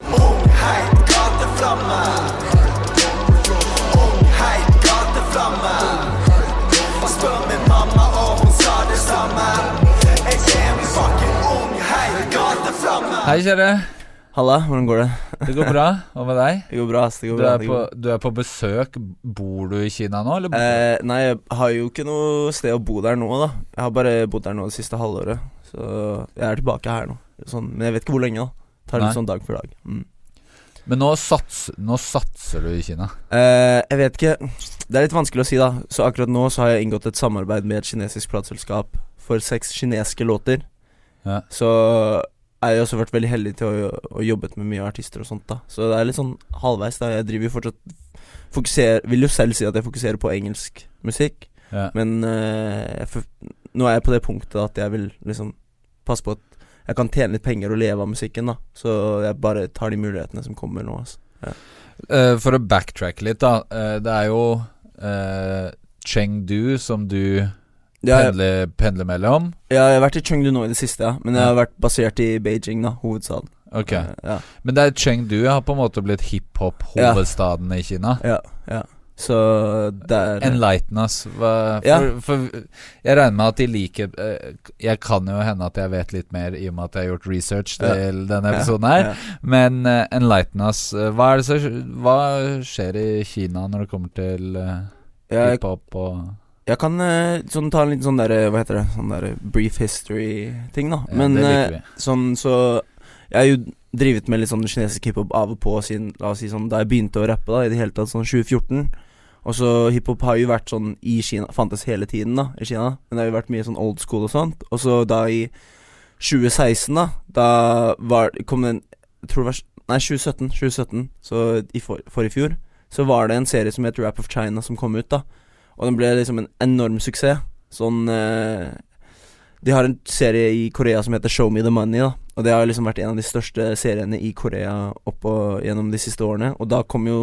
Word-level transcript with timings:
Heit 0.00 0.92
gateflamme. 1.08 2.00
Heit 4.40 4.68
gateflamme. 4.84 5.74
Spør 7.16 7.38
min 7.48 7.62
mamma, 7.70 8.04
og 8.20 8.42
hun 8.42 8.52
sa 8.60 8.74
det 8.90 8.98
samme. 9.00 9.46
Jeg 10.04 10.40
er 10.52 10.72
en 10.74 10.82
fucking 10.92 11.36
ung 11.54 11.72
heit 11.90 12.26
gateflamme. 12.34 13.22
Hei, 13.30 13.38
kjære. 13.46 13.70
Halla, 14.36 14.58
hvordan 14.68 14.86
går 14.90 14.98
det? 15.00 15.08
Det 15.48 15.54
går 15.56 15.70
bra. 15.72 15.86
Hva 16.12 16.24
med 16.28 16.36
deg? 16.42 16.58
Det 16.70 16.76
går 16.82 16.88
bra, 16.90 17.04
ass. 17.08 17.20
Det 17.22 17.30
går 17.30 17.38
Du 17.38 17.42
bra. 17.42 17.52
er, 17.54 17.58
det 17.62 17.66
på, 17.70 17.78
går 17.78 18.02
du 18.04 18.10
er 18.12 18.18
på 18.26 18.30
besøk. 18.36 18.98
Bor 19.24 19.70
du 19.72 19.78
i 19.80 19.88
Kina 19.90 20.20
nå, 20.26 20.36
eller? 20.42 20.52
Eh, 20.60 20.98
nei, 21.08 21.22
jeg 21.30 21.38
har 21.56 21.72
jo 21.72 21.88
ikke 21.88 22.04
noe 22.04 22.52
sted 22.52 22.76
å 22.76 22.82
bo 22.84 23.00
der 23.00 23.16
nå, 23.16 23.30
da. 23.46 23.48
Jeg 23.72 23.86
har 23.86 23.96
bare 23.96 24.14
bodd 24.28 24.44
der 24.44 24.58
nå 24.60 24.68
det 24.68 24.76
siste 24.76 25.00
halvåret. 25.00 25.40
Så 25.70 25.80
jeg 26.36 26.44
er 26.50 26.60
tilbake 26.60 26.92
her 26.92 27.08
nå. 27.08 27.16
Sånn, 27.48 27.72
men 27.72 27.88
jeg 27.88 27.96
vet 27.96 28.04
ikke 28.04 28.18
hvor 28.18 28.26
lenge, 28.28 28.44
da. 28.44 28.65
Tar 28.86 29.00
det 29.00 29.08
litt 29.08 29.18
sånn 29.18 29.26
dag 29.28 29.42
for 29.46 29.58
dag. 29.58 29.72
Mm. 29.84 30.04
Men 30.86 31.00
nå, 31.02 31.08
sats, 31.18 31.64
nå 31.82 31.96
satser 31.98 32.62
du 32.62 32.68
i 32.70 32.82
Kina. 32.86 33.08
Eh, 33.34 33.80
jeg 33.90 33.98
vet 33.98 34.18
ikke 34.20 34.34
Det 34.86 34.94
er 35.00 35.06
litt 35.08 35.16
vanskelig 35.16 35.42
å 35.42 35.48
si, 35.48 35.56
da. 35.58 35.72
Så 35.90 36.04
akkurat 36.06 36.30
nå 36.30 36.44
så 36.54 36.62
har 36.62 36.76
jeg 36.76 36.86
inngått 36.86 37.08
et 37.10 37.18
samarbeid 37.18 37.66
med 37.66 37.80
et 37.80 37.88
kinesisk 37.90 38.30
plateselskap 38.30 38.94
for 39.26 39.42
seks 39.42 39.72
kinesiske 39.74 40.22
låter. 40.28 40.62
Ja. 41.26 41.40
Så 41.50 41.66
har 42.62 42.76
jo 42.76 42.84
også 42.86 42.98
vært 43.00 43.12
veldig 43.14 43.28
heldig 43.30 43.52
til 43.58 43.66
å, 43.66 43.90
å 44.18 44.22
jobbet 44.22 44.54
med 44.56 44.70
mye 44.70 44.86
artister 44.86 45.22
og 45.22 45.26
sånt, 45.28 45.42
da. 45.50 45.58
Så 45.70 45.90
det 45.90 45.98
er 45.98 46.06
litt 46.08 46.18
sånn 46.18 46.36
halvveis, 46.62 47.00
da. 47.02 47.10
Jeg 47.18 47.26
driver 47.32 47.48
jo 47.50 47.54
fortsatt 47.58 47.96
Fokuserer 48.54 49.02
Vil 49.10 49.26
jo 49.26 49.28
selv 49.28 49.56
si 49.58 49.66
at 49.66 49.74
jeg 49.76 49.84
fokuserer 49.84 50.16
på 50.22 50.30
engelsk 50.32 50.86
musikk, 51.06 51.48
Ja. 51.74 51.90
men 51.98 52.22
eh, 52.24 53.02
jeg, 53.02 53.24
nå 53.74 53.88
er 53.90 53.96
jeg 53.98 54.04
på 54.06 54.12
det 54.14 54.22
punktet 54.22 54.54
at 54.62 54.78
jeg 54.78 54.92
vil 54.94 55.08
liksom 55.26 55.50
passe 56.06 56.22
på 56.22 56.36
at 56.36 56.55
jeg 56.86 56.98
kan 56.98 57.10
tjene 57.12 57.36
litt 57.36 57.44
penger 57.46 57.72
og 57.74 57.80
leve 57.80 58.04
av 58.04 58.10
musikken, 58.10 58.52
da. 58.52 58.56
Så 58.76 58.92
jeg 59.24 59.38
bare 59.42 59.66
tar 59.74 59.92
de 59.92 59.98
mulighetene 60.00 60.44
som 60.44 60.56
kommer 60.58 60.86
nå, 60.86 61.00
altså. 61.02 61.54
Eh, 62.08 62.34
for 62.42 62.56
å 62.56 62.62
backtracke 62.62 63.26
litt, 63.26 63.40
da. 63.42 63.60
Uh, 63.72 63.96
det 64.04 64.12
er 64.12 64.30
jo 64.30 64.40
uh, 65.02 65.68
Chengdu 66.06 66.76
som 66.82 67.08
du 67.10 67.42
Ja, 68.06 68.20
pendler, 68.28 68.66
pendler 68.78 69.08
mellom. 69.08 69.52
Ja, 69.72 69.88
jeg 69.90 69.98
har 69.98 70.06
vært 70.06 70.20
i 70.20 70.24
Chengdu 70.26 70.52
nå 70.54 70.66
i 70.66 70.72
det 70.72 70.78
siste, 70.78 71.08
ja. 71.08 71.16
Men 71.24 71.38
jeg 71.38 71.50
har 71.50 71.58
vært 71.58 71.76
basert 71.82 72.22
i 72.22 72.36
Beijing, 72.42 72.84
da. 72.86 72.94
Hovedstaden. 73.02 73.50
Ok. 73.76 73.96
Ja. 73.96 74.40
Men 74.62 74.76
det 74.76 74.84
er 74.84 74.94
Chengdu 74.94 75.40
har 75.48 75.64
på 75.66 75.74
en 75.74 75.82
måte 75.82 76.04
blitt 76.04 76.28
hiphop-hovedstaden 76.30 77.72
i 77.74 77.82
Kina. 77.86 78.18
ja, 78.24 78.38
ja. 78.70 78.84
Så 79.16 79.36
det 80.06 80.12
er 80.16 80.42
Enlighten 80.44 80.98
us. 81.00 81.22
For, 81.38 81.80
Ja. 81.88 81.98
for 82.20 82.36
jeg 83.02 83.16
regner 83.16 83.32
med 83.38 83.46
at 83.48 83.56
de 83.56 83.66
liker 83.66 84.10
eh, 84.20 84.52
Jeg 84.82 85.00
kan 85.00 85.24
jo 85.26 85.38
hende 85.40 85.64
at 85.64 85.78
jeg 85.80 85.90
vet 85.90 86.12
litt 86.12 86.32
mer 86.36 86.52
i 86.52 86.66
og 86.68 86.74
med 86.76 86.84
at 86.84 86.92
jeg 86.98 87.02
har 87.08 87.16
gjort 87.16 87.26
research 87.32 87.78
Ja. 87.80 87.94
til 87.94 88.26
denne 88.28 88.52
episoden 88.52 88.84
her. 88.90 89.04
ja. 89.06 89.14
Men 89.42 89.86
uh, 89.86 90.04
enlighten 90.12 90.60
us. 90.60 90.92
eh, 90.92 91.08
hva, 91.16 91.30
er 91.32 91.36
det 91.40 91.46
så, 91.48 91.56
hva 92.04 92.18
skjer 92.62 92.96
i 93.00 93.24
Kina 93.24 93.66
når 93.72 93.86
det 93.86 93.90
kommer 93.90 94.12
til 94.14 94.56
uh, 94.56 94.84
hiphop 95.32 95.94
og 95.94 96.18
jeg 96.66 96.78
kan 96.82 96.98
sånn 97.46 97.70
ta 97.70 97.84
en 97.84 97.90
liten 97.92 98.02
sånn 98.02 98.16
derre 98.18 98.50
Hva 98.50 98.58
heter 98.64 98.80
det? 98.80 98.86
Sånn 98.96 99.08
derre 99.12 99.28
brief 99.40 99.76
history-ting, 99.78 100.88
da. 100.90 101.04
Ja, 101.08 101.14
Men 101.20 101.36
vi. 101.38 101.80
sånn 101.96 102.32
så 102.36 102.82
Jeg 103.30 103.36
har 103.38 103.46
jo 103.46 103.72
drivet 103.96 104.28
med 104.28 104.40
litt 104.40 104.50
sånn 104.50 104.66
kinesisk 104.66 105.04
hiphop 105.06 105.30
av 105.32 105.52
og 105.54 105.60
på 105.62 105.76
siden 105.86 106.08
La 106.20 106.32
oss 106.34 106.40
si 106.42 106.48
sånn 106.50 106.68
da 106.68 106.82
jeg 106.82 106.88
begynte 106.90 107.22
å 107.22 107.28
rappe, 107.30 107.46
da, 107.54 107.62
i 107.64 107.70
det 107.70 107.78
hele 107.78 107.94
tatt 107.94 108.10
sånn 108.10 108.26
2014. 108.26 108.90
Og 109.46 109.54
så 109.54 109.70
hiphop 109.94 110.24
har 110.26 110.40
jo 110.40 110.50
vært 110.50 110.72
sånn 110.72 110.96
i 111.06 111.20
Kina 111.22 111.46
Fantes 111.54 111.86
hele 111.86 112.08
tiden, 112.10 112.34
da, 112.38 112.48
i 112.58 112.66
Kina. 112.66 112.96
Men 113.06 113.16
det 113.16 113.22
har 113.22 113.30
jo 113.30 113.36
vært 113.38 113.52
mye 113.54 113.66
sånn 113.66 113.78
old 113.78 114.02
school 114.02 114.26
og 114.26 114.32
sånt. 114.32 114.66
Og 114.74 114.82
så 114.82 115.04
da 115.06 115.22
i 115.30 115.46
2016, 116.18 116.96
da, 116.96 117.08
da 117.30 117.48
var 117.98 118.34
kom 118.48 118.64
det 118.64 118.74
en 118.74 118.84
Jeg 119.22 119.30
tror 119.32 119.44
det 119.44 119.50
var 119.50 119.62
Nei, 119.86 119.98
2017. 120.02 120.48
2017 120.50 121.08
Så 121.22 121.42
i 121.70 121.80
for, 121.80 122.24
i 122.24 122.32
fjor 122.32 122.56
så 122.90 123.04
var 123.04 123.28
det 123.28 123.36
en 123.36 123.46
serie 123.46 123.72
som 123.74 123.84
het 123.84 123.98
Rap 123.98 124.18
of 124.18 124.28
China 124.30 124.62
som 124.62 124.76
kom 124.78 124.94
ut, 124.94 125.08
da. 125.10 125.24
Og 125.76 125.88
den 125.88 125.96
ble 125.98 126.12
liksom 126.14 126.38
en 126.38 126.46
enorm 126.62 127.00
suksess. 127.02 127.42
Sånn 127.74 128.06
eh, 128.08 128.70
De 129.60 129.74
har 129.74 129.84
en 129.84 129.96
serie 130.06 130.52
i 130.54 130.68
Korea 130.70 131.02
som 131.02 131.16
heter 131.16 131.28
Show 131.28 131.50
Me 131.50 131.64
The 131.66 131.72
Money, 131.74 132.00
da. 132.00 132.14
Og 132.38 132.46
det 132.46 132.54
har 132.54 132.66
liksom 132.68 132.86
vært 132.86 133.00
en 133.02 133.10
av 133.10 133.18
de 133.18 133.26
største 133.26 133.72
seriene 133.76 134.20
i 134.22 134.30
Korea 134.38 134.92
opp 135.08 135.26
og 135.26 135.66
gjennom 135.66 135.90
de 135.90 136.00
siste 136.00 136.24
årene. 136.24 136.52
Og 136.60 136.70
da 136.70 136.82
kom 136.86 137.08
jo 137.10 137.20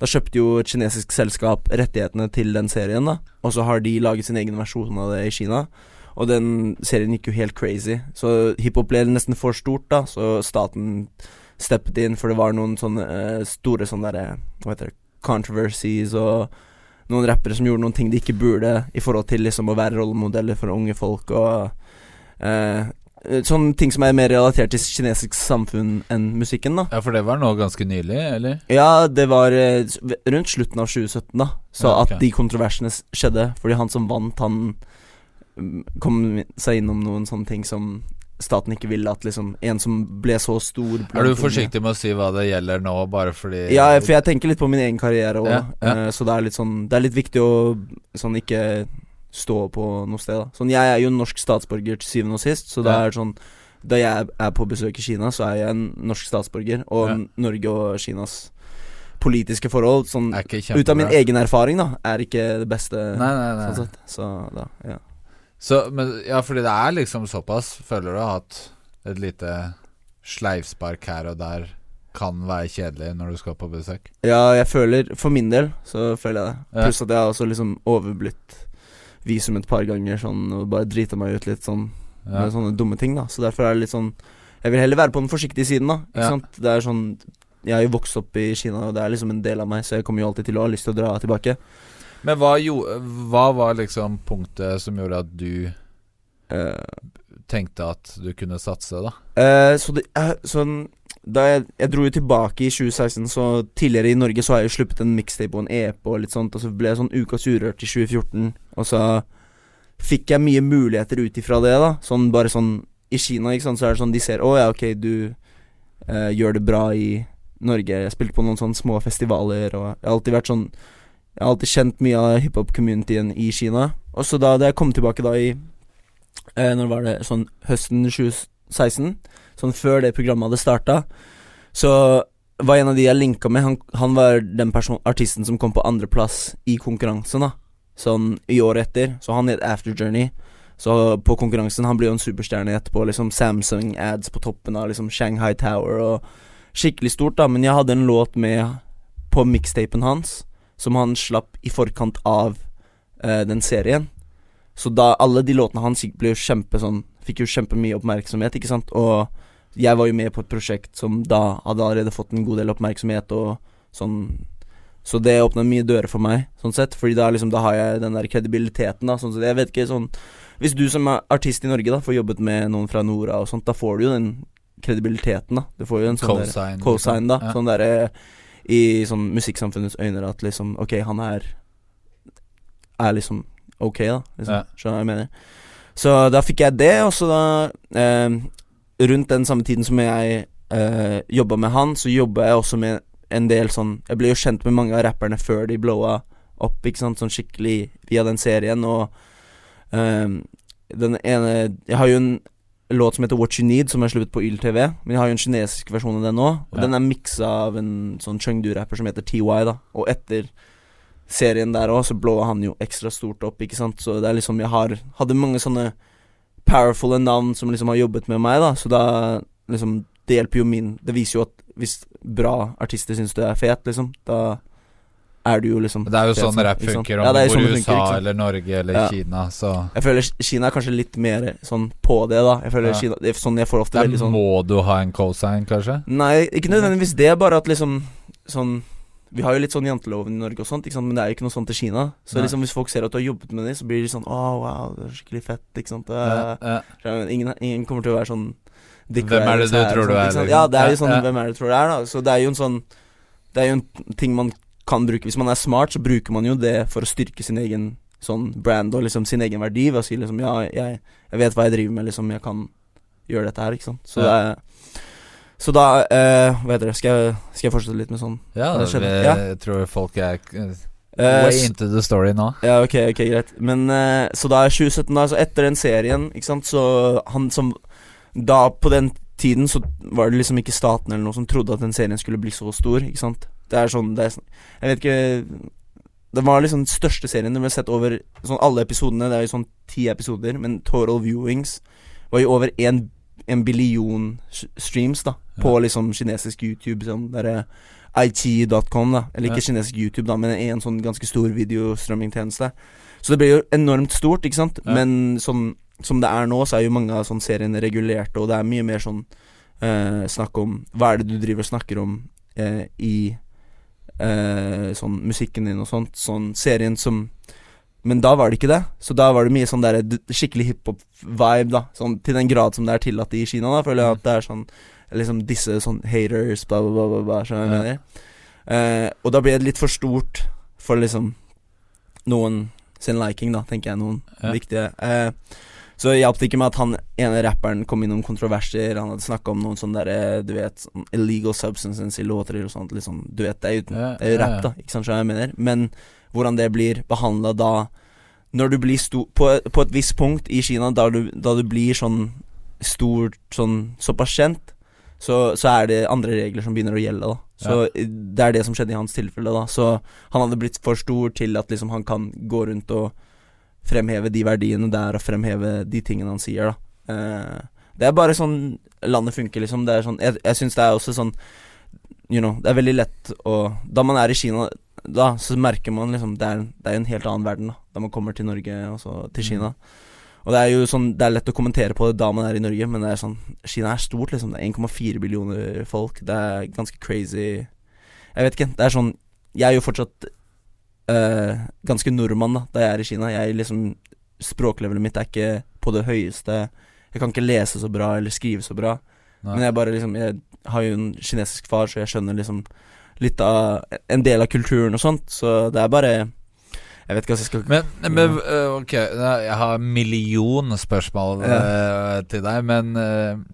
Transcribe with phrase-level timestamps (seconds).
[0.00, 3.18] Da kjøpte jo et kinesisk selskap rettighetene til den serien, da.
[3.42, 5.66] Og så har de laget sin egen versjon av det i Kina.
[6.16, 7.98] Og den serien gikk jo helt crazy.
[8.16, 10.04] Så hiphop ble nesten for stort, da.
[10.08, 11.08] Så staten
[11.60, 16.12] steppet inn, for det var noen sånne uh, store sånne derre Hva heter det Controversies
[16.16, 16.52] og
[17.10, 19.98] noen rappere som gjorde noen ting de ikke burde, i forhold til liksom å være
[19.98, 21.70] rollemodeller for unge folk og
[22.42, 22.88] eh,
[23.46, 26.86] Sånne ting som er mer relatert til kinesisk samfunn enn musikken, da.
[26.92, 28.58] Ja, for det var nå ganske nylig, eller?
[28.72, 29.84] Ja, det var eh,
[30.30, 31.48] rundt slutten av 2017, da.
[31.72, 32.16] Så Ja, okay.
[32.16, 33.50] at de kontroversene skjedde.
[33.62, 34.76] Fordi han som vant, han
[35.56, 36.20] mm, kom
[36.56, 38.02] seg innom noen sånne ting som
[38.42, 41.96] staten ikke ville at liksom En som ble så stor Er du forsiktig med å
[41.96, 44.98] si hva det gjelder nå, bare fordi Ja, for jeg tenker litt på min egen
[45.00, 46.10] karriere òg, Ja, ja.
[46.12, 47.54] så det er litt sånn Det er litt viktig å
[48.12, 48.60] sånn ikke
[49.36, 50.48] stå på noe sted, da.
[50.56, 53.06] Sånn, jeg er jo norsk statsborger til syvende og sist, så det Ja.
[53.06, 53.36] er sånn
[53.86, 57.16] Da jeg er på besøk i Kina, så er jeg en norsk statsborger, og Ja.
[57.36, 58.50] Norge og Kinas
[59.20, 60.32] politiske forhold sånn.
[60.34, 62.96] Ut av min egen erfaring, da, er ikke det beste.
[63.16, 63.68] Nei, nei, nei.
[63.74, 63.96] Sånn sett.
[64.10, 64.98] Så da, ja.
[65.58, 68.70] Så, men, ja, fordi det er liksom såpass Føler du at
[69.06, 69.74] et lite
[70.26, 71.68] sleivspark her og der
[72.16, 74.10] kan være kjedelig når du skal på besøk?
[74.24, 76.84] Ja, jeg føler For min del så føler jeg det.
[76.84, 78.56] Pluss at jeg har også liksom overblitt
[79.26, 81.88] visum et par ganger sånn og bare drita meg ut litt sånn
[82.26, 82.40] Ja.
[82.44, 83.26] med sånne dumme ting, da.
[83.30, 84.12] Så derfor er det litt sånn
[84.64, 85.98] Jeg vil heller være på den forsiktige siden, da.
[86.14, 86.28] Ikke Ja.
[86.30, 86.52] sant?
[86.58, 87.18] Det er sånn
[87.64, 89.82] Jeg har jo vokst opp i Kina, og det er liksom en del av meg,
[89.84, 91.56] så jeg kommer jo alltid til å ha lyst til å dra tilbake.
[92.22, 92.80] Men hva, jo,
[93.28, 95.72] hva var liksom punktet som gjorde at du
[96.52, 96.84] uh,
[97.48, 99.10] tenkte at du kunne satse, da?
[99.36, 100.88] Uh, så det, eh, sånn
[101.26, 103.44] da jeg, jeg dro jo tilbake i 2016, så
[103.78, 106.34] tidligere i Norge så har jeg jo sluppet en mixtape og en EP og litt
[106.34, 109.00] sånt, og så ble jeg sånn Ukas Urørt i 2014, og så
[110.06, 111.96] fikk jeg mye muligheter ut ifra det, da.
[112.04, 112.76] Sånn bare sånn
[113.10, 115.32] I Kina, ikke sant, så er det sånn de ser Å ja, ok, du
[116.06, 117.24] eh, gjør det bra i
[117.66, 118.02] Norge.
[118.04, 121.52] Jeg spilte på noen sånne små festivaler, og jeg har alltid vært sånn Jeg har
[121.52, 123.90] alltid kjent mye av hiphop-communityen i Kina.
[124.14, 127.16] Og så da, da jeg kom tilbake da i eh, Når var det?
[127.28, 128.06] Sånn høsten
[128.70, 129.16] 2016
[129.56, 130.96] sånn før det programmet hadde starta,
[131.72, 131.90] så
[132.56, 135.74] var en av de jeg linka med, han, han var den person, artisten som kom
[135.76, 137.52] på andreplass i konkurransen, da.
[137.96, 139.14] Sånn i året etter.
[139.24, 140.28] Så han het After Journey.
[140.76, 143.06] Så på konkurransen Han blir jo en superstjerne etterpå.
[143.08, 146.26] Liksom Samsung-ads på toppen av liksom Shanghai Tower og
[146.76, 147.46] Skikkelig stort, da.
[147.48, 148.82] Men jeg hadde en låt med
[149.32, 150.42] på mixtapen hans
[150.76, 152.58] som han slapp i forkant av
[153.24, 154.10] uh, den serien.
[154.76, 158.68] Så da alle de låtene hans ble jo kjempe sånn Fikk jo kjempemye oppmerksomhet, ikke
[158.70, 158.92] sant.
[158.94, 159.26] Og
[159.74, 162.70] jeg var jo med på et prosjekt som da hadde allerede fått en god del
[162.70, 163.56] oppmerksomhet og
[163.96, 164.20] sånn
[165.06, 166.94] Så det åpna mye dører for meg, sånn sett.
[166.94, 169.16] Fordi da liksom Da har jeg den der kredibiliteten, da.
[169.18, 169.42] Sånn sett.
[169.48, 170.06] Jeg vet ikke sånn
[170.62, 173.48] Hvis du som er artist i Norge, da, får jobbet med noen fra Nora og
[173.50, 174.30] sånt, da får du jo den
[174.84, 175.66] kredibiliteten, da.
[175.80, 177.40] Du får jo en sånn Cosign, Cosign, da.
[177.40, 177.48] liksom.
[177.48, 177.56] Ja.
[177.56, 178.10] Sånn derre
[178.68, 181.42] I sånn musikksamfunnets øyne at liksom Ok, han er
[183.02, 183.44] Er liksom
[183.80, 184.22] ok, da.
[184.38, 184.54] Liksom.
[184.54, 184.62] Ja.
[184.76, 185.28] Skjønner du hva jeg mener?
[185.96, 187.40] Så da fikk jeg det, og så da
[187.98, 188.30] eh,
[189.00, 193.00] Rundt den samme tiden som jeg eh, jobba med han, så jobba jeg også med
[193.30, 196.22] en del sånn Jeg ble jo kjent med mange av rapperne før de blowa
[196.58, 199.10] opp, ikke sant, sånn skikkelig via den serien, og
[199.92, 200.28] eh,
[200.96, 201.50] den ene
[201.88, 202.30] Jeg har jo en
[202.96, 205.34] låt som heter What You Need, som er sluppet på YLTV, men jeg har jo
[205.34, 206.84] en kinesisk versjon av den nå, og Ja.
[206.86, 210.46] den er miksa av en sånn Chengdu-rapper som heter TY, da, og etter
[211.28, 214.00] serien der òg, så blå han jo ekstra stort opp, ikke sant.
[214.00, 215.92] Så det er liksom Jeg har hadde mange sånne
[216.66, 218.74] powerfulle navn som liksom har jobbet med meg, da.
[218.74, 219.40] Så da
[219.70, 223.54] liksom Det hjelper jo min Det viser jo at hvis bra artister syns du er
[223.54, 224.56] fet, liksom, da
[225.46, 227.60] er du jo liksom Det er jo fet, sånn rap funker, om Ja, det hvor
[227.60, 229.08] sånn USA eller Norge eller Ja.
[229.12, 232.60] Kina, så Jeg føler Kina er kanskje litt mer sånn på det, da.
[232.64, 232.98] Jeg føler Ja.
[233.00, 235.66] Kina Det er sånn jeg får ofte Der veldig sånn må du ha en cosign,
[235.66, 236.02] kanskje?
[236.06, 238.02] Nei, ikke nødvendigvis det, bare at liksom
[238.48, 238.82] Sånn
[239.34, 241.46] Vi har jo litt sånn janteloven i Norge og sånt, men det er jo ikke
[241.48, 242.04] noe sånt i Kina.
[242.28, 244.22] Så liksom hvis folk ser at du har jobbet med det, så blir de sånn
[244.22, 246.12] Å, wow, det er skikkelig fett, ikke sant.
[246.14, 247.16] Ja, er, ja.
[247.34, 248.46] ingen, ingen kommer til å være sånn
[249.06, 250.48] Hvem er det du her tror du er, ikke liksom?
[250.50, 251.18] Ja, det er jo sånn ja.
[251.26, 251.98] Hvem er det du tror du er, da?
[252.10, 252.78] Så det er jo en sånn
[253.54, 254.50] Det er jo en ting man
[254.86, 257.58] kan bruke Hvis man er smart, så bruker man jo det for å styrke sin
[257.62, 260.98] egen sånn brand og liksom sin egen verdi ved å si liksom Ja, jeg,
[261.30, 262.32] jeg vet hva jeg driver med, liksom.
[262.34, 262.66] Jeg kan
[263.30, 264.02] gjøre dette her, ikke sant.
[264.06, 264.54] Så det er
[265.58, 266.96] Så da uh, Hva heter det?
[266.98, 268.36] Skal jeg, skal jeg fortsette litt med sånn?
[268.58, 269.12] Ja, Det skjedde.
[269.24, 269.34] Ja.
[269.52, 270.76] jeg tror folk er eh,
[271.16, 272.50] way into the story nå.
[272.66, 273.54] Ja, ok, ok, greit.
[273.58, 276.82] Men uh, så da er 2017, da, så etter den serien, ikke sant, så
[277.32, 277.74] han som
[278.36, 279.80] Da, på den tiden, så
[280.12, 282.72] var det liksom ikke staten eller noe som trodde at den serien skulle bli så
[282.72, 283.48] stor, ikke sant.
[283.70, 284.36] Det er sånn, det er
[284.82, 285.60] Jeg vet ikke
[286.36, 287.54] Det var liksom den største serien.
[287.54, 289.30] Den ble sett over sånn alle episodene.
[289.32, 291.80] Det er jo sånn ti episoder, men total viewings
[292.30, 293.06] var jo over en,
[293.48, 294.40] en billion
[294.76, 297.04] streams, da, på liksom kinesisk YouTube.
[297.06, 297.64] Sånn derre
[298.16, 299.26] IT.com, da.
[299.34, 299.72] Eller ikke Ja.
[299.72, 302.72] kinesisk YouTube, da, men en sånn ganske stor videostrømmingtjeneste.
[303.22, 304.78] Så det ble jo enormt stort, ikke sant.
[304.84, 304.94] Ja.
[304.94, 308.48] Men sånn som det er nå, så er jo mange av sånn seriene regulerte, og
[308.48, 309.24] det er mye mer sånn
[309.80, 313.36] eh, snakk om Hva er det du driver og snakker om eh, i
[314.20, 316.16] eh, sånn musikken din og sånt.
[316.16, 317.30] Sånn serien som
[318.06, 318.82] Men da var det ikke det.
[319.02, 319.98] Så da var det mye sånn der
[320.30, 321.80] skikkelig hiphop-vibe, da.
[321.96, 323.82] Sånn til den grad som det er tillatt i Kina, da.
[323.86, 324.66] Føler jeg at det er sånn
[325.14, 327.98] Liksom disse sånn haters, bla, bla, bla, bla, hva jeg mener?
[328.66, 330.40] Eh, og da ble det litt for stort
[330.82, 331.28] for liksom
[332.26, 332.56] noen
[332.98, 334.00] sin liking, da, tenker jeg.
[334.00, 334.50] Noen Ja.
[334.50, 334.88] viktige.
[334.98, 335.30] Eh,
[335.96, 338.98] så hjalp det ikke med at han ene rapperen kom innom kontroverser.
[338.98, 342.70] Han hadde snakka om noen sånne derre, du vet, sånn illegal substances i låter og
[342.74, 342.90] sånt.
[342.90, 344.74] Liksom, du vet, det er jo Ja, er ja, rap, da.
[344.76, 345.54] Ikke sant, hva jeg mener?
[345.56, 345.90] Men
[346.36, 347.88] hvordan det blir behandla da
[348.56, 351.64] Når du blir stor på, på et visst punkt i Kina, da du, da du
[351.66, 352.30] blir sånn
[352.80, 354.72] stor, sånn såpass kjent,
[355.18, 357.36] så, så er det andre regler som begynner å gjelde, da.
[357.56, 359.64] Så det er det som skjedde i hans tilfelle, da.
[359.68, 359.98] Så
[360.32, 363.10] han hadde blitt for stor til at liksom han kan gå rundt og
[363.86, 367.14] fremheve de verdiene der, og fremheve de tingene han sier, da.
[367.14, 367.64] Eh,
[367.96, 368.76] det er bare sånn
[369.08, 369.86] landet funker, liksom.
[369.88, 371.32] Det er sånn Jeg, jeg syns det er også sånn
[372.32, 373.56] You know, det er veldig lett å
[373.86, 374.66] Da man er i Kina,
[375.06, 377.76] da, så merker man liksom Det er, det er en helt annen verden, da.
[377.94, 379.74] Da man kommer til Norge, og så til Kina.
[380.46, 382.58] Og det er jo sånn Det er lett å kommentere på det da man er
[382.58, 384.54] i Norge, men det er sånn Kina er stort, liksom.
[384.54, 386.20] Det er 1,4 billioner folk.
[386.26, 388.72] Det er ganske crazy Jeg vet ikke.
[388.74, 389.14] Det er sånn
[389.56, 390.28] Jeg er jo fortsatt
[391.10, 393.32] øh, ganske nordmann da da jeg er i Kina.
[393.34, 393.86] Jeg liksom
[394.42, 396.66] Språklevelet mitt er ikke på det høyeste.
[397.14, 398.98] Jeg kan ikke lese så bra eller skrive så bra.
[399.42, 399.54] Nei.
[399.54, 402.64] Men jeg bare liksom Jeg har jo en kinesisk far, så jeg skjønner liksom
[403.22, 405.28] litt av En del av kulturen og sånt.
[405.30, 409.58] Så det er bare Jeg vet ikke hva jeg skal Men, men øh, ok, jeg
[409.60, 411.60] har en million spørsmål ja.
[412.28, 413.44] til deg, men øh,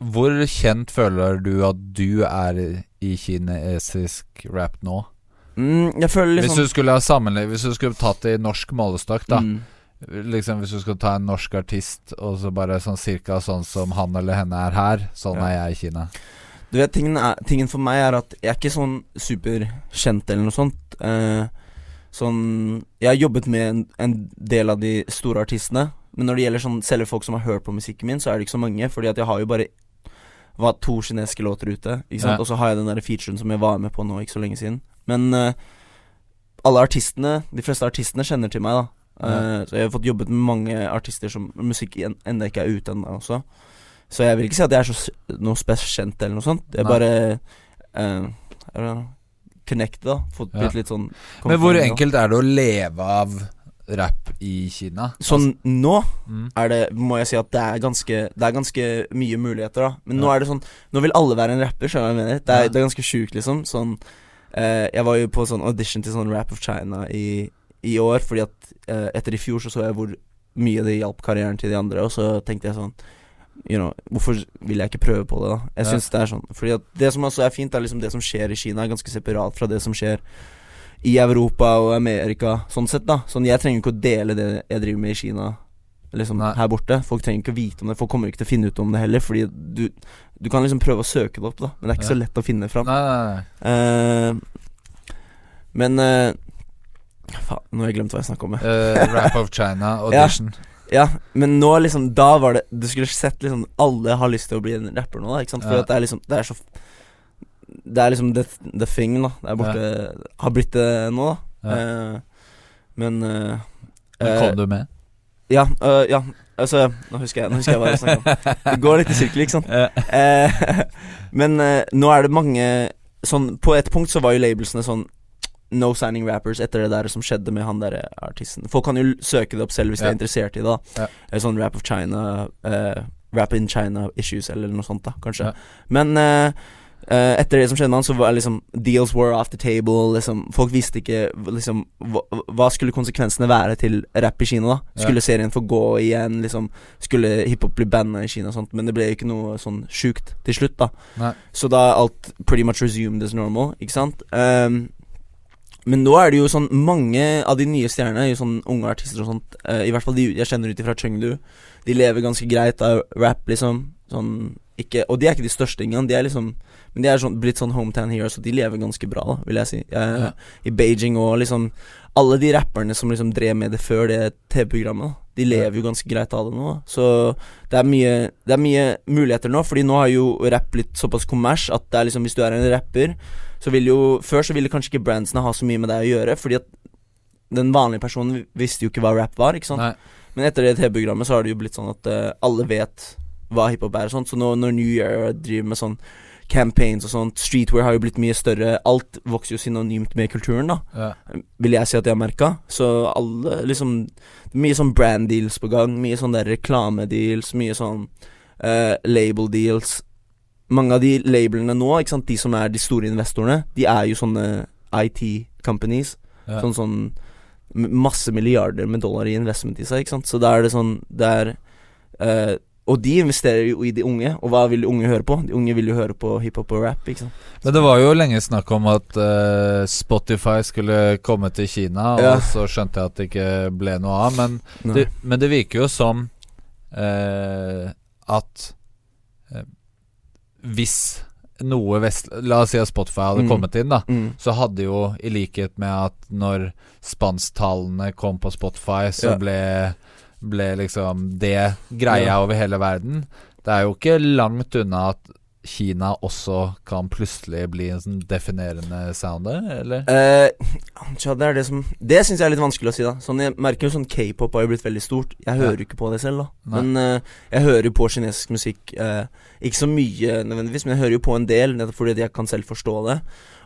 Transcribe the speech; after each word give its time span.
hvor 0.00 0.32
kjent 0.48 0.90
føler 0.90 1.42
du 1.44 1.58
at 1.66 1.80
du 1.96 2.22
er 2.24 2.60
i 3.04 3.16
kinesisk 3.20 4.46
rap 4.48 4.78
nå? 4.86 5.02
mm, 5.56 6.00
Jeg 6.00 6.10
føler 6.10 6.40
Hvis 6.40 6.48
liksom 6.48 6.64
du 6.64 6.68
skulle 6.72 6.94
ha 6.94 7.02
sammenlignet 7.04 7.52
Hvis 7.52 7.66
du 7.68 7.74
skulle 7.76 7.98
tatt 7.98 8.22
det 8.24 8.38
i 8.38 8.42
norsk 8.42 8.72
målestokk, 8.72 9.26
da. 9.28 9.40
mm, 9.44 9.58
Liksom 10.08 10.60
Hvis 10.62 10.70
du 10.72 10.80
skulle 10.80 10.98
ta 10.98 11.14
en 11.18 11.26
norsk 11.28 11.54
artist, 11.54 12.14
og 12.18 12.38
så 12.40 12.50
bare 12.54 12.78
sånn 12.80 12.96
cirka 12.96 13.40
sånn 13.44 13.64
som 13.68 13.92
han 13.92 14.16
eller 14.16 14.34
henne 14.34 14.56
er 14.56 14.72
her, 14.72 15.10
sånn 15.14 15.36
Ja. 15.36 15.46
er 15.46 15.56
jeg 15.68 15.72
i 15.72 15.80
Kina. 15.86 16.08
Du 16.72 16.78
vet, 16.78 16.92
tingen, 16.92 17.16
er, 17.16 17.34
tingen 17.46 17.68
for 17.68 17.78
meg 17.78 17.98
er 17.98 18.14
at 18.14 18.34
jeg 18.40 18.48
er 18.50 18.54
ikke 18.54 18.70
sånn 18.70 19.04
superkjent 19.18 20.30
eller 20.30 20.42
noe 20.46 20.54
sånt. 20.54 20.78
Eh, 21.00 21.48
sånn 22.12 22.84
Jeg 23.00 23.08
har 23.08 23.14
jobbet 23.28 23.46
med 23.46 23.68
en, 23.68 23.86
en 23.98 24.30
del 24.36 24.70
av 24.70 24.80
de 24.80 25.04
store 25.08 25.40
artistene, 25.42 25.92
men 26.16 26.26
når 26.26 26.36
det 26.36 26.42
gjelder 26.44 26.60
sånn 26.64 26.82
selve 26.82 27.06
folk 27.06 27.24
som 27.24 27.34
har 27.34 27.44
hørt 27.44 27.64
på 27.64 27.72
musikken 27.74 28.06
min, 28.06 28.20
så 28.20 28.30
er 28.30 28.38
det 28.38 28.46
ikke 28.46 28.56
så 28.58 28.62
mange, 28.64 28.88
fordi 28.88 29.08
at 29.08 29.16
jeg 29.16 29.26
har 29.26 29.38
jo 29.40 29.46
bare 29.46 29.66
var 30.60 30.72
to 30.80 31.00
kinesiske 31.00 31.42
låter 31.42 31.70
ute, 31.72 32.02
ikke 32.10 32.20
sant? 32.22 32.36
Ja. 32.36 32.38
og 32.40 32.46
så 32.46 32.56
har 32.56 32.68
jeg 32.68 32.78
den 32.78 32.86
der 32.90 33.00
featuren 33.00 33.38
som 33.38 33.50
jeg 33.50 33.60
var 33.60 33.78
med 33.78 33.92
på 33.92 34.04
nå 34.04 34.20
ikke 34.20 34.32
så 34.36 34.40
lenge 34.42 34.56
siden. 34.60 34.80
Men 35.06 35.32
eh, 35.34 35.52
alle 36.64 36.82
artistene, 36.84 37.42
de 37.50 37.62
fleste 37.64 37.86
artistene 37.86 38.24
kjenner 38.26 38.50
til 38.52 38.60
meg, 38.60 38.72
da. 38.82 38.86
Eh, 39.22 39.64
Så 39.66 39.76
jeg 39.76 39.82
har 39.82 39.90
fått 39.90 40.04
jobbet 40.08 40.28
med 40.28 40.38
mange 40.38 40.76
artister 40.90 41.28
som 41.28 41.52
musikk 41.56 41.96
ennå 42.24 42.46
ikke 42.48 42.62
er 42.64 42.68
ute 42.78 42.92
ennå 42.92 43.18
også. 43.20 43.42
Så 44.10 44.24
jeg 44.24 44.36
vil 44.38 44.46
ikke 44.48 44.54
si 44.56 44.62
at 44.62 44.70
jeg 44.70 44.80
er 44.80 44.92
så 44.92 45.38
noe 45.38 45.54
spesielt 45.54 45.92
kjent 45.94 46.22
eller 46.22 46.34
noe 46.34 46.42
sånt. 46.42 46.62
Det 46.70 46.80
er 46.80 46.84
bare 46.88 47.40
uh, 47.94 48.26
I 48.74 49.04
Connected, 49.68 50.04
da. 50.08 50.16
Fått 50.34 50.50
Ja. 50.54 50.60
blitt 50.64 50.74
litt 50.74 50.88
sånn 50.88 51.10
Men 51.44 51.58
hvor 51.60 51.74
enkelt 51.78 52.14
er 52.14 52.28
det 52.28 52.36
å 52.38 52.42
leve 52.42 52.98
av 53.00 53.36
rap 53.90 54.30
i 54.40 54.68
Kina? 54.70 55.12
Sånn 55.20 55.56
nå 55.64 56.02
Mm. 56.28 56.48
er 56.56 56.68
det, 56.68 56.92
må 56.94 57.18
jeg 57.18 57.26
si 57.28 57.36
at 57.36 57.50
det 57.50 57.60
er 57.60 57.78
ganske 57.78 58.30
Det 58.36 58.42
er 58.42 58.52
ganske 58.52 59.06
mye 59.12 59.36
muligheter, 59.36 59.80
da. 59.82 59.96
Men 60.06 60.18
nå 60.18 60.34
er 60.34 60.40
det 60.40 60.48
sånn 60.48 60.62
Nå 60.92 61.00
vil 61.02 61.12
alle 61.14 61.36
være 61.36 61.50
en 61.52 61.60
rapper, 61.60 61.86
skjønner 61.88 62.08
du 62.08 62.14
hva 62.14 62.16
jeg 62.16 62.26
mener? 62.26 62.38
Det 62.40 62.48
er, 62.54 62.62
Ja. 62.62 62.68
det 62.68 62.76
er 62.76 62.86
ganske 62.88 63.02
sjukt, 63.02 63.34
liksom. 63.34 63.62
Sånn 63.64 63.98
eh, 64.54 64.88
Jeg 64.92 65.04
var 65.04 65.14
jo 65.16 65.28
på 65.28 65.46
sånn 65.46 65.62
audition 65.62 66.02
til 66.02 66.12
sånn 66.12 66.30
Rap 66.32 66.50
of 66.52 66.58
China 66.60 67.06
i, 67.08 67.50
i 67.82 67.98
år, 67.98 68.18
fordi 68.20 68.42
at 68.42 68.72
eh, 68.88 69.08
etter 69.14 69.34
i 69.34 69.38
fjor 69.40 69.60
så 69.64 69.70
så 69.72 69.84
jeg 69.86 69.94
hvor 69.96 70.12
mye 70.60 70.82
det 70.84 70.98
hjalp 70.98 71.22
karrieren 71.22 71.56
til 71.56 71.70
de 71.70 71.76
andre, 71.78 72.02
og 72.02 72.10
så 72.10 72.40
tenkte 72.44 72.68
jeg 72.68 72.74
sånn 72.76 72.92
You 73.68 73.76
know, 73.76 73.92
Hvorfor 74.10 74.38
vil 74.64 74.78
jeg 74.80 74.88
ikke 74.88 74.98
prøve 75.04 75.24
på 75.28 75.36
det, 75.42 75.50
da? 75.50 75.56
Jeg 75.76 75.84
Ja. 75.84 75.90
synes 75.90 76.06
det 76.10 76.20
er 76.20 76.26
sånn 76.30 76.44
Fordi 76.56 76.72
at 76.78 76.80
det 76.96 77.12
som 77.12 77.22
også 77.28 77.42
er 77.44 77.50
fint, 77.50 77.74
er 77.74 77.80
liksom 77.84 78.00
det 78.00 78.10
som 78.10 78.20
skjer 78.20 78.50
i 78.50 78.56
Kina, 78.56 78.82
er 78.84 78.88
ganske 78.88 79.10
separat 79.12 79.54
fra 79.58 79.66
det 79.68 79.82
som 79.82 79.92
skjer 79.92 80.18
i 81.04 81.16
Europa 81.18 81.64
og 81.80 81.94
Amerika, 81.94 82.64
sånn 82.68 82.88
sett, 82.88 83.04
da. 83.06 83.18
Sånn, 83.28 83.44
jeg 83.46 83.60
trenger 83.60 83.80
ikke 83.82 83.92
å 83.92 84.00
dele 84.00 84.34
det 84.34 84.62
jeg 84.68 84.80
driver 84.80 85.00
med 85.00 85.10
i 85.10 85.14
Kina, 85.14 85.56
liksom 86.12 86.36
Nei. 86.38 86.54
her 86.56 86.68
borte. 86.68 87.02
Folk 87.04 87.22
trenger 87.22 87.40
ikke 87.42 87.52
å 87.52 87.56
vite 87.60 87.82
om 87.82 87.88
det. 87.88 87.96
Folk 87.96 88.10
kommer 88.10 88.28
ikke 88.28 88.38
til 88.38 88.46
å 88.48 88.50
finne 88.50 88.66
ut 88.68 88.78
om 88.80 88.92
det 88.92 89.00
heller, 89.00 89.20
fordi 89.20 89.46
du, 89.48 89.88
du 90.40 90.50
kan 90.50 90.62
liksom 90.62 90.80
prøve 90.80 91.00
å 91.00 91.08
søke 91.08 91.40
det 91.40 91.44
opp, 91.48 91.56
da, 91.60 91.70
men 91.80 91.88
det 91.88 91.94
er 91.94 92.00
ikke 92.00 92.08
Ja. 92.08 92.14
så 92.14 92.18
lett 92.20 92.34
å 92.40 92.44
finne 92.44 92.68
fram. 92.68 92.86
Nei, 92.86 93.00
nei, 93.04 93.34
nei. 93.34 94.30
Uh, 94.30 94.40
men 95.72 95.98
eh, 95.98 96.32
Faen, 97.46 97.62
nå 97.72 97.84
har 97.84 97.90
jeg 97.92 97.96
glemt 98.00 98.12
hva 98.14 98.20
jeg 98.22 98.28
snakka 98.30 98.46
om. 98.48 98.56
jeg. 98.58 98.62
Eh, 98.66 99.14
Rap 99.14 99.36
of 99.40 99.50
China, 99.54 99.94
audition. 100.06 100.52
Ja, 100.90 101.04
men 101.38 101.58
nå 101.60 101.68
liksom 101.84 102.08
Da 102.18 102.32
var 102.42 102.56
det 102.56 102.62
Du 102.74 102.88
skulle 102.90 103.06
sett 103.06 103.44
liksom 103.44 103.60
Alle 103.78 104.16
har 104.18 104.28
lyst 104.32 104.48
til 104.50 104.58
å 104.58 104.62
bli 104.64 104.72
en 104.74 104.88
rapper 104.96 105.20
nå, 105.22 105.28
da. 105.36 105.42
Ikke 105.44 105.54
sant? 105.54 105.62
For 105.62 105.76
Ja. 105.78 105.84
at 105.84 105.86
det 105.86 105.94
er 105.96 106.02
liksom 106.02 106.20
Det 106.26 106.38
er 106.40 106.42
så 106.48 106.56
Det 107.86 108.02
er 108.02 108.10
liksom 108.10 108.32
the, 108.34 108.42
the 108.74 108.86
thing, 108.90 109.14
da. 109.22 109.30
Det 109.44 109.52
er 109.52 109.60
borte 109.60 109.84
Har 110.42 110.50
blitt 110.56 110.72
det 110.74 110.88
nå, 111.14 111.28
da. 111.30 111.36
Ja. 111.62 111.76
Eh, 111.76 112.48
men 112.96 113.22
uh, 113.22 113.60
Men 114.18 114.38
kom 114.42 114.56
du 114.58 114.66
med? 114.66 114.88
Ja, 115.48 115.68
ja. 116.10 116.20
Altså, 116.58 116.88
nå 117.12 117.18
husker 117.22 117.44
jeg 117.44 117.50
Nå 117.54 117.60
husker 117.62 117.72
jeg 117.76 117.80
hva 117.84 117.92
jeg 117.94 118.02
snakka 118.02 118.18
om. 118.34 118.58
Det 118.66 118.80
går 118.82 118.98
litt 119.04 119.14
i 119.14 119.18
sirkel, 119.20 119.44
ikke 119.46 119.60
sant. 119.60 119.70
Men 121.40 121.54
nå 121.94 122.10
er 122.12 122.26
det 122.26 122.34
mange 122.34 122.66
Sånn 123.26 123.52
På 123.62 123.74
et 123.78 123.88
punkt 123.94 124.10
så 124.10 124.20
var 124.24 124.34
jo 124.34 124.42
labelsene 124.42 124.82
sånn 124.84 125.06
No 125.70 125.92
signing 125.94 126.26
rappers 126.26 126.60
etter 126.60 126.82
det 126.82 126.90
der 126.90 127.08
som 127.08 127.22
skjedde 127.22 127.52
med 127.52 127.62
han 127.64 127.78
der 127.80 128.00
artisten. 128.22 128.66
Folk 128.68 128.84
kan 128.84 128.96
jo 128.96 129.14
søke 129.22 129.56
det 129.56 129.62
opp 129.62 129.72
selv 129.72 129.90
hvis 129.94 130.00
de 130.02 130.06
er 130.10 130.16
interessert 130.18 130.56
i 130.56 130.60
det. 130.60 130.64
da 130.64 131.04
Ja. 131.04 131.08
Eh, 131.32 131.38
Sånn 131.38 131.58
Rap 131.58 131.76
of 131.76 131.82
China 131.86 132.48
eh, 132.64 133.02
Rap 133.32 133.52
in 133.54 133.68
China 133.68 134.08
issues 134.16 134.50
eller 134.50 134.68
noe 134.68 134.82
sånt, 134.82 135.04
da 135.04 135.12
kanskje. 135.22 135.44
Ja. 135.44 135.52
Men 135.88 136.16
eh, 136.18 136.52
eh, 137.06 137.36
etter 137.38 137.60
det 137.60 137.68
som 137.70 137.76
skjedde 137.78 137.90
med 137.92 138.00
han, 138.00 138.06
så 138.08 138.16
var 138.18 138.32
liksom 138.34 138.56
deals 138.74 139.14
were 139.14 139.32
off 139.38 139.50
the 139.50 139.56
table. 139.56 140.12
Liksom, 140.16 140.48
folk 140.52 140.72
visste 140.74 140.98
ikke 140.98 141.30
liksom 141.54 141.84
hva, 142.10 142.24
hva 142.50 142.68
skulle 142.74 142.90
konsekvensene 142.92 143.46
være 143.48 143.76
til 143.78 144.00
rapp 144.14 144.42
i 144.42 144.50
Kina. 144.50 144.66
da 144.66 144.80
Ja. 144.96 145.06
Skulle 145.06 145.20
serien 145.22 145.50
få 145.54 145.62
gå 145.62 146.00
igjen? 146.02 146.42
Liksom 146.42 146.68
Skulle 146.98 147.46
hiphop 147.46 147.76
bli 147.78 147.84
banna 147.86 148.24
i 148.24 148.28
Kina 148.28 148.48
og 148.48 148.54
sånt? 148.58 148.72
Men 148.74 148.86
det 148.86 148.94
ble 148.98 149.12
ikke 149.14 149.26
noe 149.30 149.56
sånn 149.58 149.84
sjukt 149.88 150.34
til 150.44 150.54
slutt, 150.54 150.76
da. 150.76 150.88
Nei. 151.16 151.34
Så 151.52 151.70
da 151.70 151.92
alt 151.94 152.32
pretty 152.46 152.64
much 152.64 152.82
resumed 152.82 153.22
as 153.22 153.32
normal, 153.34 153.76
ikke 153.80 153.92
sant? 153.94 154.22
Ehm, 154.32 154.88
men 155.88 156.02
nå 156.04 156.12
er 156.20 156.32
det 156.32 156.40
jo 156.40 156.48
sånn 156.50 156.68
Mange 156.74 157.42
av 157.48 157.56
de 157.56 157.64
nye 157.68 157.88
stjernene 157.88 158.26
er 158.26 158.32
jo 158.34 158.40
sånn 158.42 158.58
unge 158.68 158.90
artister 158.90 159.22
og 159.22 159.30
sånt. 159.30 159.56
uh, 159.64 159.82
I 159.86 159.92
hvert 159.94 160.04
fall 160.04 160.16
de 160.18 160.26
jeg 160.36 160.48
kjenner 160.50 160.72
ut 160.72 160.80
ifra 160.82 160.96
Chengdu. 160.98 161.38
De 161.86 161.96
lever 161.96 162.24
ganske 162.24 162.48
greit 162.50 162.82
av 162.84 163.02
rap, 163.16 163.46
liksom. 163.48 163.86
Sånn 164.12 164.58
ikke 164.80 165.04
Og 165.08 165.20
de 165.20 165.28
er 165.28 165.36
ikke 165.36 165.46
de 165.46 165.52
største 165.52 165.84
engang. 165.84 166.08
De 166.08 166.16
er 166.16 166.26
liksom 166.26 166.54
Men 166.94 167.04
de 167.04 167.08
er 167.08 167.20
sånn, 167.22 167.38
blitt 167.40 167.60
sånn 167.60 167.70
hometown 167.70 168.10
heroes, 168.10 168.36
og 168.36 168.42
de 168.44 168.52
lever 168.52 168.80
ganske 168.82 169.06
bra, 169.06 169.22
da, 169.22 169.36
vil 169.46 169.60
jeg 169.62 169.70
si. 169.70 169.80
Jeg, 169.88 170.20
Ja. 170.24 170.32
I 170.66 170.70
Beijing 170.70 171.16
og 171.16 171.38
liksom 171.38 171.70
Alle 172.16 172.38
de 172.42 172.52
rapperne 172.52 172.94
som 172.94 173.10
liksom 173.10 173.32
drev 173.32 173.56
med 173.56 173.70
det 173.70 173.80
før 173.80 174.08
det 174.08 174.34
TV-programmet, 174.50 175.14
da, 175.14 175.14
de 175.40 175.46
lever 175.48 175.78
jo 175.78 175.84
ganske 175.86 176.08
greit 176.08 176.34
av 176.36 176.48
det 176.48 176.56
nå. 176.56 176.74
Så 176.88 177.04
det 177.72 177.80
er 177.80 177.88
mye 177.88 178.14
Det 178.46 178.56
er 178.56 178.60
mye 178.60 178.84
muligheter 179.08 179.52
nå, 179.52 179.62
Fordi 179.66 179.84
nå 179.86 179.96
har 180.00 180.10
jo 180.12 180.26
rapp 180.52 180.68
blitt 180.74 180.92
såpass 180.98 181.26
kommers 181.28 181.68
at 181.72 181.86
det 181.88 182.00
er 182.00 182.10
liksom 182.10 182.26
hvis 182.26 182.36
du 182.36 182.44
er 182.44 182.56
en 182.56 182.68
rapper, 182.72 183.16
så 183.60 183.72
vil 183.72 183.90
jo 183.90 183.98
Før 184.26 184.46
så 184.46 184.56
ville 184.56 184.72
kanskje 184.72 184.94
ikke 184.94 185.06
brandsene 185.08 185.44
ha 185.44 185.54
så 185.56 185.68
mye 185.68 185.80
med 185.82 185.92
deg 185.92 186.04
å 186.04 186.10
gjøre, 186.10 186.36
fordi 186.40 186.60
at 186.60 186.68
den 187.50 187.72
vanlige 187.74 188.04
personen 188.04 188.44
visste 188.54 188.84
jo 188.84 188.92
ikke 188.92 189.02
hva 189.02 189.14
rap 189.16 189.34
var, 189.38 189.56
ikke 189.58 189.72
sant. 189.72 189.82
Nei. 189.82 190.18
Men 190.36 190.46
etter 190.46 190.62
det 190.62 190.76
TV-programmet 190.78 191.26
så 191.26 191.34
har 191.34 191.42
det 191.42 191.50
jo 191.50 191.58
blitt 191.58 191.74
sånn 191.74 191.90
at 191.90 192.06
uh, 192.06 192.30
alle 192.46 192.66
vet 192.70 193.06
hva 193.50 193.66
hiphop 193.72 193.96
er 193.98 194.06
og 194.06 194.14
sånt. 194.14 194.30
Så 194.30 194.38
nå 194.38 194.52
når 194.58 194.76
New 194.76 194.86
Year 194.86 195.32
driver 195.34 195.72
med 195.72 195.80
sånn 195.80 195.96
campaigns 196.50 197.06
og 197.06 197.12
sånt, 197.12 197.38
streetwear 197.38 197.84
har 197.86 197.94
jo 197.96 198.02
blitt 198.02 198.18
mye 198.20 198.34
større. 198.34 198.78
Alt 198.88 199.20
vokser 199.24 199.54
jo 199.56 199.60
synonymt 199.62 200.16
med 200.18 200.30
kulturen, 200.32 200.66
da 200.72 200.80
Ja. 200.96 201.12
vil 201.58 201.72
jeg 201.72 201.86
si 201.88 201.96
at 201.96 202.04
jeg 202.04 202.12
har 202.16 202.18
merka. 202.28 202.58
Så 202.68 203.12
alle 203.14 203.62
liksom 203.66 204.08
Mye 204.52 204.74
sånn 204.74 204.92
brand 204.94 205.28
deals 205.30 205.58
på 205.62 205.68
gang. 205.70 206.00
Mye 206.02 206.16
sånn 206.18 206.32
der 206.34 206.44
reklamedeals. 206.44 207.52
Mye 207.54 207.70
sånn 207.78 208.08
uh, 208.64 208.96
label 209.04 209.46
deals. 209.48 210.02
Mange 210.68 210.92
av 210.94 211.00
de 211.00 211.20
labelene 211.22 211.74
nå, 211.78 212.00
ikke 212.00 212.08
sant, 212.16 212.26
de 212.26 212.36
som 212.36 212.54
er 212.54 212.68
de 212.68 212.78
store 212.78 213.06
investorene, 213.06 213.64
de 213.76 213.84
er 213.86 214.08
jo 214.10 214.14
sånne 214.18 214.66
IT 214.92 215.46
companies. 215.62 216.16
Ja. 216.48 216.60
Sånn 216.64 216.74
sånn 216.74 216.96
masse 217.74 218.32
milliarder 218.34 218.86
med 218.90 219.00
dollar 219.04 219.28
i 219.30 219.36
investment 219.38 219.78
i 219.78 219.84
seg, 219.86 220.02
ikke 220.02 220.16
sant. 220.16 220.26
Så 220.26 220.40
da 220.42 220.56
er 220.56 220.62
det 220.66 220.72
sånn 220.72 220.96
Det 221.08 221.26
er 221.26 221.52
eh, 222.18 222.56
Og 222.88 222.96
de 223.02 223.18
investerer 223.20 223.68
jo 223.70 223.84
i 223.84 223.90
de 223.94 224.02
unge, 224.02 224.32
og 224.42 224.50
hva 224.50 224.64
vil 224.70 224.80
de 224.82 224.88
unge 224.88 225.06
høre 225.06 225.22
på? 225.22 225.36
De 225.46 225.52
unge 225.54 225.74
vil 225.76 225.86
jo 225.92 225.94
høre 225.94 226.14
på 226.14 226.40
hiphop 226.42 226.72
og 226.72 226.82
rap, 226.82 227.06
ikke 227.06 227.20
sant. 227.26 227.32
Men 227.62 227.74
det 227.76 227.82
var 227.84 227.98
jo 228.00 228.14
lenge 228.16 228.40
snakk 228.40 228.70
om 228.72 228.86
at 228.90 229.16
uh, 229.20 229.84
Spotify 229.86 230.58
skulle 230.66 231.18
komme 231.22 231.50
til 231.54 231.68
Kina, 231.68 232.14
og 232.16 232.20
Ja. 232.24 232.34
så 232.40 232.64
skjønte 232.66 232.98
jeg 232.98 233.04
at 233.12 233.14
det 233.20 233.28
ikke 233.30 233.70
ble 233.78 233.98
noe 234.00 234.16
av. 234.26 234.36
Men 234.40 234.60
det, 234.96 235.06
men 235.22 235.38
det 235.38 235.50
virker 235.52 235.84
jo 235.84 235.88
som 235.92 236.24
uh, 236.96 237.90
at 238.26 238.72
uh, 239.54 239.62
hvis 240.64 240.96
noe 241.62 242.00
vest... 242.00 242.30
La 242.42 242.62
oss 242.64 242.70
si 242.72 242.78
at 242.80 242.88
Spotify 242.88 243.28
hadde 243.30 243.42
Mm. 243.44 243.48
kommet 243.52 243.74
inn, 243.76 243.90
da. 243.92 244.00
Mm. 244.08 244.30
Så 244.40 244.54
hadde 244.56 244.82
jo, 244.88 245.14
i 245.20 245.28
likhet 245.28 245.76
med 245.78 245.92
at 245.92 246.14
når 246.32 246.70
spansktallene 247.04 248.12
kom 248.16 248.38
på 248.40 248.50
Spotify, 248.54 249.10
så 249.12 249.32
Ja. 249.34 249.36
ble, 249.36 249.94
ble 250.40 250.72
liksom 250.80 251.26
det 251.40 251.74
greia 251.90 252.40
over 252.42 252.56
hele 252.58 252.80
verden. 252.80 253.24
Det 253.60 253.74
er 253.74 253.84
jo 253.84 253.94
ikke 253.96 254.18
langt 254.18 254.74
unna 254.80 255.10
at 255.12 255.36
Kina 255.60 256.14
også 256.24 256.70
kan 256.88 257.10
plutselig 257.12 257.66
bli 257.68 257.90
en 257.92 258.00
sånn 258.00 258.20
definerende 258.24 259.10
sounder, 259.16 259.60
eller? 259.74 260.06
Eh, 260.08 260.70
tja, 261.20 261.34
det 261.36 261.50
er 261.50 261.58
det 261.58 261.64
som 261.68 261.82
Det 262.00 262.22
syns 262.24 262.40
jeg 262.40 262.46
er 262.46 262.54
litt 262.54 262.62
vanskelig 262.62 262.88
å 262.88 262.94
si, 262.96 263.04
da. 263.04 263.12
Sånn, 263.20 263.42
Jeg 263.44 263.58
merker 263.60 263.86
jo 263.86 263.92
sånn 263.98 264.08
K-pop 264.08 264.56
har 264.56 264.64
jo 264.64 264.70
blitt 264.72 264.86
veldig 264.86 265.02
stort. 265.04 265.34
Jeg 265.44 265.60
hører 265.60 265.82
jo 265.82 265.84
ikke 265.84 266.00
på 266.00 266.08
det 266.14 266.22
selv, 266.24 266.40
da. 266.40 266.46
Nei. 266.64 266.80
Men 266.80 267.02
eh, 267.02 267.34
jeg 267.52 267.66
hører 267.68 267.90
jo 267.90 267.96
på 268.00 268.08
kinesisk 268.08 268.54
musikk. 268.56 268.94
eh, 268.96 269.26
ikke 269.60 269.82
så 269.82 269.90
mye 269.90 270.38
nødvendigvis, 270.48 270.86
men 270.86 270.96
jeg 270.96 271.02
hører 271.02 271.16
jo 271.18 271.24
på 271.28 271.36
en 271.36 271.48
del, 271.50 271.76
nettopp 271.76 272.00
fordi 272.00 272.16
jeg 272.24 272.32
kan 272.32 272.48
selv 272.48 272.64
forstå 272.64 272.96
det. 273.10 273.18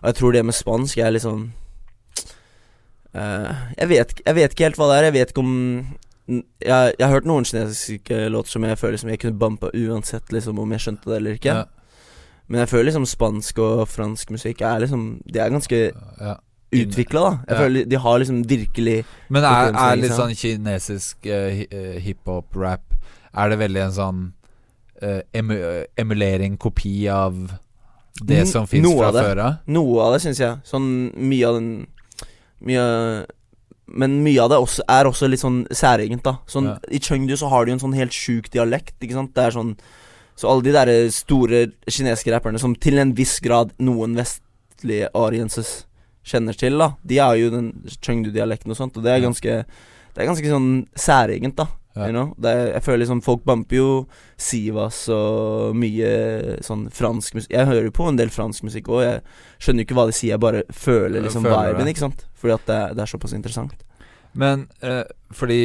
Og 0.02 0.08
jeg 0.10 0.18
tror 0.18 0.34
det 0.34 0.44
med 0.50 0.58
spansk 0.58 0.98
er 0.98 1.14
liksom 1.14 1.52
jeg, 3.14 3.86
vet, 3.86 4.10
jeg 4.26 4.34
vet 4.34 4.50
ikke 4.50 4.64
helt 4.66 4.78
hva 4.80 4.88
det 4.90 4.94
er. 4.98 5.04
Jeg 5.06 5.14
vet 5.14 5.30
ikke 5.30 5.44
om 5.44 5.52
jeg, 6.28 6.94
jeg 6.98 7.04
har 7.06 7.12
hørt 7.12 7.26
noen 7.28 7.44
kinesiske 7.44 8.28
låter 8.32 8.50
som 8.50 8.64
jeg 8.64 8.78
føler 8.80 8.96
som 9.00 9.10
jeg 9.12 9.20
kunne 9.20 9.38
bumpa 9.38 9.68
uansett 9.76 10.32
liksom 10.32 10.58
om 10.58 10.70
jeg 10.72 10.80
skjønte 10.80 11.10
det 11.10 11.16
eller 11.20 11.36
ikke. 11.38 11.54
Ja, 11.54 11.64
Men 12.48 12.60
jeg 12.60 12.68
føler 12.68 12.84
liksom 12.90 13.06
spansk 13.08 13.58
og 13.58 13.88
fransk 13.88 14.30
musikk 14.30 14.60
er 14.64 14.78
liksom 14.84 15.20
De 15.32 15.38
er 15.40 15.50
ganske 15.52 15.78
ja. 16.20 16.34
utvikla, 16.72 17.20
da. 17.20 17.30
Jeg 17.48 17.56
Ja. 17.56 17.58
føler 17.62 17.84
de 17.90 17.96
har 17.98 18.18
liksom 18.18 18.42
virkelig 18.48 19.04
Men 19.30 19.44
er, 19.44 19.72
er 19.74 19.96
litt 19.96 20.12
sånn 20.16 20.34
kinesisk 20.34 21.26
uh, 21.26 21.50
hi- 21.50 21.68
eh, 21.70 22.00
hiphop-rap 22.00 22.82
Er 23.34 23.48
det 23.48 23.58
veldig 23.58 23.82
en 23.84 23.92
sånn 23.92 24.24
uh, 25.02 25.20
emu 25.34 25.56
emulering, 25.98 26.56
kopi 26.58 27.06
av 27.08 27.34
det 28.22 28.44
som 28.48 28.66
fins 28.66 28.86
fra 28.86 29.08
av 29.08 29.14
før 29.14 29.38
av? 29.42 29.54
Noe 29.66 30.00
av 30.04 30.12
det, 30.14 30.20
syns 30.22 30.38
jeg. 30.38 30.60
Sånn 30.64 31.10
mye 31.18 31.48
av 31.48 31.54
den 31.58 31.86
Mye 32.64 33.26
Men 33.94 34.16
mye 34.24 34.42
av 34.42 34.50
det 34.50 34.58
også, 34.58 34.82
er 34.90 35.06
også 35.06 35.28
litt 35.30 35.42
sånn 35.42 35.60
særegent, 35.70 36.24
da. 36.26 36.38
Sånn, 36.50 36.66
Ja. 36.72 36.78
I 36.90 36.98
Chengdu 36.98 37.36
så 37.38 37.48
har 37.48 37.64
de 37.64 37.70
jo 37.70 37.76
en 37.78 37.84
sånn 37.84 37.94
helt 37.94 38.12
sjuk 38.12 38.50
dialekt, 38.50 38.96
ikke 39.00 39.14
sant. 39.14 39.34
Det 39.34 39.44
er 39.46 39.50
sånn 39.54 39.76
Så 40.36 40.48
alle 40.50 40.62
de 40.66 40.72
der 40.74 40.88
store 41.14 41.68
kinesiske 41.86 42.32
rapperne 42.34 42.58
som 42.58 42.74
til 42.74 42.98
en 42.98 43.12
viss 43.14 43.38
grad 43.38 43.70
noen 43.78 44.16
vestlige 44.18 45.06
audiences 45.14 45.84
kjenner 46.26 46.56
til, 46.58 46.76
da, 46.76 46.96
de 47.06 47.18
har 47.18 47.36
jo 47.36 47.50
den 47.50 47.68
Chengdu-dialekten 48.02 48.70
og 48.72 48.76
sånt, 48.76 48.96
og 48.96 49.04
det 49.04 49.12
er 49.12 49.20
ganske 49.22 49.64
Det 50.14 50.18
er 50.22 50.26
ganske 50.26 50.50
sånn 50.50 50.88
særegent, 50.96 51.54
da. 51.54 51.68
Ja. 51.94 52.08
You 52.08 52.12
know? 52.12 52.34
er, 52.42 52.72
jeg 52.74 52.82
føler 52.82 52.98
liksom 53.04 53.20
folk 53.22 53.44
bumper 53.46 53.76
jo 53.78 53.88
Sivas 54.40 55.04
og 55.14 55.76
mye 55.78 56.08
sånn 56.66 56.88
fransk 56.90 57.36
musikk 57.38 57.52
Jeg 57.54 57.68
hører 57.70 57.84
jo 57.86 57.92
på 57.94 58.08
en 58.10 58.16
del 58.18 58.32
fransk 58.34 58.64
musikk 58.66 58.88
òg. 58.90 59.02
Jeg 59.04 59.20
skjønner 59.62 59.84
jo 59.84 59.86
ikke 59.88 59.98
hva 60.00 60.06
de 60.10 60.16
sier, 60.18 60.32
jeg 60.34 60.42
bare 60.42 60.62
føler 60.74 61.22
liksom 61.22 61.46
føler 61.46 61.70
viben, 61.72 61.84
det. 61.86 61.94
ikke 61.94 62.04
sant? 62.08 62.24
Fordi 62.34 62.54
at 62.56 62.66
det 62.66 62.80
det 62.98 63.04
er 63.06 63.12
såpass 63.14 63.32
interessant. 63.36 63.76
Men 64.34 64.66
eh, 64.82 65.04
fordi 65.32 65.60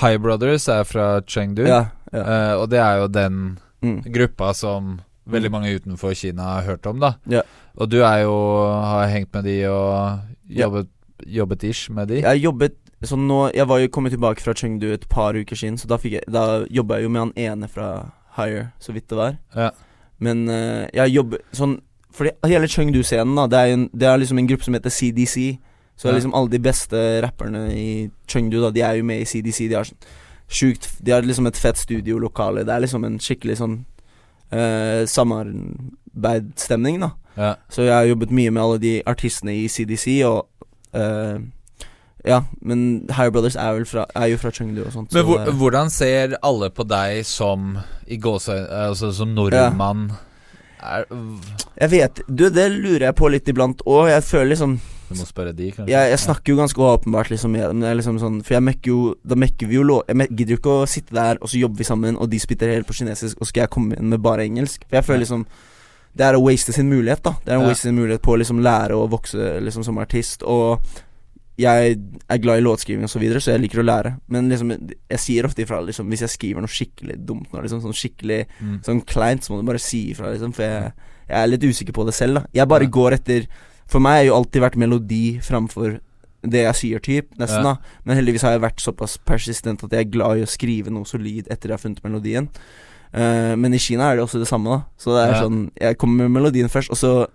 High 0.00 0.16
Brothers 0.18 0.64
er 0.72 0.84
fra 0.88 1.20
Chengdu, 1.28 1.66
Ja, 1.68 1.82
ja. 2.12 2.22
eh, 2.24 2.54
og 2.56 2.70
det 2.72 2.80
er 2.80 3.02
jo 3.04 3.08
den 3.08 3.58
Mm. 3.84 4.00
gruppa 4.08 4.54
som 4.56 5.00
veldig 5.28 5.50
mange 5.52 5.68
utenfor 5.76 6.14
Kina 6.16 6.42
har 6.56 6.62
hørt 6.64 6.86
om, 6.88 6.98
da. 6.98 7.10
Ja. 7.28 7.42
Og 7.76 7.90
du 7.92 7.98
er 8.02 8.22
jo 8.24 8.32
har 8.72 9.06
hengt 9.12 9.28
med 9.36 9.44
de 9.44 9.58
og 9.68 10.18
jobbet, 10.48 10.88
jobbet 11.26 11.62
ish 11.68 11.90
med 11.92 12.08
de. 12.08 12.22
Jeg 12.22 12.26
har 12.26 12.40
jobbet 12.40 12.74
sånn 13.04 13.26
nå 13.28 13.50
Jeg 13.52 13.66
var 13.68 13.78
jo 13.78 13.88
kommet 13.92 14.12
tilbake 14.14 14.40
fra 14.40 14.54
Chengdu 14.56 14.92
et 14.92 15.08
par 15.08 15.36
uker 15.36 15.56
siden, 15.56 15.76
så 15.78 15.86
da, 15.86 15.98
jeg, 16.02 16.22
da 16.32 16.64
jobba 16.70 16.96
jeg 16.96 17.04
jo 17.04 17.10
med 17.12 17.20
han 17.20 17.32
ene 17.36 17.68
fra 17.68 18.12
Higher, 18.36 18.70
så 18.80 18.92
vidt 18.92 19.08
det 19.08 19.16
var. 19.16 19.36
Ja. 19.54 19.70
Men 20.18 20.48
uh, 20.48 20.86
jeg 20.94 21.12
jobber 21.12 21.38
sånn 21.52 21.80
Fordi 22.16 22.30
hele 22.48 22.68
Chengdu-scenen, 22.68 23.36
da, 23.36 23.46
det 23.46 23.58
er, 23.58 23.72
en, 23.74 23.90
det 23.92 24.06
er 24.08 24.16
liksom 24.18 24.38
en 24.38 24.46
gruppe 24.48 24.64
som 24.64 24.74
heter 24.74 24.90
CDC. 24.90 25.58
Så 25.96 26.08
Ja. 26.08 26.14
liksom 26.14 26.32
alle 26.34 26.48
de 26.48 26.58
beste 26.58 26.96
rapperne 27.22 27.66
i 27.72 28.10
Chengdu, 28.28 28.60
da, 28.62 28.70
de 28.70 28.80
er 28.80 28.94
jo 28.96 29.04
med 29.04 29.20
i 29.20 29.24
CDC. 29.28 29.68
De 29.68 29.76
har 29.76 29.84
sånn 29.84 30.08
sjukt 30.48 30.88
De 31.04 31.12
har 31.12 31.22
liksom 31.22 31.46
et 31.46 31.56
fett 31.60 31.76
studiolokale. 31.76 32.64
Det 32.64 32.72
er 32.72 32.80
liksom 32.80 33.04
en 33.04 33.18
skikkelig 33.20 33.58
sånn 33.60 33.76
uh, 34.52 35.04
samarbeidsstemning, 35.04 37.00
da. 37.00 37.10
Ja. 37.36 37.54
Så 37.68 37.82
jeg 37.84 37.92
har 37.92 38.08
jobbet 38.08 38.32
mye 38.32 38.50
med 38.50 38.62
alle 38.62 38.78
de 38.80 38.94
artistene 39.06 39.52
i 39.52 39.66
CDC, 39.68 40.22
og 40.24 40.46
eh, 40.96 41.36
Ja, 42.26 42.40
men 42.60 43.06
Higher 43.10 43.30
Brothers 43.30 43.54
er, 43.56 43.84
fra, 43.86 44.06
er 44.18 44.32
jo 44.32 44.38
fra 44.42 44.50
Chengdu 44.50 44.82
og 44.84 44.92
sånt. 44.92 45.12
Men 45.14 45.22
så 45.22 45.26
hvor, 45.28 45.50
hvordan 45.60 45.90
ser 45.94 46.34
alle 46.42 46.70
på 46.74 46.82
deg 46.90 47.20
som 47.28 47.76
i 48.06 48.18
gåse, 48.18 48.56
Altså 48.90 49.12
som 49.14 49.34
nordmann? 49.36 50.08
Er, 50.82 51.06
Jeg 51.80 51.90
vet 51.90 52.20
Du, 52.28 52.48
det 52.52 52.66
lurer 52.72 53.06
jeg 53.08 53.14
på 53.18 53.30
litt 53.32 53.48
iblant 53.48 53.80
òg. 53.86 54.10
Jeg 54.10 54.22
føler 54.26 54.52
liksom 54.56 54.76
du 55.06 55.14
må 55.14 55.22
spørre 55.22 55.52
de, 55.54 55.68
kanskje. 55.70 55.92
jeg, 55.92 56.10
jeg 56.10 56.18
snakker 56.18 56.50
jo 56.50 56.56
ganske 56.58 56.82
åpenbart 56.82 57.28
liksom 57.30 57.52
liksom 57.54 58.16
sånn 58.18 58.40
For 58.42 58.56
jeg 58.56 58.64
mekker 58.66 58.90
jo 58.90 59.14
Da 59.22 59.36
mekker 59.38 59.68
vi 59.70 59.78
jo 59.78 59.84
lov... 59.86 60.02
Jeg 60.10 60.32
gidder 60.34 60.56
jo 60.56 60.58
ikke 60.58 60.74
å 60.82 60.88
sitte 60.90 61.14
der, 61.14 61.38
og 61.40 61.46
så 61.52 61.60
jobber 61.60 61.78
vi 61.78 61.86
sammen, 61.86 62.18
og 62.18 62.26
de 62.32 62.40
spytter 62.42 62.72
helt 62.74 62.88
på 62.90 62.96
kinesisk, 62.98 63.38
og 63.38 63.46
så 63.46 63.52
skal 63.52 63.64
jeg 63.68 63.70
komme 63.76 63.94
inn 63.94 64.10
med 64.10 64.18
bare 64.24 64.42
engelsk. 64.48 64.82
For 64.88 64.98
jeg 64.98 65.06
føler 65.06 65.22
liksom 65.22 65.46
Det 66.16 66.26
er 66.26 66.34
å 66.34 66.42
waste 66.42 66.72
sin 66.74 66.88
mulighet, 66.90 67.22
da. 67.22 67.36
Det 67.44 67.52
er 67.54 67.60
å 67.60 67.62
Ja. 67.62 67.68
waste 67.70 67.86
sin 67.86 67.94
mulighet 68.00 68.22
på 68.24 68.34
å 68.34 68.38
liksom 68.40 68.58
lære 68.66 68.96
å 68.98 69.06
vokse 69.12 69.60
liksom 69.62 69.84
som 69.84 69.98
artist. 70.02 70.42
Og 70.42 70.80
jeg 71.58 71.96
er 72.28 72.38
glad 72.38 72.58
i 72.58 72.64
låtskriving 72.66 73.04
og 73.04 73.08
så 73.10 73.18
videre, 73.18 73.40
så 73.40 73.52
jeg 73.54 73.62
liker 73.62 73.80
å 73.80 73.86
lære. 73.86 74.10
Men 74.28 74.48
liksom 74.50 74.70
jeg 75.10 75.18
sier 75.18 75.44
ofte 75.48 75.62
ifra 75.64 75.78
liksom 75.86 76.08
hvis 76.12 76.20
jeg 76.26 76.28
skriver 76.34 76.60
noe 76.60 76.68
skikkelig 76.68 77.16
dumt, 77.26 77.48
noe 77.52 77.62
liksom 77.62 77.80
sånn 77.80 77.96
skikkelig 77.96 78.46
Mm. 78.60 78.82
sånn 78.84 79.00
kleint, 79.06 79.42
så 79.42 79.50
må 79.54 79.60
du 79.62 79.66
bare 79.66 79.78
si 79.80 80.10
ifra, 80.12 80.32
liksom. 80.34 80.52
For 80.54 80.62
jeg, 80.62 80.92
jeg 81.28 81.36
er 81.42 81.46
litt 81.46 81.62
usikker 81.64 81.92
på 81.96 82.04
det 82.06 82.14
selv, 82.14 82.34
da. 82.34 82.46
Jeg 82.52 82.68
bare 82.68 82.82
Ja. 82.84 82.88
går 82.90 83.12
etter 83.14 83.46
For 83.88 84.00
meg 84.00 84.12
har 84.18 84.24
jo 84.24 84.34
alltid 84.42 84.60
vært 84.62 84.76
melodi 84.76 85.38
framfor 85.40 86.00
det 86.42 86.64
jeg 86.64 86.74
sier, 86.74 86.98
typ, 86.98 87.28
nesten, 87.38 87.62
Ja. 87.62 87.74
da. 87.74 87.76
Men 88.04 88.16
heldigvis 88.18 88.42
har 88.42 88.50
jeg 88.58 88.60
vært 88.60 88.80
såpass 88.82 89.16
persistent 89.24 89.84
at 89.84 89.90
jeg 89.90 90.00
er 90.06 90.10
glad 90.10 90.38
i 90.38 90.42
å 90.42 90.46
skrive 90.48 90.90
noe 90.90 91.04
solid 91.04 91.46
etter 91.48 91.68
jeg 91.68 91.78
har 91.78 91.78
funnet 91.78 92.02
melodien. 92.02 92.48
Uh, 93.14 93.54
men 93.56 93.72
i 93.72 93.78
Kina 93.78 94.10
er 94.10 94.16
det 94.16 94.24
også 94.26 94.40
det 94.40 94.48
samme, 94.48 94.64
da. 94.66 94.84
Så 94.98 95.14
det 95.14 95.22
er 95.30 95.32
Ja. 95.34 95.42
sånn 95.42 95.70
Jeg 95.80 95.96
kommer 95.98 96.28
med 96.28 96.42
melodien 96.42 96.68
først, 96.68 96.90
og 96.90 96.96
så 96.98 97.26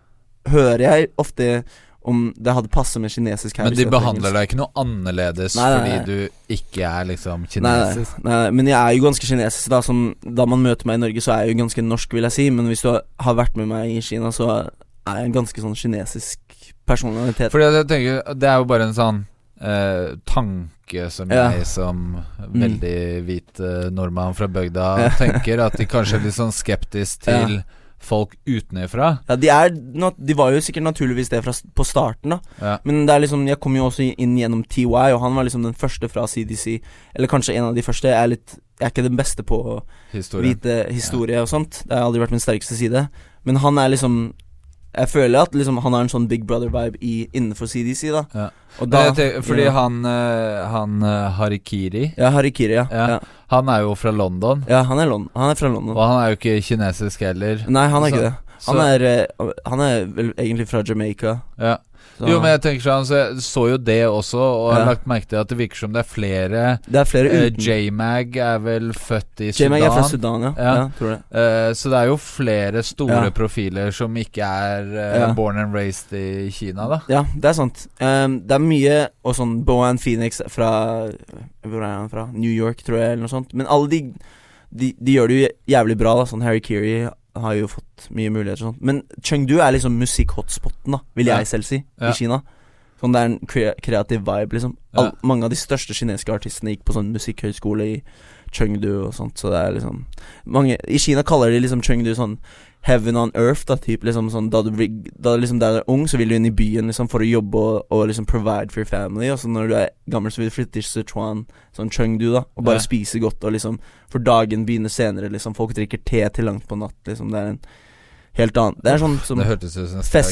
hører 0.45 0.79
jeg 0.79 1.09
ofte 1.17 1.63
om 2.03 2.33
det 2.35 2.53
hadde 2.53 2.67
passet 2.73 3.01
med 3.01 3.11
kinesisk 3.13 3.57
her. 3.57 3.65
Men 3.69 3.75
de 3.77 3.85
behandler 3.85 4.33
deg 4.33 4.47
ikke 4.49 4.57
noe 4.57 4.71
annerledes 4.75 5.55
Nei, 5.55 5.67
nei, 5.69 5.81
fordi 5.99 6.05
du 6.05 6.55
ikke 6.55 6.81
er 6.89 7.05
liksom 7.05 7.43
Nei, 7.45 7.59
nei, 7.61 7.73
kinesisk? 7.93 8.23
nei, 8.25 8.49
men 8.57 8.65
jeg 8.71 8.77
er 8.79 8.95
jo 8.97 9.03
ganske 9.05 9.27
kinesisk. 9.29 9.69
Da 9.69 9.81
Som, 9.85 10.15
Da 10.25 10.45
man 10.45 10.63
møter 10.63 10.85
meg 10.89 10.95
i 10.97 11.03
Norge, 11.05 11.21
så 11.21 11.33
er 11.35 11.45
jeg 11.45 11.55
jo 11.55 11.63
ganske 11.63 11.81
norsk, 11.85 12.13
vil 12.13 12.23
jeg 12.23 12.31
si. 12.31 12.49
Men 12.49 12.65
hvis 12.67 12.81
du 12.81 12.89
har- 12.91 13.03
har 13.19 13.35
vært 13.35 13.55
med 13.55 13.67
meg 13.67 13.91
i 13.97 14.01
Kina, 14.01 14.31
så 14.31 14.49
er 15.05 15.15
jeg 15.15 15.25
en 15.25 15.33
ganske 15.33 15.61
sånn 15.61 15.75
kinesisk 15.77 16.39
personalitet. 16.87 17.51
Fordi 17.51 17.69
jeg 17.71 17.87
tenker 17.87 18.33
Det 18.39 18.49
er 18.49 18.57
jo 18.57 18.65
bare 18.65 18.83
en 18.89 18.93
sånn 18.93 19.25
eh, 19.61 20.15
tanke 20.25 21.11
som 21.11 21.29
Ja. 21.31 21.51
jeg 21.51 21.65
som 21.67 22.25
Mm. 22.41 22.61
veldig 22.81 23.25
hvit 23.27 23.59
eh, 23.59 23.89
nordmann 23.91 24.33
fra 24.35 24.47
bygda 24.47 25.11
tenker, 25.21 25.59
at 25.59 25.77
de 25.77 25.85
kanskje 25.85 26.15
er 26.15 26.23
litt 26.25 26.33
sånn 26.33 26.51
skeptisk 26.51 27.19
til 27.19 27.57
Ja. 27.57 27.63
Folk 28.01 28.35
utenfra. 28.49 29.11
Ja, 29.29 29.37
de 29.37 29.49
er 29.53 29.69
De 29.71 30.35
var 30.37 30.51
jo 30.51 30.61
sikkert 30.63 30.83
naturligvis 30.83 31.29
det 31.29 31.43
fra, 31.45 31.53
på 31.75 31.85
starten, 31.85 32.35
da. 32.35 32.39
Ja. 32.61 32.77
Men 32.83 33.05
det 33.05 33.15
er 33.15 33.23
liksom 33.25 33.47
Jeg 33.47 33.59
kom 33.61 33.75
jo 33.77 33.87
også 33.89 34.07
inn 34.11 34.37
gjennom 34.39 34.63
TY, 34.63 34.85
og 34.89 35.21
han 35.21 35.35
var 35.37 35.47
liksom 35.47 35.63
den 35.63 35.77
første 35.77 36.09
fra 36.09 36.27
CDC. 36.27 36.81
Eller 37.15 37.31
kanskje 37.31 37.55
en 37.55 37.69
av 37.69 37.75
de 37.75 37.85
første. 37.85 38.09
Jeg 38.09 38.17
er 38.17 38.33
litt 38.35 38.57
Jeg 38.79 38.87
er 38.87 38.93
ikke 38.93 39.09
den 39.09 39.17
beste 39.19 39.43
på 39.45 39.57
å 39.61 39.81
vite 40.41 40.85
historie 40.89 41.41
og 41.41 41.49
sånt. 41.49 41.83
Det 41.85 41.95
har 41.95 42.07
aldri 42.07 42.23
vært 42.23 42.33
min 42.33 42.43
sterkeste 42.43 42.75
side. 42.79 43.07
Men 43.45 43.61
han 43.61 43.77
er 43.77 43.93
liksom 43.93 44.33
Jeg 44.91 45.07
føler 45.07 45.45
at 45.45 45.53
liksom 45.55 45.77
han 45.85 45.93
har 45.95 46.03
en 46.03 46.11
sånn 46.11 46.25
Big 46.27 46.43
Brother-vibe 46.47 46.99
innenfor 47.31 47.69
CDC, 47.71 48.09
da. 48.11 48.25
Ja. 48.35 48.49
Nei, 48.83 49.03
tenker, 49.15 49.41
fordi 49.45 49.65
ja. 49.67 49.71
han, 49.75 49.99
eh, 50.07 50.57
han 50.71 51.01
eh, 51.03 51.31
Harikiri 51.37 52.03
Ja, 52.17 52.29
Harikiri. 52.35 52.75
Ja. 52.79 52.85
ja. 52.91 53.19
Han 53.51 53.71
er 53.71 53.85
jo 53.85 53.95
fra 53.99 54.11
London. 54.15 54.65
Ja, 54.69 54.83
han 54.87 54.99
er, 54.99 55.09
Lon 55.11 55.29
han 55.35 55.51
er 55.51 55.59
fra 55.59 55.71
London. 55.71 55.95
Og 55.95 56.03
han 56.03 56.21
er 56.21 56.31
jo 56.33 56.39
ikke 56.39 56.57
kinesisk 56.67 57.23
heller. 57.27 57.63
Nei, 57.67 57.87
han 57.91 58.03
er 58.03 58.09
Så- 58.09 58.15
ikke 58.15 58.29
det. 58.29 58.33
Han 58.67 58.77
er, 58.83 59.01
eh, 59.11 59.53
han 59.65 59.79
er 59.79 60.05
vel 60.05 60.33
egentlig 60.37 60.67
fra 60.69 60.83
Jamaica. 60.85 61.39
ja. 61.59 61.77
Så 62.17 62.27
Jo, 62.27 62.39
men 62.41 62.51
jeg 62.51 62.61
tenker 62.61 62.83
sånn 62.83 63.05
Så 63.07 63.15
jeg 63.15 63.41
så 63.45 63.61
jo 63.71 63.77
det 63.81 64.01
også, 64.05 64.37
og 64.37 64.73
har 64.75 64.83
lagt 64.85 65.05
merke 65.09 65.29
til 65.31 65.39
at 65.39 65.49
det 65.49 65.57
virker 65.57 65.79
som 65.79 65.93
det 65.93 66.01
er 66.03 66.09
flere 66.09 66.63
det 66.85 66.99
er 66.99 67.07
flere 67.07 67.29
uten 67.31 67.61
J-Mag 67.63 68.35
er 68.37 68.59
vel 68.61 68.89
født 68.93 69.41
i 69.45 69.51
Sudan. 69.53 69.71
J-Mag 69.71 69.85
er 69.87 69.93
fra 69.95 70.03
Sudan, 70.09 70.45
ja. 70.45 70.51
Ja. 70.57 70.73
ja. 70.75 70.83
tror 70.97 71.09
det. 71.13 71.17
Eh, 71.41 71.69
så 71.77 71.89
det 71.93 71.97
er 72.01 72.09
jo 72.11 72.17
flere 72.21 72.83
store 72.85 73.21
Ja. 73.23 73.29
profiler 73.37 73.91
som 73.95 74.17
ikke 74.21 74.43
er 74.43 74.91
uh, 74.91 75.19
Ja. 75.21 75.31
born 75.37 75.57
and 75.57 75.73
raised 75.73 76.13
i 76.13 76.49
Kina, 76.53 76.87
da. 76.91 76.99
Ja, 77.09 77.23
det 77.33 77.45
er 77.53 77.53
sant. 77.57 77.87
Um, 78.01 78.41
det 78.45 78.57
er 78.59 78.65
mye 78.65 78.99
Og 79.23 79.35
sånn 79.37 79.63
Boan 79.65 79.97
Phoenix 80.01 80.41
fra 80.49 81.07
Hvor 81.63 81.81
er 81.81 81.95
han 81.95 82.09
fra? 82.11 82.27
New 82.33 82.51
York, 82.51 82.83
tror 82.83 82.97
jeg, 83.01 83.11
eller 83.15 83.25
noe 83.25 83.33
sånt. 83.33 83.53
Men 83.53 83.65
alle 83.69 83.87
de 83.89 84.03
De, 84.71 84.93
de 84.99 85.13
gjør 85.17 85.27
det 85.27 85.39
jo 85.41 85.47
jævlig 85.73 85.97
bra, 85.99 86.13
da. 86.15 86.23
Sånn 86.29 86.43
Harry 86.43 86.61
Keary 86.63 87.09
har 87.35 87.53
jo 87.55 87.67
fått 87.71 88.09
mye 88.11 88.31
muligheter 88.33 88.65
og 88.65 88.73
sånt. 88.73 88.81
Men 88.81 89.03
Chengdu 89.23 89.59
er 89.59 89.71
liksom 89.75 89.99
musikk-hotspoten, 90.01 90.97
da, 90.97 90.99
vil 91.15 91.31
jeg 91.31 91.47
selv 91.47 91.67
si, 91.67 91.83
i 92.01 92.11
Kina. 92.17 92.41
Sånn 93.01 93.15
det 93.15 93.21
er 93.21 93.29
en 93.31 93.39
kre 93.49 93.73
kreativ 93.81 94.25
vibe, 94.27 94.53
liksom. 94.57 94.75
All, 94.93 95.11
Mange 95.25 95.47
av 95.47 95.53
de 95.53 95.57
største 95.57 95.95
kinesiske 95.97 96.33
artistene 96.33 96.75
gikk 96.75 96.83
på 96.85 96.93
sånn 96.93 97.13
musikkhøyskole 97.15 97.87
i 97.87 97.95
Chengdu 98.53 99.07
og 99.07 99.13
sånt, 99.15 99.39
så 99.39 99.49
det 99.49 99.61
er 99.61 99.77
liksom 99.77 100.03
mange, 100.45 100.75
I 100.85 100.99
Kina 100.99 101.23
kaller 101.23 101.53
de 101.53 101.61
liksom 101.63 101.81
Chengdu 101.81 102.11
sånn 102.17 102.35
Heaven 102.83 103.15
on 103.15 103.31
earth, 103.37 103.67
da, 103.69 103.75
typ 103.77 104.01
liksom 104.07 104.31
sånn 104.33 104.47
Da 104.49 104.63
du, 104.65 104.71
da 105.21 105.35
liksom 105.37 105.59
da 105.61 105.67
du 105.71 105.77
er 105.83 105.89
ung, 105.93 106.07
så 106.09 106.17
vil 106.17 106.29
du 106.31 106.35
inn 106.35 106.47
i 106.49 106.51
byen 106.51 106.87
liksom 106.89 107.07
for 107.11 107.21
å 107.21 107.27
jobbe 107.29 107.59
og, 107.61 107.83
og 107.93 108.07
liksom 108.09 108.25
provide 108.25 108.71
for 108.73 108.81
your 108.81 108.89
family, 108.89 109.29
og 109.29 109.37
så 109.37 109.51
når 109.53 109.67
du 109.69 109.75
er 109.77 109.89
gammel, 110.09 110.33
så 110.33 110.41
vil 110.41 110.49
du 110.49 110.55
flytte 110.55 110.73
til 110.79 110.87
Sichuan, 110.87 111.43
sånn 111.77 111.91
Chengdu, 111.93 112.31
da, 112.33 112.41
og 112.57 112.65
bare 112.65 112.79
Ja. 112.81 112.85
spise 112.87 113.21
godt, 113.21 113.43
og 113.45 113.53
liksom 113.53 113.77
For 114.09 114.19
dagen 114.19 114.65
begynner 114.65 114.89
senere, 114.89 115.29
liksom. 115.31 115.53
Folk 115.55 115.75
drikker 115.77 116.01
te 116.03 116.23
til 116.29 116.45
langt 116.49 116.65
på 116.67 116.75
natt, 116.75 116.97
liksom. 117.05 117.29
Det 117.31 117.37
er 117.39 117.53
en 117.53 117.59
helt 118.41 118.57
annen 118.57 118.81
Det 118.83 118.91
er 118.91 118.97
sånn 118.97 119.19
som 119.23 119.37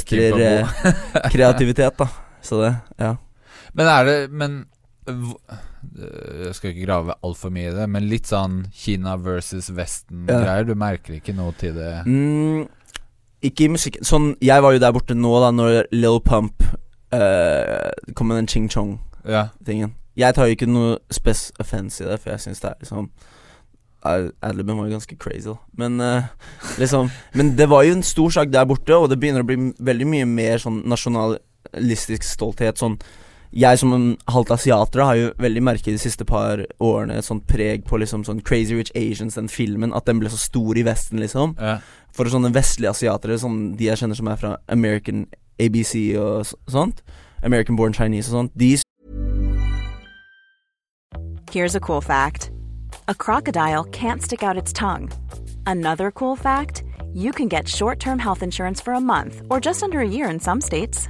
Kim 0.09 0.41
eh, 0.41 0.67
kreativitet, 1.35 1.97
da. 2.01 2.07
Så 2.41 2.61
det, 2.63 2.73
ja. 2.97 3.13
Men 3.77 3.87
er 3.87 4.05
det 4.09 4.17
Men 4.31 4.65
Jeg 5.09 6.55
skal 6.57 6.73
ikke 6.73 6.85
grave 6.85 7.15
altfor 7.25 7.51
mye 7.53 7.71
i 7.71 7.75
det, 7.75 7.87
men 7.91 8.07
litt 8.11 8.29
sånn 8.29 8.61
Kina 8.75 9.15
versus 9.21 9.69
Vesten-greier. 9.75 10.67
Du 10.67 10.75
merker 10.79 11.17
ikke 11.17 11.35
noe 11.37 11.55
til 11.59 11.75
det? 11.77 11.93
Mm, 12.07 12.67
ikke 13.45 13.67
i 13.67 13.71
musikken. 13.75 14.05
Sånn, 14.07 14.33
jeg 14.43 14.63
var 14.65 14.75
jo 14.75 14.83
der 14.83 14.93
borte 14.95 15.17
nå, 15.17 15.33
da, 15.43 15.51
når 15.55 15.89
Lil 15.95 16.19
Pump 16.25 16.65
uh, 17.15 17.89
kom 18.15 18.31
med 18.31 18.41
den 18.41 18.49
Ching 18.51 18.69
Chong-tingen. 18.71 19.89
Ja. 19.89 19.95
Jeg 20.19 20.35
tar 20.35 20.49
jo 20.49 20.55
ikke 20.57 20.67
noe 20.67 20.97
spes 21.15 21.49
offense 21.63 22.03
i 22.03 22.07
det, 22.09 22.17
for 22.19 22.33
jeg 22.33 22.43
syns 22.43 22.63
det 22.63 22.73
er 22.73 22.81
liksom 22.83 23.11
Ad- 24.09 24.31
Adliben 24.43 24.77
var 24.79 24.87
jo 24.87 24.95
ganske 24.95 25.15
crazy, 25.19 25.47
da. 25.51 25.57
Men 25.79 25.99
uh, 25.99 26.27
liksom 26.79 27.09
Men 27.37 27.53
det 27.59 27.67
var 27.71 27.83
jo 27.83 27.97
en 27.97 28.03
stor 28.03 28.29
sak 28.35 28.51
der 28.51 28.67
borte, 28.67 28.95
og 28.95 29.09
det 29.11 29.19
begynner 29.19 29.43
å 29.43 29.47
bli 29.47 29.57
veldig 29.75 30.07
mye 30.07 30.27
mer 30.27 30.61
sånn 30.63 30.81
nasjonalistisk 30.87 32.23
stolthet. 32.27 32.79
Sånn 32.79 32.95
Jeg 33.49 33.79
som 33.81 33.93
en 33.95 34.17
halvt 34.29 34.51
asiater 34.53 35.01
har 35.01 35.15
jo 35.17 35.29
veldig 35.41 35.61
merket 35.65 35.95
de 35.95 36.01
siste 36.01 36.25
par 36.27 36.61
årene 36.77 37.15
et 37.17 37.25
sånt 37.25 37.47
preg 37.49 37.81
på 37.87 37.97
liksom 37.97 38.21
sånn 38.27 38.43
Crazy 38.45 38.75
Rich 38.77 38.91
Asians, 38.93 39.39
den 39.39 39.49
filmen, 39.49 39.93
at 39.97 40.05
den 40.05 40.19
ble 40.21 40.29
så 40.29 40.37
stor 40.37 40.77
i 40.77 40.83
Vesten, 40.85 41.17
liksom. 41.17 41.55
Ja. 41.57 41.79
For 42.13 42.29
sånne 42.29 42.53
vestlige 42.53 42.93
asiatere, 42.93 43.39
sånn 43.41 43.73
de 43.79 43.87
jeg 43.89 44.03
kjenner 44.03 44.19
som 44.19 44.29
er 44.29 44.37
fra 44.37 44.51
American 44.69 45.25
ABC 45.57 46.13
og 46.21 46.53
sånt, 46.69 47.01
American 47.41 47.79
Born 47.79 47.97
Chinese 47.97 48.29
og 48.29 48.37
sånt, 48.37 48.53
de 48.53 48.77
Here's 51.49 51.73
a 51.73 51.79
cool 51.79 52.01
fact 52.01 52.51
a 53.07 53.15
crocodile 53.15 53.83
can't 53.85 54.21
stick 54.21 54.43
out 54.43 54.57
its 54.57 54.71
tongue. 54.71 55.09
Another 55.65 56.11
cool 56.11 56.35
fact 56.35 56.83
you 57.15 57.31
can 57.31 57.47
get 57.47 57.67
short 57.67 57.99
term 57.99 58.19
health 58.19 58.43
insurance 58.43 58.79
for 58.79 58.93
a 58.93 58.99
month 58.99 59.41
or 59.49 59.59
just 59.59 59.81
under 59.81 60.01
a 60.01 60.07
year 60.07 60.29
in 60.29 60.39
some 60.39 60.61
states. 60.61 61.09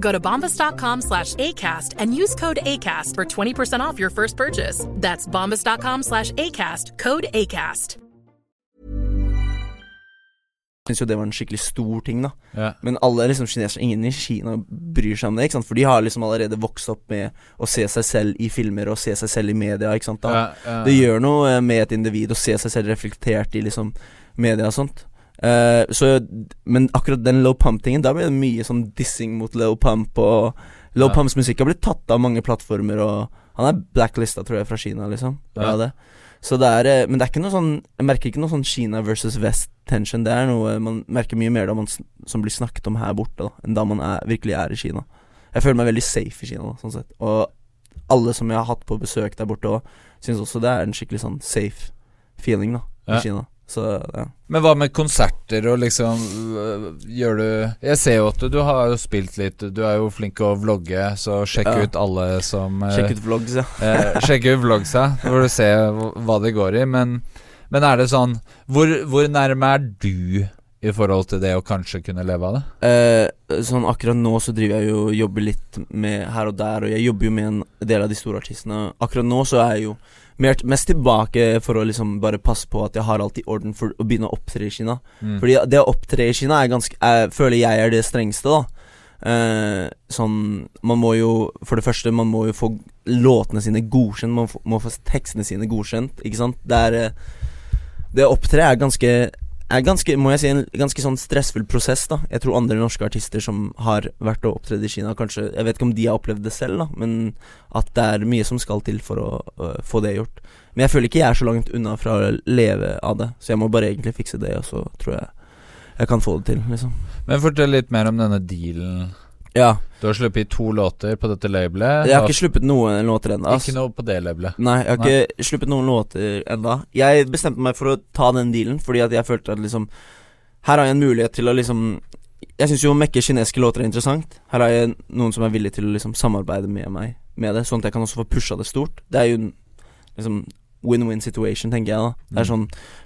Go 0.00 0.12
to 0.12 0.20
bombas.com 0.20 1.02
slash 1.02 1.34
ACAST 1.34 1.94
and 1.98 2.14
use 2.14 2.34
code 2.34 2.58
ACAST 2.64 3.14
for 3.14 3.24
20% 3.24 3.80
off 3.80 3.98
your 3.98 4.10
first 4.10 4.36
purchase. 4.36 4.86
That's 4.94 5.26
bombas.com 5.26 6.02
slash 6.02 6.32
ACAST, 6.32 6.98
code 6.98 7.26
ACAST. 7.34 7.98
Jeg 10.88 10.94
syns 10.96 11.02
jo 11.02 11.06
det 11.10 11.16
var 11.20 11.26
en 11.28 11.32
skikkelig 11.36 11.58
stor 11.60 12.00
ting, 12.00 12.22
da. 12.24 12.30
Ja. 12.56 12.70
Men 12.80 12.96
alle 13.04 13.26
liksom 13.28 13.44
kinesere, 13.46 13.82
ingen 13.84 14.06
i 14.08 14.12
Kina 14.16 14.54
bryr 14.96 15.18
seg 15.20 15.28
om 15.28 15.36
det, 15.36 15.44
ikke 15.44 15.58
sant. 15.58 15.66
For 15.68 15.76
de 15.76 15.84
har 15.84 16.00
liksom 16.00 16.24
allerede 16.24 16.56
vokst 16.56 16.88
opp 16.88 17.02
med 17.12 17.36
å 17.60 17.68
se 17.68 17.84
seg 17.92 18.06
selv 18.08 18.40
i 18.40 18.48
filmer 18.48 18.88
og 18.88 18.96
se 18.96 19.12
seg 19.20 19.28
selv 19.28 19.52
i 19.52 19.56
media, 19.58 19.92
ikke 19.92 20.08
sant. 20.08 20.22
Da. 20.24 20.32
Ja, 20.32 20.46
ja. 20.64 20.78
Det 20.86 20.94
gjør 20.96 21.20
noe 21.20 21.50
eh, 21.50 21.60
med 21.60 21.82
et 21.84 21.92
individ 21.98 22.32
å 22.32 22.38
se 22.40 22.56
seg 22.56 22.72
selv 22.72 22.88
reflektert 22.88 23.58
i 23.58 23.66
liksom 23.66 23.92
media 24.40 24.70
og 24.70 24.78
sånt. 24.78 25.04
Eh, 25.42 25.84
så 25.94 26.18
Men 26.66 26.88
akkurat 26.94 27.22
den 27.24 27.42
Low 27.44 27.54
Pump-tingen, 27.54 28.02
da 28.02 28.12
ble 28.12 28.24
det 28.26 28.34
mye 28.34 28.64
sånn 28.66 28.92
dissing 28.98 29.36
mot 29.38 29.54
Low 29.54 29.76
Pump, 29.76 30.18
og 30.18 30.54
Low 30.94 31.08
Ja. 31.08 31.14
Pumps 31.14 31.36
musikk 31.36 31.58
har 31.60 31.66
blitt 31.66 31.82
tatt 31.82 32.10
av 32.10 32.20
mange 32.20 32.42
plattformer, 32.42 32.98
og 32.98 33.28
han 33.58 33.66
er 33.68 33.80
blacklista, 33.94 34.42
tror 34.44 34.58
jeg, 34.58 34.66
fra 34.66 34.76
Kina, 34.76 35.06
liksom. 35.08 35.38
Ja. 35.56 35.76
Det. 35.76 35.92
Så 36.40 36.58
det 36.58 36.66
er 36.66 36.86
eh, 36.86 37.06
Men 37.06 37.18
det 37.18 37.26
er 37.26 37.32
ikke 37.32 37.42
noe 37.42 37.50
sånn 37.50 37.82
Jeg 37.98 38.06
merker 38.06 38.28
ikke 38.30 38.38
noe 38.40 38.48
sånn 38.52 38.62
Kina 38.64 39.00
versus 39.02 39.38
West-tension. 39.42 40.22
Det 40.24 40.30
er 40.32 40.46
noe 40.46 40.78
man 40.78 41.04
merker 41.08 41.36
mye 41.36 41.50
mer 41.50 41.66
da 41.66 41.74
man, 41.74 41.86
som 41.88 42.42
blir 42.42 42.50
snakket 42.54 42.86
om 42.86 42.96
her 42.96 43.12
borte, 43.14 43.36
da 43.46 43.50
enn 43.64 43.74
da 43.74 43.84
man 43.84 44.00
er, 44.00 44.20
virkelig 44.26 44.54
er 44.54 44.70
i 44.72 44.76
Kina. 44.76 45.04
Jeg 45.54 45.62
føler 45.64 45.74
meg 45.80 45.86
veldig 45.92 46.02
safe 46.04 46.44
i 46.44 46.46
Kina, 46.46 46.62
da, 46.62 46.76
sånn 46.82 46.92
sett. 46.94 47.10
Og 47.20 47.50
alle 48.10 48.32
som 48.34 48.48
jeg 48.50 48.56
har 48.58 48.64
hatt 48.70 48.84
på 48.86 48.98
besøk 49.00 49.34
der 49.36 49.46
borte 49.46 49.68
òg, 49.68 49.82
syns 50.20 50.40
også 50.40 50.60
det 50.62 50.70
er 50.70 50.82
en 50.86 50.92
skikkelig 50.92 51.20
sånn 51.20 51.40
safe 51.42 51.90
feeling, 52.38 52.72
da, 52.74 52.82
Ja. 53.08 53.18
i 53.18 53.20
Kina. 53.22 53.46
Så 53.66 53.84
ja. 54.14 54.26
Men 54.48 54.62
hva 54.64 54.70
med 54.80 54.92
konserter 54.96 55.66
og 55.68 55.78
liksom 55.82 56.20
øh, 56.56 56.84
Gjør 57.04 57.36
du 57.40 57.48
Jeg 57.84 57.98
ser 58.00 58.14
jo 58.16 58.28
at 58.30 58.44
du, 58.52 58.58
har 58.64 58.88
jo 58.92 58.96
spilt 59.00 59.36
litt, 59.40 59.60
du 59.76 59.82
er 59.84 59.98
jo 60.00 60.08
flink 60.14 60.38
til 60.40 60.46
å 60.48 60.54
vlogge, 60.60 61.10
så 61.20 61.42
sjekk 61.48 61.68
Ja. 61.68 61.82
ut 61.84 61.98
alle 62.00 62.28
som 62.46 62.82
øh, 62.82 62.94
Sjekk 62.96 63.16
ut 63.18 63.24
vlogs, 63.26 63.58
ja. 63.60 63.66
eh, 63.84 64.20
Sjekk 64.26 64.46
ut 64.54 64.68
ja 64.94 65.04
hvor 65.24 65.42
du 65.44 65.48
ser 65.52 65.90
hva- 65.92 66.12
hva 66.16 66.38
det 66.44 66.54
går 66.56 66.78
i. 66.80 66.84
Men, 66.88 67.18
men 67.68 67.84
er 67.84 68.00
det 68.00 68.08
sånn 68.12 68.38
hvor, 68.72 68.88
hvor 69.10 69.28
nærme 69.28 69.74
er 69.76 69.84
du 70.00 70.46
i 70.78 70.92
forhold 70.94 71.26
til 71.26 71.40
det 71.42 71.56
å 71.58 71.62
kanskje 71.66 72.00
kunne 72.06 72.22
leve 72.24 72.46
av 72.48 72.54
det? 72.56 72.62
Eh, 72.88 73.60
sånn 73.66 73.84
akkurat 73.90 74.16
nå 74.16 74.36
så 74.40 74.52
driver 74.54 74.78
jeg 74.78 74.92
jo 74.92 75.00
og 75.08 75.16
jobber 75.18 75.44
litt 75.48 75.78
med 75.90 76.24
her 76.30 76.52
og 76.52 76.56
der, 76.60 76.86
og 76.86 76.92
jeg 76.94 77.02
jobber 77.02 77.26
jo 77.28 77.32
med 77.34 77.48
en 77.50 77.60
del 77.92 78.04
av 78.04 78.08
de 78.12 78.14
store 78.18 78.38
artistene. 78.40 78.84
Akkurat 79.02 79.26
nå 79.26 79.40
så 79.50 79.58
er 79.64 79.72
jeg 79.76 79.88
jo 79.88 79.96
mer, 80.42 80.56
mest 80.64 80.88
tilbake 80.90 81.46
for 81.64 81.78
å 81.78 81.84
liksom 81.86 82.18
bare 82.22 82.40
passe 82.42 82.68
på 82.70 82.84
at 82.86 82.96
jeg 82.98 83.06
har 83.08 83.22
alt 83.22 83.40
i 83.40 83.46
orden 83.50 83.74
for 83.76 83.94
å 83.98 84.06
begynne 84.06 84.30
å 84.30 84.36
opptre 84.36 84.66
i 84.66 84.72
Kina. 84.72 84.98
Mm. 85.20 85.38
Fordi 85.42 85.56
det 85.70 85.80
å 85.82 85.88
opptre 85.90 86.28
i 86.28 86.36
Kina 86.36 86.62
er 86.62 86.70
ganske 86.72 86.94
Jeg 86.94 87.32
føler 87.34 87.58
jeg 87.60 87.84
er 87.84 87.94
det 87.94 88.04
strengeste, 88.06 88.54
da. 88.54 88.78
Eh, 89.18 89.88
sånn 90.14 90.68
Man 90.86 91.00
må 91.02 91.16
jo 91.18 91.30
For 91.66 91.74
det 91.74 91.82
første, 91.82 92.12
man 92.14 92.28
må 92.30 92.44
jo 92.46 92.52
få 92.54 92.68
låtene 93.08 93.62
sine 93.64 93.82
godkjent. 93.90 94.34
Man 94.34 94.46
må, 94.46 94.62
må 94.74 94.80
få 94.82 94.92
tekstene 95.08 95.46
sine 95.46 95.66
godkjent, 95.70 96.22
ikke 96.22 96.42
sant. 96.42 96.58
Det 96.62 96.80
er 96.88 96.98
eh, 96.98 97.20
Det 98.14 98.26
å 98.26 98.34
opptre 98.36 98.64
er 98.64 98.80
ganske 98.80 99.12
er 99.68 99.84
ganske, 99.84 100.16
må 100.16 100.32
jeg 100.32 100.40
si, 100.40 100.50
en 100.52 100.62
ganske 100.80 101.02
sånn 101.04 101.18
stressfull 101.20 101.66
prosess, 101.68 102.06
da. 102.08 102.20
Jeg 102.32 102.44
tror 102.44 102.56
andre 102.56 102.78
norske 102.80 103.04
artister 103.04 103.42
som 103.44 103.68
har 103.84 104.08
vært 104.24 104.46
og 104.48 104.60
opptredd 104.60 104.84
i 104.84 104.90
Kina, 104.92 105.14
kanskje 105.18 105.50
Jeg 105.50 105.66
vet 105.66 105.76
ikke 105.76 105.88
om 105.88 105.94
de 105.96 106.06
har 106.08 106.16
opplevd 106.16 106.46
det 106.46 106.54
selv, 106.56 106.80
da, 106.80 106.86
men 106.96 107.34
at 107.76 107.90
det 107.96 108.06
er 108.14 108.28
mye 108.28 108.46
som 108.48 108.60
skal 108.62 108.80
til 108.86 109.02
for 109.04 109.20
å 109.20 109.30
uh, 109.60 109.74
få 109.84 110.00
det 110.04 110.16
gjort. 110.16 110.40
Men 110.72 110.86
jeg 110.86 110.94
føler 110.94 111.10
ikke 111.10 111.20
jeg 111.20 111.28
er 111.28 111.40
så 111.40 111.48
langt 111.48 111.72
unna 111.74 111.96
fra 112.00 112.16
å 112.16 112.32
leve 112.48 112.94
av 113.04 113.18
det, 113.20 113.28
så 113.42 113.52
jeg 113.52 113.60
må 113.60 113.68
bare 113.72 113.90
egentlig 113.92 114.16
fikse 114.16 114.40
det, 114.40 114.54
og 114.56 114.64
så 114.68 114.84
tror 115.02 115.18
jeg 115.18 115.28
jeg 115.98 116.08
kan 116.08 116.20
få 116.22 116.36
det 116.38 116.52
til, 116.52 116.60
liksom. 116.70 116.92
Men 117.26 117.40
fortell 117.42 117.72
litt 117.74 117.88
mer 117.90 118.06
om 118.06 118.20
denne 118.20 118.38
dealen. 118.38 119.08
Ja. 119.56 119.76
Du 120.00 120.06
har 120.06 120.14
sluppet 120.14 120.50
to 120.50 120.70
låter 120.72 121.16
på 121.16 121.28
dette 121.28 121.48
labelet. 121.50 122.06
Jeg 122.06 122.14
har 122.14 122.26
ikke 122.28 122.38
sluppet 122.38 122.66
noen 122.66 123.06
låter 123.06 123.34
ennå. 123.34 123.56
Ikke 123.58 123.74
noe 123.74 123.90
på 123.90 124.04
det 124.06 124.20
labelet. 124.22 124.58
Nei, 124.62 124.76
jeg 124.84 125.00
har 125.00 125.10
ikke 125.34 125.46
sluppet 125.48 125.72
noen 125.72 125.90
låter 125.90 126.42
ennå. 126.54 126.76
Jeg 126.94 127.26
bestemte 127.32 127.64
meg 127.66 127.78
for 127.78 127.94
å 127.94 127.96
ta 128.14 128.30
den 128.36 128.52
dealen 128.54 128.78
fordi 128.82 129.02
at 129.02 129.14
jeg 129.14 129.26
følte 129.26 129.56
at 129.56 129.62
liksom 129.62 129.88
Her 130.68 130.78
har 130.78 130.86
jeg 130.86 130.96
en 130.96 131.02
mulighet 131.02 131.34
til 131.38 131.48
å 131.48 131.54
liksom 131.54 132.00
Jeg 132.58 132.70
syns 132.70 132.84
jo 132.84 132.92
å 132.92 132.98
mekke 132.98 133.22
kinesiske 133.22 133.62
låter 133.62 133.82
er 133.82 133.90
interessant. 133.90 134.38
Her 134.52 134.62
har 134.62 134.74
jeg 134.74 134.94
noen 135.08 135.34
som 135.34 135.46
er 135.46 135.54
villig 135.54 135.72
til 135.74 135.88
å 135.88 135.94
liksom 135.96 136.14
samarbeide 136.14 136.70
med 136.70 136.90
meg 136.94 137.16
med 137.38 137.54
det, 137.54 137.64
sånn 137.68 137.78
at 137.78 137.88
jeg 137.88 137.94
kan 137.94 138.02
også 138.02 138.18
få 138.18 138.24
pusha 138.26 138.56
det 138.58 138.66
stort. 138.66 139.02
Det 139.06 139.20
er 139.20 139.28
jo 139.30 139.36
en 139.38 139.52
liksom 140.18 140.40
win-win 140.82 141.20
situation, 141.22 141.70
tenker 141.70 141.94
jeg 141.94 142.02
da. 142.02 142.14
Det 142.30 142.42
er 142.42 142.48
sånn 142.50 142.64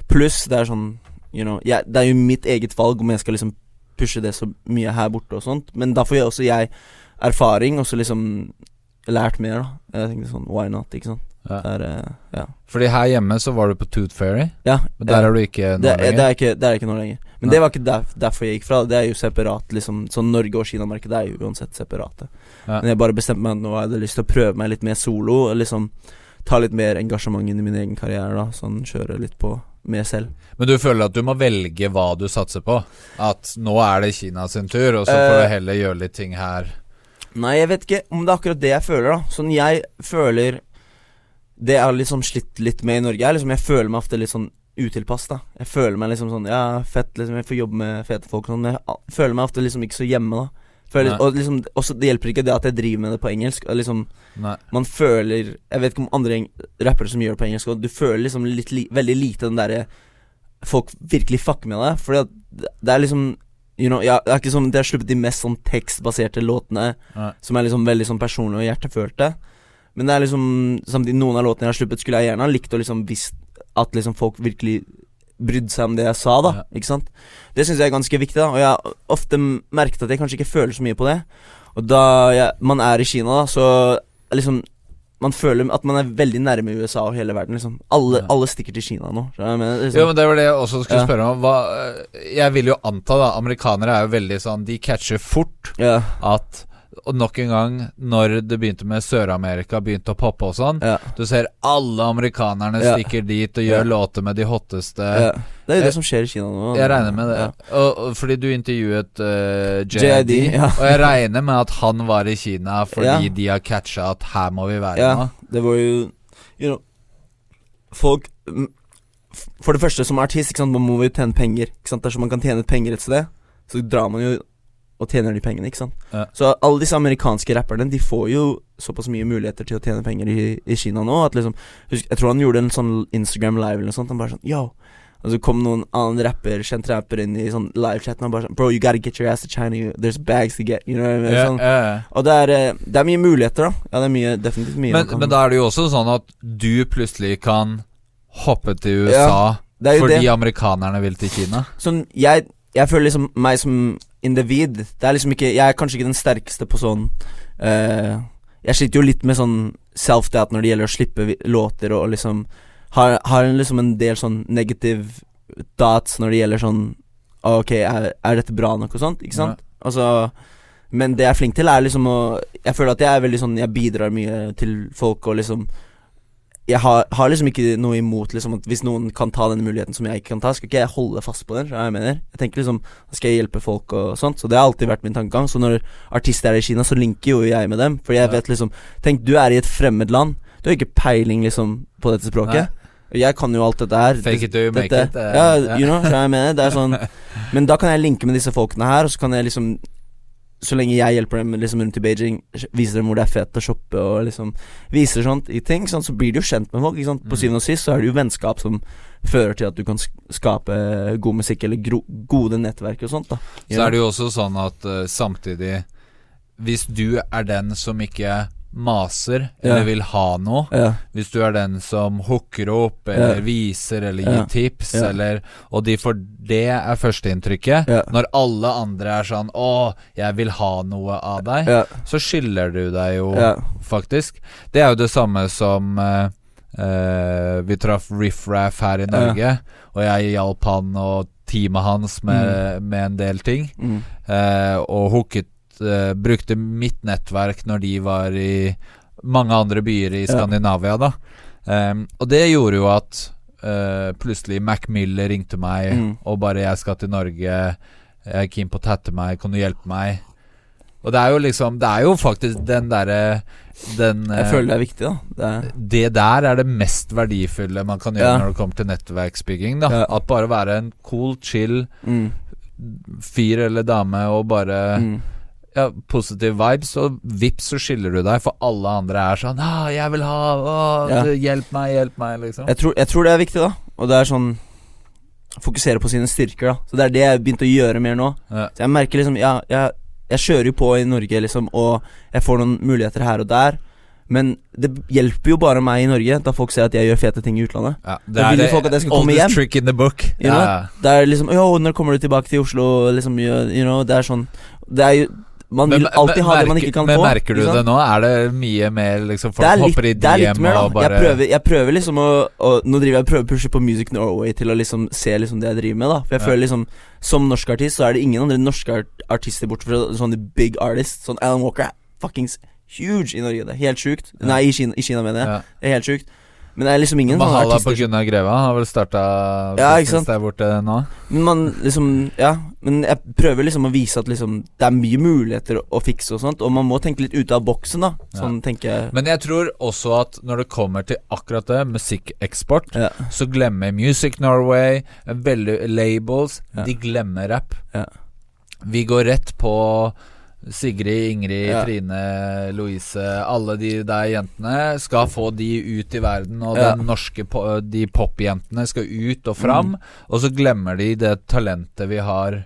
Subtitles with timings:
[0.08, 0.86] Pluss det er sånn
[1.32, 3.54] You know jeg, Det er jo mitt eget valg om jeg skal liksom
[4.02, 6.70] pushe det så mye her borte og sånt, men da får jeg også jeg
[7.22, 8.22] erfaring, og så liksom
[9.10, 9.98] lært mer, da.
[9.98, 11.28] Jeg tenkte sånn Why not, ikke sant.
[11.48, 11.58] Ja.
[11.64, 12.44] Der, er, eh, ja.
[12.70, 15.26] Fordi her hjemme så var du på Tooth Fairy, ja men der ja.
[15.26, 17.18] er du ikke nå det, er- det, er ikke, det er ikke nå lenger.
[17.42, 17.54] Men Nei.
[17.56, 18.76] det var ikke der, derfor jeg gikk fra.
[18.86, 19.72] Det er jo separat.
[19.74, 22.28] liksom Sånn Norge og Kina-markedet er jo uansett separate.
[22.68, 22.76] Ja.
[22.76, 24.94] Men jeg bare bestemte meg nå hadde jeg lyst til å prøve meg litt mer
[24.94, 25.48] solo.
[25.48, 25.88] Og liksom
[26.46, 28.30] ta litt mer engasjement inn i min egen karriere.
[28.38, 30.30] da Sånn kjøre litt på med selv.
[30.58, 32.76] Men du føler at du må velge hva du satser på?
[33.18, 36.14] At nå er det Kina sin tur, og så får Eh, du heller gjøre litt
[36.14, 36.68] ting her?
[37.34, 39.20] Nei, jeg vet ikke om det er akkurat det jeg føler, da.
[39.32, 40.60] Sånn jeg føler
[41.62, 44.18] Det jeg har liksom slitt litt med i Norge, er liksom Jeg føler meg ofte
[44.18, 45.40] litt sånn utilpass, da.
[45.58, 47.36] Jeg føler meg liksom sånn Ja, fett, liksom.
[47.36, 50.08] Jeg får jobbe med fete folk og sånn, jeg føler meg ofte liksom ikke så
[50.08, 50.61] hjemme, da.
[50.92, 53.64] Føler, og liksom også, Det hjelper ikke det at jeg driver med det på engelsk.
[53.68, 54.06] Liksom
[54.72, 56.42] Man føler Jeg vet ikke om andre
[56.84, 59.60] rappere som gjør det på engelsk, og du føler liksom litt li veldig lite den
[59.60, 59.86] derre
[60.62, 62.02] Folk virkelig fucker med deg.
[62.02, 62.36] Fordi at
[62.82, 63.24] det er liksom
[63.80, 66.92] You know, jeg, det er ikke sånn Det har sluppet de mest sånn tekstbaserte låtene
[67.16, 67.30] Nei.
[67.40, 69.32] som er liksom veldig sånn personlige og hjertefølte.
[69.96, 70.44] Men det er liksom
[70.86, 73.38] Samtidig noen av låtene jeg har sluppet, skulle jeg gjerne ha likt å liksom visst
[73.80, 74.82] at liksom folk virkelig
[75.40, 76.52] brydde seg om det jeg sa, da.
[76.74, 77.08] Ikke sant?
[77.56, 78.50] Det syns jeg er ganske viktig, da.
[78.50, 81.22] Og jeg har ofte merket at jeg kanskje ikke føler så mye på det.
[81.76, 82.02] Og da
[82.36, 83.98] jeg, man er i Kina, da, så
[84.32, 84.62] liksom
[85.22, 87.76] Man føler at man er veldig nærme USA og hele verden, liksom.
[87.94, 88.26] Alle, Ja.
[88.28, 89.28] alle stikker til Kina nå.
[89.38, 89.84] mener?
[89.84, 90.00] liksom.
[90.00, 91.38] Jo, men det var det jeg også skulle spørre om.
[91.38, 91.52] Hva,
[92.26, 96.64] jeg vil jo anta, da Amerikanere er jo veldig sånn De catcher fort ja, at
[97.06, 100.98] Og nok en gang, når det begynte med Sør-Amerika, begynte å poppe og sånn ja,
[101.16, 102.96] Du ser alle amerikanerne Ja.
[102.98, 103.88] stikker dit og gjør Ja.
[103.88, 104.96] låter med de hotteste.
[105.02, 106.76] Det er jo Jeg- det som skjer i Kina nå.
[106.76, 107.54] Jeg regner med det.
[107.72, 112.24] Og, og fordi du intervjuet uh, JID, JID, og jeg regner med at han var
[112.28, 115.30] i Kina fordi de har catcha at her må vi være Ja, nå.
[115.50, 116.10] det var jo
[116.60, 116.82] You know
[117.92, 118.66] Folk mm,
[119.62, 121.66] For det første, som artist, sant, man må jo tjene penger.
[121.88, 123.26] Dersom man kan tjene penger et sted,
[123.70, 124.38] så drar man jo
[125.00, 125.94] og tjener de pengene, ikke sant.
[126.12, 126.26] Ja.
[126.36, 128.44] Så alle disse amerikanske rapperne, de får jo
[128.78, 131.54] såpass mye muligheter til å tjene penger i, i Kina nå, at liksom
[131.90, 134.44] husk, Jeg tror han gjorde en sånn Instagram live eller noe sånt, han bare sånn
[134.46, 134.72] Yo!
[135.22, 138.56] Og så kom noen annen rapper, kjent rapper, inn i sånn livechatten og bare sånn
[138.58, 141.04] Bro, you gotta get your ass to China, you, there's bags to get, you know
[141.06, 141.32] what I mean?
[141.36, 141.58] Yeah, Sånn.
[141.62, 142.00] yeah.
[142.10, 143.86] Og det er, eh, det er mye muligheter, da.
[143.92, 144.92] Ja, det er mye, definitivt mye.
[144.98, 147.76] Men, men da er det jo også sånn at du plutselig kan
[148.46, 149.22] hoppe til USA
[149.82, 150.30] Ja, fordi det.
[150.34, 151.64] amerikanerne vil til Kina.
[151.78, 153.78] Sånn, jeg, jeg føler liksom meg som
[154.22, 154.84] individ.
[155.00, 157.08] Det er liksom ikke Jeg er kanskje ikke den sterkeste på sånn
[157.62, 158.22] uh,
[158.62, 159.56] Jeg sliter jo litt med sånn
[159.98, 162.46] self-doubt når det gjelder å slippe låter og liksom
[162.96, 165.24] Har, har en liksom en del sånn negative
[165.80, 166.82] dots når det gjelder sånn
[167.42, 168.94] Ok, er, er dette bra nok?
[168.94, 169.62] og sånt, ikke sant?
[169.82, 170.30] Altså
[170.94, 172.18] Men det jeg er flink til, er liksom å
[172.62, 175.66] Jeg føler at jeg er veldig sånn Jeg bidrar mye til folk og liksom
[176.68, 179.94] jeg har, har liksom ikke noe imot liksom at hvis noen kan ta denne muligheten
[179.96, 181.66] som jeg ikke kan ta, skal ikke jeg holde fast på den.
[181.72, 182.78] hva Jeg mener Jeg tenker liksom
[183.10, 184.38] skal jeg hjelpe folk og sånt.
[184.38, 185.48] Så det har alltid vært min tankegang.
[185.50, 185.80] Så når
[186.14, 187.98] artister er i Kina, så linker jo jeg med dem.
[188.04, 188.32] Fordi jeg Ja.
[188.36, 188.70] vet liksom
[189.02, 190.36] Tenk, du er i et fremmed land.
[190.62, 192.68] Du har ikke peiling liksom på dette språket.
[192.70, 193.20] Nei.
[193.20, 194.14] Jeg kan jo alt dette her.
[194.14, 196.54] Fake it do you make it, Uh, Ja, you know, Så jeg mener.
[196.54, 196.94] Det er sånn
[197.52, 199.78] Men da kan jeg linke med disse folkene her, og så kan jeg liksom
[200.62, 202.36] så lenge jeg hjelper dem liksom rundt i Beijing,
[202.72, 204.52] viser dem hvor det er fett å shoppe og liksom
[204.92, 206.96] viser sånt i ting, sånn, så blir du jo kjent med folk.
[207.24, 207.40] På Mm.
[207.40, 208.80] syvende og sist så er det jo vennskap som
[209.26, 209.98] fører til at du kan
[210.30, 211.76] skape god musikk eller
[212.28, 213.28] gode nettverk og sånt.
[213.28, 213.38] da
[213.70, 215.84] Så er det jo også sånn at uh, samtidig
[216.62, 219.84] Hvis du er den som ikke maser eller Ja.
[219.84, 223.40] vil ha noe Ja, Hvis du er den som hooker opp eller Ja.
[223.40, 227.86] viser eller gir tips eller Og de får det er førsteinntrykket.
[227.88, 228.02] Ja.
[228.10, 232.90] Når alle andre er sånn 'Å, jeg vil ha noe av deg', så skiller du
[232.90, 233.32] deg jo
[233.80, 234.40] faktisk.
[234.72, 236.28] Det er jo det samme som uh,
[236.78, 239.58] uh, Vi traff Riff Raff her i Norge,
[239.94, 243.70] og jeg hjalp han og teamet hans med, med en del ting.
[243.78, 245.46] mm, Uh, og hooket
[245.82, 248.76] eh, Brukte mitt nettverk når de var i
[249.22, 250.26] mange andre byer i.
[250.26, 251.12] Skandinavia, da.
[251.62, 253.18] Um, og det gjorde jo at
[253.62, 256.16] uh, plutselig Mac Miller ringte meg Mm.
[256.26, 257.38] og bare 'Jeg skal til Norge.
[257.38, 257.76] Jeg
[258.26, 259.38] er keen på å tatte meg.
[259.40, 260.18] Kan du hjelpe meg?'
[261.04, 263.42] Og det er jo liksom Det er jo faktisk den derre
[263.98, 265.16] den Jeg eh, føler det er viktig, da.
[265.36, 268.38] Det er, det der er det mest verdifulle man kan gjøre Ja.
[268.38, 269.80] når det kommer til nettverksbygging.
[269.80, 270.04] Da Ja.
[270.08, 272.30] At bare være en cool, chill mm,
[273.20, 275.22] fyr eller dame og bare mm,
[275.76, 280.10] ja, positive vibes, og vips så skiller du deg, for alle andre er sånn 'Jeg
[280.12, 281.22] vil ha å, Ja.
[281.24, 282.66] Hjelp meg, hjelp meg', liksom.
[282.68, 283.72] jeg, tror, jeg tror det er viktig, da.
[283.98, 284.58] Og det er sånn
[285.60, 286.74] Fokusere på sine styrker, da.
[286.88, 288.34] Så det er det jeg begynte å gjøre mer nå.
[288.50, 288.68] Ja.
[288.72, 289.90] Så jeg merker liksom Ja, jeg,
[290.30, 293.76] jeg kjører jo på i Norge, liksom, og jeg får noen muligheter her og der.
[294.32, 297.42] Men det hjelper jo bare meg i Norge, da folk ser at jeg gjør fete
[297.44, 297.98] ting i utlandet.
[298.06, 299.50] Ja, det Da vil jo det folk at jeg skal komme hjem.
[299.52, 300.24] trick in the book.
[300.40, 300.60] You know?
[300.62, 300.86] Ja.
[301.02, 303.10] Det er liksom Yo, når kommer du tilbake til Oslo?
[303.12, 304.46] Liksom, you know, det er sånn
[304.88, 305.26] Det er jo
[305.72, 307.24] Man vil alltid ha det man ikke kan men få.
[307.24, 307.94] merker du det nå?
[308.04, 311.48] Er det mye mer liksom Folk litt, hopper i DM mer, og bare Jeg prøver,
[311.48, 312.26] jeg prøver liksom å,
[312.60, 315.36] å Nå driver jeg og prøver å pushe på Music Norway til å liksom se
[315.38, 316.18] liksom det jeg driver med, da.
[316.26, 316.46] For jeg Ja.
[316.50, 316.86] føler liksom
[317.20, 321.24] Som norsk artist så er det ingen andre norske artister bortsett fra sånne big artists.
[321.26, 322.58] Sånn Alan Walker er fuckings
[322.98, 323.64] huge i Norge.
[323.64, 324.32] Det er helt sjukt.
[324.40, 325.48] Nei, i Kina, i Kina mener jeg.
[325.48, 325.60] ja.
[325.80, 326.26] Det er helt sjukt.
[326.74, 329.22] Men det er liksom ingen Mahala på Gunnar Greva har vel starta
[329.76, 331.02] Ja, der borte nå?
[331.28, 332.06] Men man liksom
[332.38, 336.34] Ja, men jeg prøver liksom å vise at liksom det er mye muligheter å, fikse
[336.34, 338.14] og sånt, og man må tenke litt ute av boksen, da.
[338.34, 339.12] Sånn tenker jeg.
[339.14, 343.10] Men jeg tror også at når det kommer til akkurat det, musikkeksport, Ja.
[343.30, 346.84] så glemmer Music Norway, veldig labels, Ja.
[346.84, 347.74] de glemmer rapp.
[347.94, 348.06] Ja.
[348.84, 350.12] Vi går rett på
[350.70, 351.84] Sigrid, Ingrid, Ja.
[351.84, 355.70] Trine, Louise Alle de der jentene skal få de
[356.00, 356.94] ut i verden, og Ja.
[356.94, 359.86] den norske po de popjentene skal ut og fram.
[359.96, 360.00] Mm.
[360.30, 362.64] Og så glemmer de det talentet vi har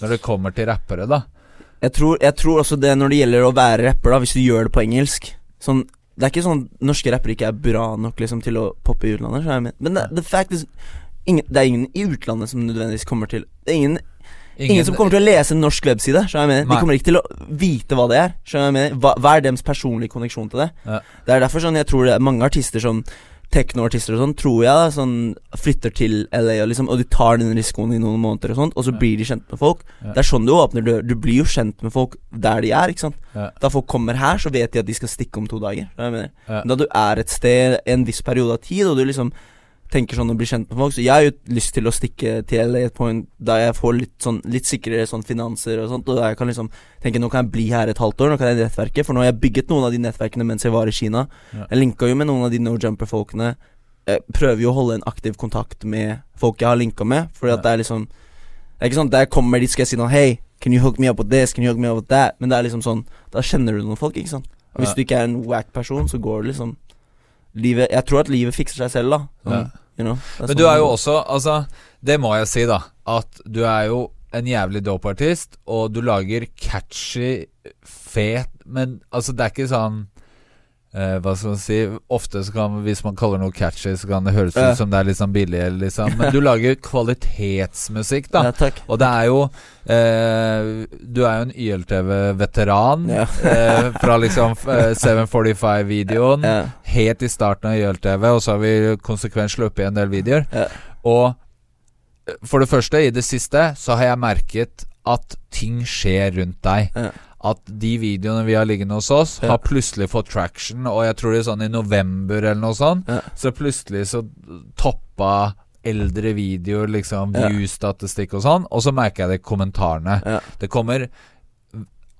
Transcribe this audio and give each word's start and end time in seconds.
når 0.00 0.08
det 0.08 0.22
kommer 0.22 0.54
til 0.54 0.66
rappere, 0.66 1.08
da. 1.08 1.22
Jeg 1.82 1.92
tror, 1.92 2.18
jeg 2.20 2.34
tror 2.36 2.60
også 2.60 2.78
det 2.80 2.96
når 2.98 3.08
det 3.08 3.18
gjelder 3.18 3.42
å 3.46 3.54
være 3.54 3.84
rapper, 3.88 4.10
da 4.10 4.18
hvis 4.18 4.32
du 4.34 4.40
gjør 4.40 4.64
det 4.64 4.72
på 4.72 4.82
engelsk 4.82 5.34
Sånn 5.60 5.84
Det 6.18 6.26
er 6.26 6.30
ikke 6.30 6.42
sånn 6.42 6.68
norske 6.82 7.10
rappere 7.12 7.30
ikke 7.36 7.46
er 7.46 7.52
bra 7.52 7.96
nok 7.96 8.16
liksom 8.18 8.42
til 8.42 8.54
å 8.58 8.72
poppe 8.82 9.06
i 9.06 9.12
utlandet. 9.16 9.72
Men 9.78 9.94
det, 9.94 10.08
the 10.14 10.22
fact 10.22 10.50
is 10.52 10.64
ingen, 11.26 11.44
Det 11.48 11.56
er 11.56 11.66
ingen 11.66 11.86
i 11.94 12.04
utlandet 12.04 12.48
som 12.48 12.66
nødvendigvis 12.66 13.06
kommer 13.06 13.28
til 13.28 13.44
Det 13.64 13.72
er 13.72 13.76
ingen, 13.76 13.98
ingen, 14.58 14.84
som 14.84 14.94
kommer 14.94 15.10
til 15.14 15.22
å 15.22 15.24
lese 15.26 15.54
en 15.54 15.60
norsk 15.62 15.86
webside. 15.86 16.26
De 16.26 16.66
kommer 16.66 16.94
ikke 16.98 17.10
til 17.12 17.20
å 17.20 17.24
vite 17.48 17.94
hva 17.98 18.08
det 18.10 18.18
er. 18.18 18.36
Hva, 18.98 19.14
hva 19.16 19.36
er 19.36 19.40
deres 19.46 19.62
personlige 19.62 20.10
konneksjon 20.10 20.50
til 20.50 20.64
det? 20.66 20.70
Ja. 20.86 21.00
Det 21.26 21.34
er 21.36 21.40
derfor 21.46 21.60
sånn 21.60 21.76
jeg 21.78 21.86
tror 21.86 22.04
det 22.06 22.14
er 22.14 22.24
mange 22.24 22.42
artister 22.44 22.80
som 22.82 23.04
Teknoartister 23.48 24.12
og 24.12 24.20
sånn, 24.20 24.32
tror 24.36 24.58
jeg 24.60 24.76
da 24.76 24.88
sånn 24.92 25.12
flytter 25.56 25.92
til 25.96 26.16
LA 26.36 26.58
og 26.60 26.68
liksom 26.68 26.90
Og 26.92 26.98
de 27.00 27.06
tar 27.08 27.38
den 27.40 27.54
risikoen 27.56 27.94
i 27.96 28.00
noen 28.02 28.20
måneder 28.20 28.52
og 28.52 28.58
sånt, 28.60 28.74
og 28.76 28.84
så 28.84 28.92
Ja. 28.92 28.98
blir 29.00 29.16
de 29.16 29.24
kjent 29.24 29.48
med 29.48 29.58
folk. 29.58 29.84
Ja. 30.04 30.12
Det 30.12 30.18
er 30.18 30.28
sånn 30.28 30.44
du 30.44 30.52
åpner 30.52 30.84
dør. 30.84 31.00
Du 31.00 31.14
blir 31.14 31.38
jo 31.40 31.44
kjent 31.44 31.82
med 31.82 31.90
folk 31.90 32.16
der 32.30 32.60
de 32.60 32.72
er, 32.72 32.88
ikke 32.92 33.06
sant. 33.08 33.16
Da 33.58 33.70
folk 33.70 33.86
kommer 33.86 34.16
her, 34.16 34.36
så 34.36 34.52
vet 34.52 34.72
de 34.72 34.80
at 34.80 34.84
de 34.86 34.92
skal 34.92 35.08
stikke 35.08 35.38
om 35.38 35.46
to 35.46 35.58
dager. 35.58 35.88
Da 35.96 36.74
du 36.76 36.86
er 36.94 37.16
et 37.18 37.30
sted 37.30 37.80
en 37.86 38.04
viss 38.04 38.20
periode 38.20 38.52
av 38.52 38.60
tid, 38.60 38.84
og 38.86 38.98
du 38.98 39.04
liksom 39.06 39.32
tenker 39.90 40.16
sånn 40.18 40.30
å 40.30 40.36
bli 40.36 40.44
kjent 40.46 40.68
med 40.68 40.76
folk 40.78 40.92
Så 40.92 41.00
jeg 41.02 41.08
har 41.12 41.22
jo 41.24 41.30
lyst 41.54 41.72
til 41.74 41.86
å 41.88 41.92
stikke 41.94 42.46
til 42.46 42.74
et 42.76 42.92
point 42.94 43.26
der 43.40 43.58
jeg 43.66 43.74
får 43.78 43.94
litt 43.96 44.18
sånn 44.20 44.42
Litt 44.44 44.66
sikrere 44.68 45.06
sånn 45.08 45.24
finanser 45.24 45.78
og 45.80 45.88
sånt, 45.88 46.08
og 46.08 46.16
da 46.18 46.28
jeg 46.28 46.36
kan 46.36 46.46
liksom 46.50 46.68
tenke 47.02 47.18
nå 47.18 47.30
kan 47.30 47.44
jeg 47.46 47.52
bli 47.52 47.68
her 47.70 47.88
et 47.88 47.96
halvt 47.98 48.20
år, 48.20 48.30
nå 48.30 48.38
kan 48.38 48.48
jeg 48.52 48.58
nettverke, 48.60 49.04
for 49.04 49.14
nå 49.14 49.20
har 49.24 49.30
jeg 49.32 49.40
bygget 49.40 49.68
noen 49.70 49.84
av 49.88 49.92
de 49.92 49.98
nettverkene 49.98 50.44
mens 50.44 50.62
jeg 50.64 50.72
var 50.72 50.86
i 50.86 50.92
Kina. 50.92 51.26
Ja. 51.54 51.66
Jeg 51.70 51.78
linka 51.78 52.06
jo 52.10 52.14
med 52.20 52.26
noen 52.28 52.44
av 52.44 52.50
de 52.52 52.58
No 52.58 52.76
Jumper-folkene. 52.76 53.54
Prøver 54.32 54.62
jo 54.62 54.70
å 54.70 54.74
holde 54.76 54.94
en 54.98 55.06
aktiv 55.06 55.34
kontakt 55.36 55.84
med 55.84 56.22
folk 56.40 56.60
jeg 56.62 56.68
har 56.68 56.76
linka 56.80 57.04
med, 57.04 57.28
fordi 57.36 57.52
at 57.52 57.58
Ja. 57.58 57.62
det 57.62 57.72
er 57.72 57.82
liksom 57.84 58.06
Det 58.08 58.84
er 58.86 58.88
ikke 58.90 59.00
sånn 59.00 59.10
der 59.10 59.18
jeg 59.26 59.30
kommer 59.30 59.58
dit, 59.60 59.70
skal 59.70 59.82
jeg 59.82 59.88
si 59.88 59.96
noe 59.96 60.08
Hei, 60.08 60.38
can 60.60 60.72
you 60.72 60.80
hook 60.80 60.98
me 60.98 61.08
up 61.08 61.18
with 61.18 61.28
this? 61.30 61.52
Can 61.52 61.64
you 61.64 61.70
hook 61.70 61.78
me 61.80 61.88
up 61.88 61.96
with 61.96 62.08
that? 62.08 62.36
Men 62.40 62.48
det 62.48 62.58
er 62.58 62.62
liksom 62.70 62.82
sånn 62.82 63.04
Da 63.32 63.40
kjenner 63.40 63.72
du 63.76 63.82
noen 63.84 63.98
folk, 63.98 64.14
ikke 64.14 64.28
sant? 64.28 64.46
Og 64.76 64.80
hvis 64.84 64.88
Ja. 64.90 64.94
du 64.94 65.00
ikke 65.04 65.16
er 65.18 65.24
en 65.24 65.42
wack 65.44 65.72
person, 65.72 66.06
så 66.08 66.18
går 66.20 66.42
det 66.44 66.54
liksom 66.54 66.76
Livet 67.54 67.88
Jeg 67.90 68.04
tror 68.06 68.20
at 68.20 68.28
livet 68.28 68.54
fikser 68.54 68.84
seg 68.84 68.90
selv, 68.90 69.10
da. 69.10 69.18
Sånn, 69.44 69.52
Ja. 69.52 69.80
you 69.98 70.04
know? 70.04 70.18
Men 70.38 70.48
sånn 70.48 70.56
du 70.56 70.66
er 70.66 70.76
jo 70.78 70.86
også 70.92 71.24
Altså, 71.28 71.66
det 72.04 72.20
må 72.20 72.34
jeg 72.38 72.48
si, 72.48 72.66
da. 72.66 72.80
At 73.06 73.40
du 73.50 73.64
er 73.64 73.86
jo 73.88 74.10
en 74.32 74.44
jævlig 74.44 74.84
dope 74.84 75.08
artist, 75.08 75.56
og 75.66 75.92
du 75.94 76.02
lager 76.04 76.44
catchy, 76.60 77.46
fet 77.82 78.50
Men 78.66 79.00
altså, 79.12 79.32
det 79.32 79.40
er 79.46 79.50
ikke 79.54 79.68
sånn 79.72 80.06
eh, 80.98 81.14
hva 81.22 81.32
skal 81.38 81.52
man 81.54 81.60
si 81.62 81.76
Ofte 82.12 82.40
så 82.44 82.52
kan 82.54 82.78
Hvis 82.84 83.04
man 83.06 83.14
kaller 83.18 83.38
noe 83.40 83.54
catchy, 83.54 83.92
så 83.96 84.08
kan 84.10 84.26
det 84.26 84.34
høres 84.34 84.56
ut 84.58 84.76
som 84.80 84.90
det 84.90 84.98
er 84.98 85.06
litt 85.08 85.18
sånn 85.20 85.32
billig, 85.34 85.60
liksom. 85.78 86.16
Men 86.18 86.32
du 86.34 86.40
lager 86.42 86.74
kvalitetsmusikk, 86.84 88.30
da. 88.34 88.42
Ja, 88.48 88.54
takk. 88.58 88.80
Og 88.88 88.98
det 89.02 89.08
er 89.08 89.28
jo 89.30 89.38
eh, 89.86 90.86
Du 91.14 91.22
er 91.24 91.38
jo 91.40 91.46
en 91.48 91.54
YLTV-veteran. 91.54 93.08
Ja. 93.12 93.26
eh, 93.52 93.90
fra 94.02 94.16
liksom 94.20 94.56
eh, 94.68 94.92
745-videoen 94.98 96.42
Ja. 96.48 96.58
helt 96.94 97.22
i 97.22 97.28
starten 97.30 97.70
av 97.72 97.76
YLTV, 97.78 98.24
og 98.34 98.42
så 98.44 98.56
har 98.56 98.62
vi 98.64 98.74
konsekvent 99.04 99.54
sluppet 99.54 99.86
en 99.88 99.94
del 99.98 100.08
videoer. 100.12 100.46
Ja. 100.52 100.66
Og 101.04 101.26
eh, 102.28 102.34
for 102.44 102.60
det 102.64 102.68
første, 102.70 103.00
i 103.06 103.10
det 103.14 103.24
siste, 103.24 103.70
så 103.78 103.96
har 103.96 104.10
jeg 104.12 104.18
merket 104.24 104.84
at 105.08 105.38
ting 105.54 105.80
skjer 105.88 106.34
rundt 106.36 106.58
deg. 106.66 106.90
At 107.48 107.60
de 107.80 107.94
videoene 108.02 108.44
vi 108.46 108.56
har 108.58 108.66
liggende 108.68 108.98
hos 108.98 109.10
oss, 109.14 109.38
Ja. 109.42 109.54
har 109.54 109.58
plutselig 109.64 110.08
fått 110.12 110.28
traction. 110.32 110.86
Og 110.86 111.04
jeg 111.06 111.16
tror 111.20 111.32
det 111.32 111.40
er 111.40 111.48
sånn 111.50 111.64
i 111.64 111.68
november 111.72 112.38
eller 112.42 112.60
noe 112.60 112.74
sånt, 112.76 113.08
Ja. 113.08 113.20
så 113.36 113.52
plutselig 113.52 114.06
så 114.12 114.22
toppa 114.76 115.54
eldre 115.84 116.34
videoer, 116.34 116.88
liksom, 116.90 117.32
view-statistikk 117.32 118.34
og 118.34 118.42
sånn. 118.44 118.66
Og 118.70 118.82
så 118.82 118.92
merker 118.92 119.24
jeg 119.24 119.28
det 119.28 119.40
i 119.40 119.48
kommentarene. 119.48 120.20
Ja. 120.26 120.40
Det 120.58 120.68
kommer 120.68 121.08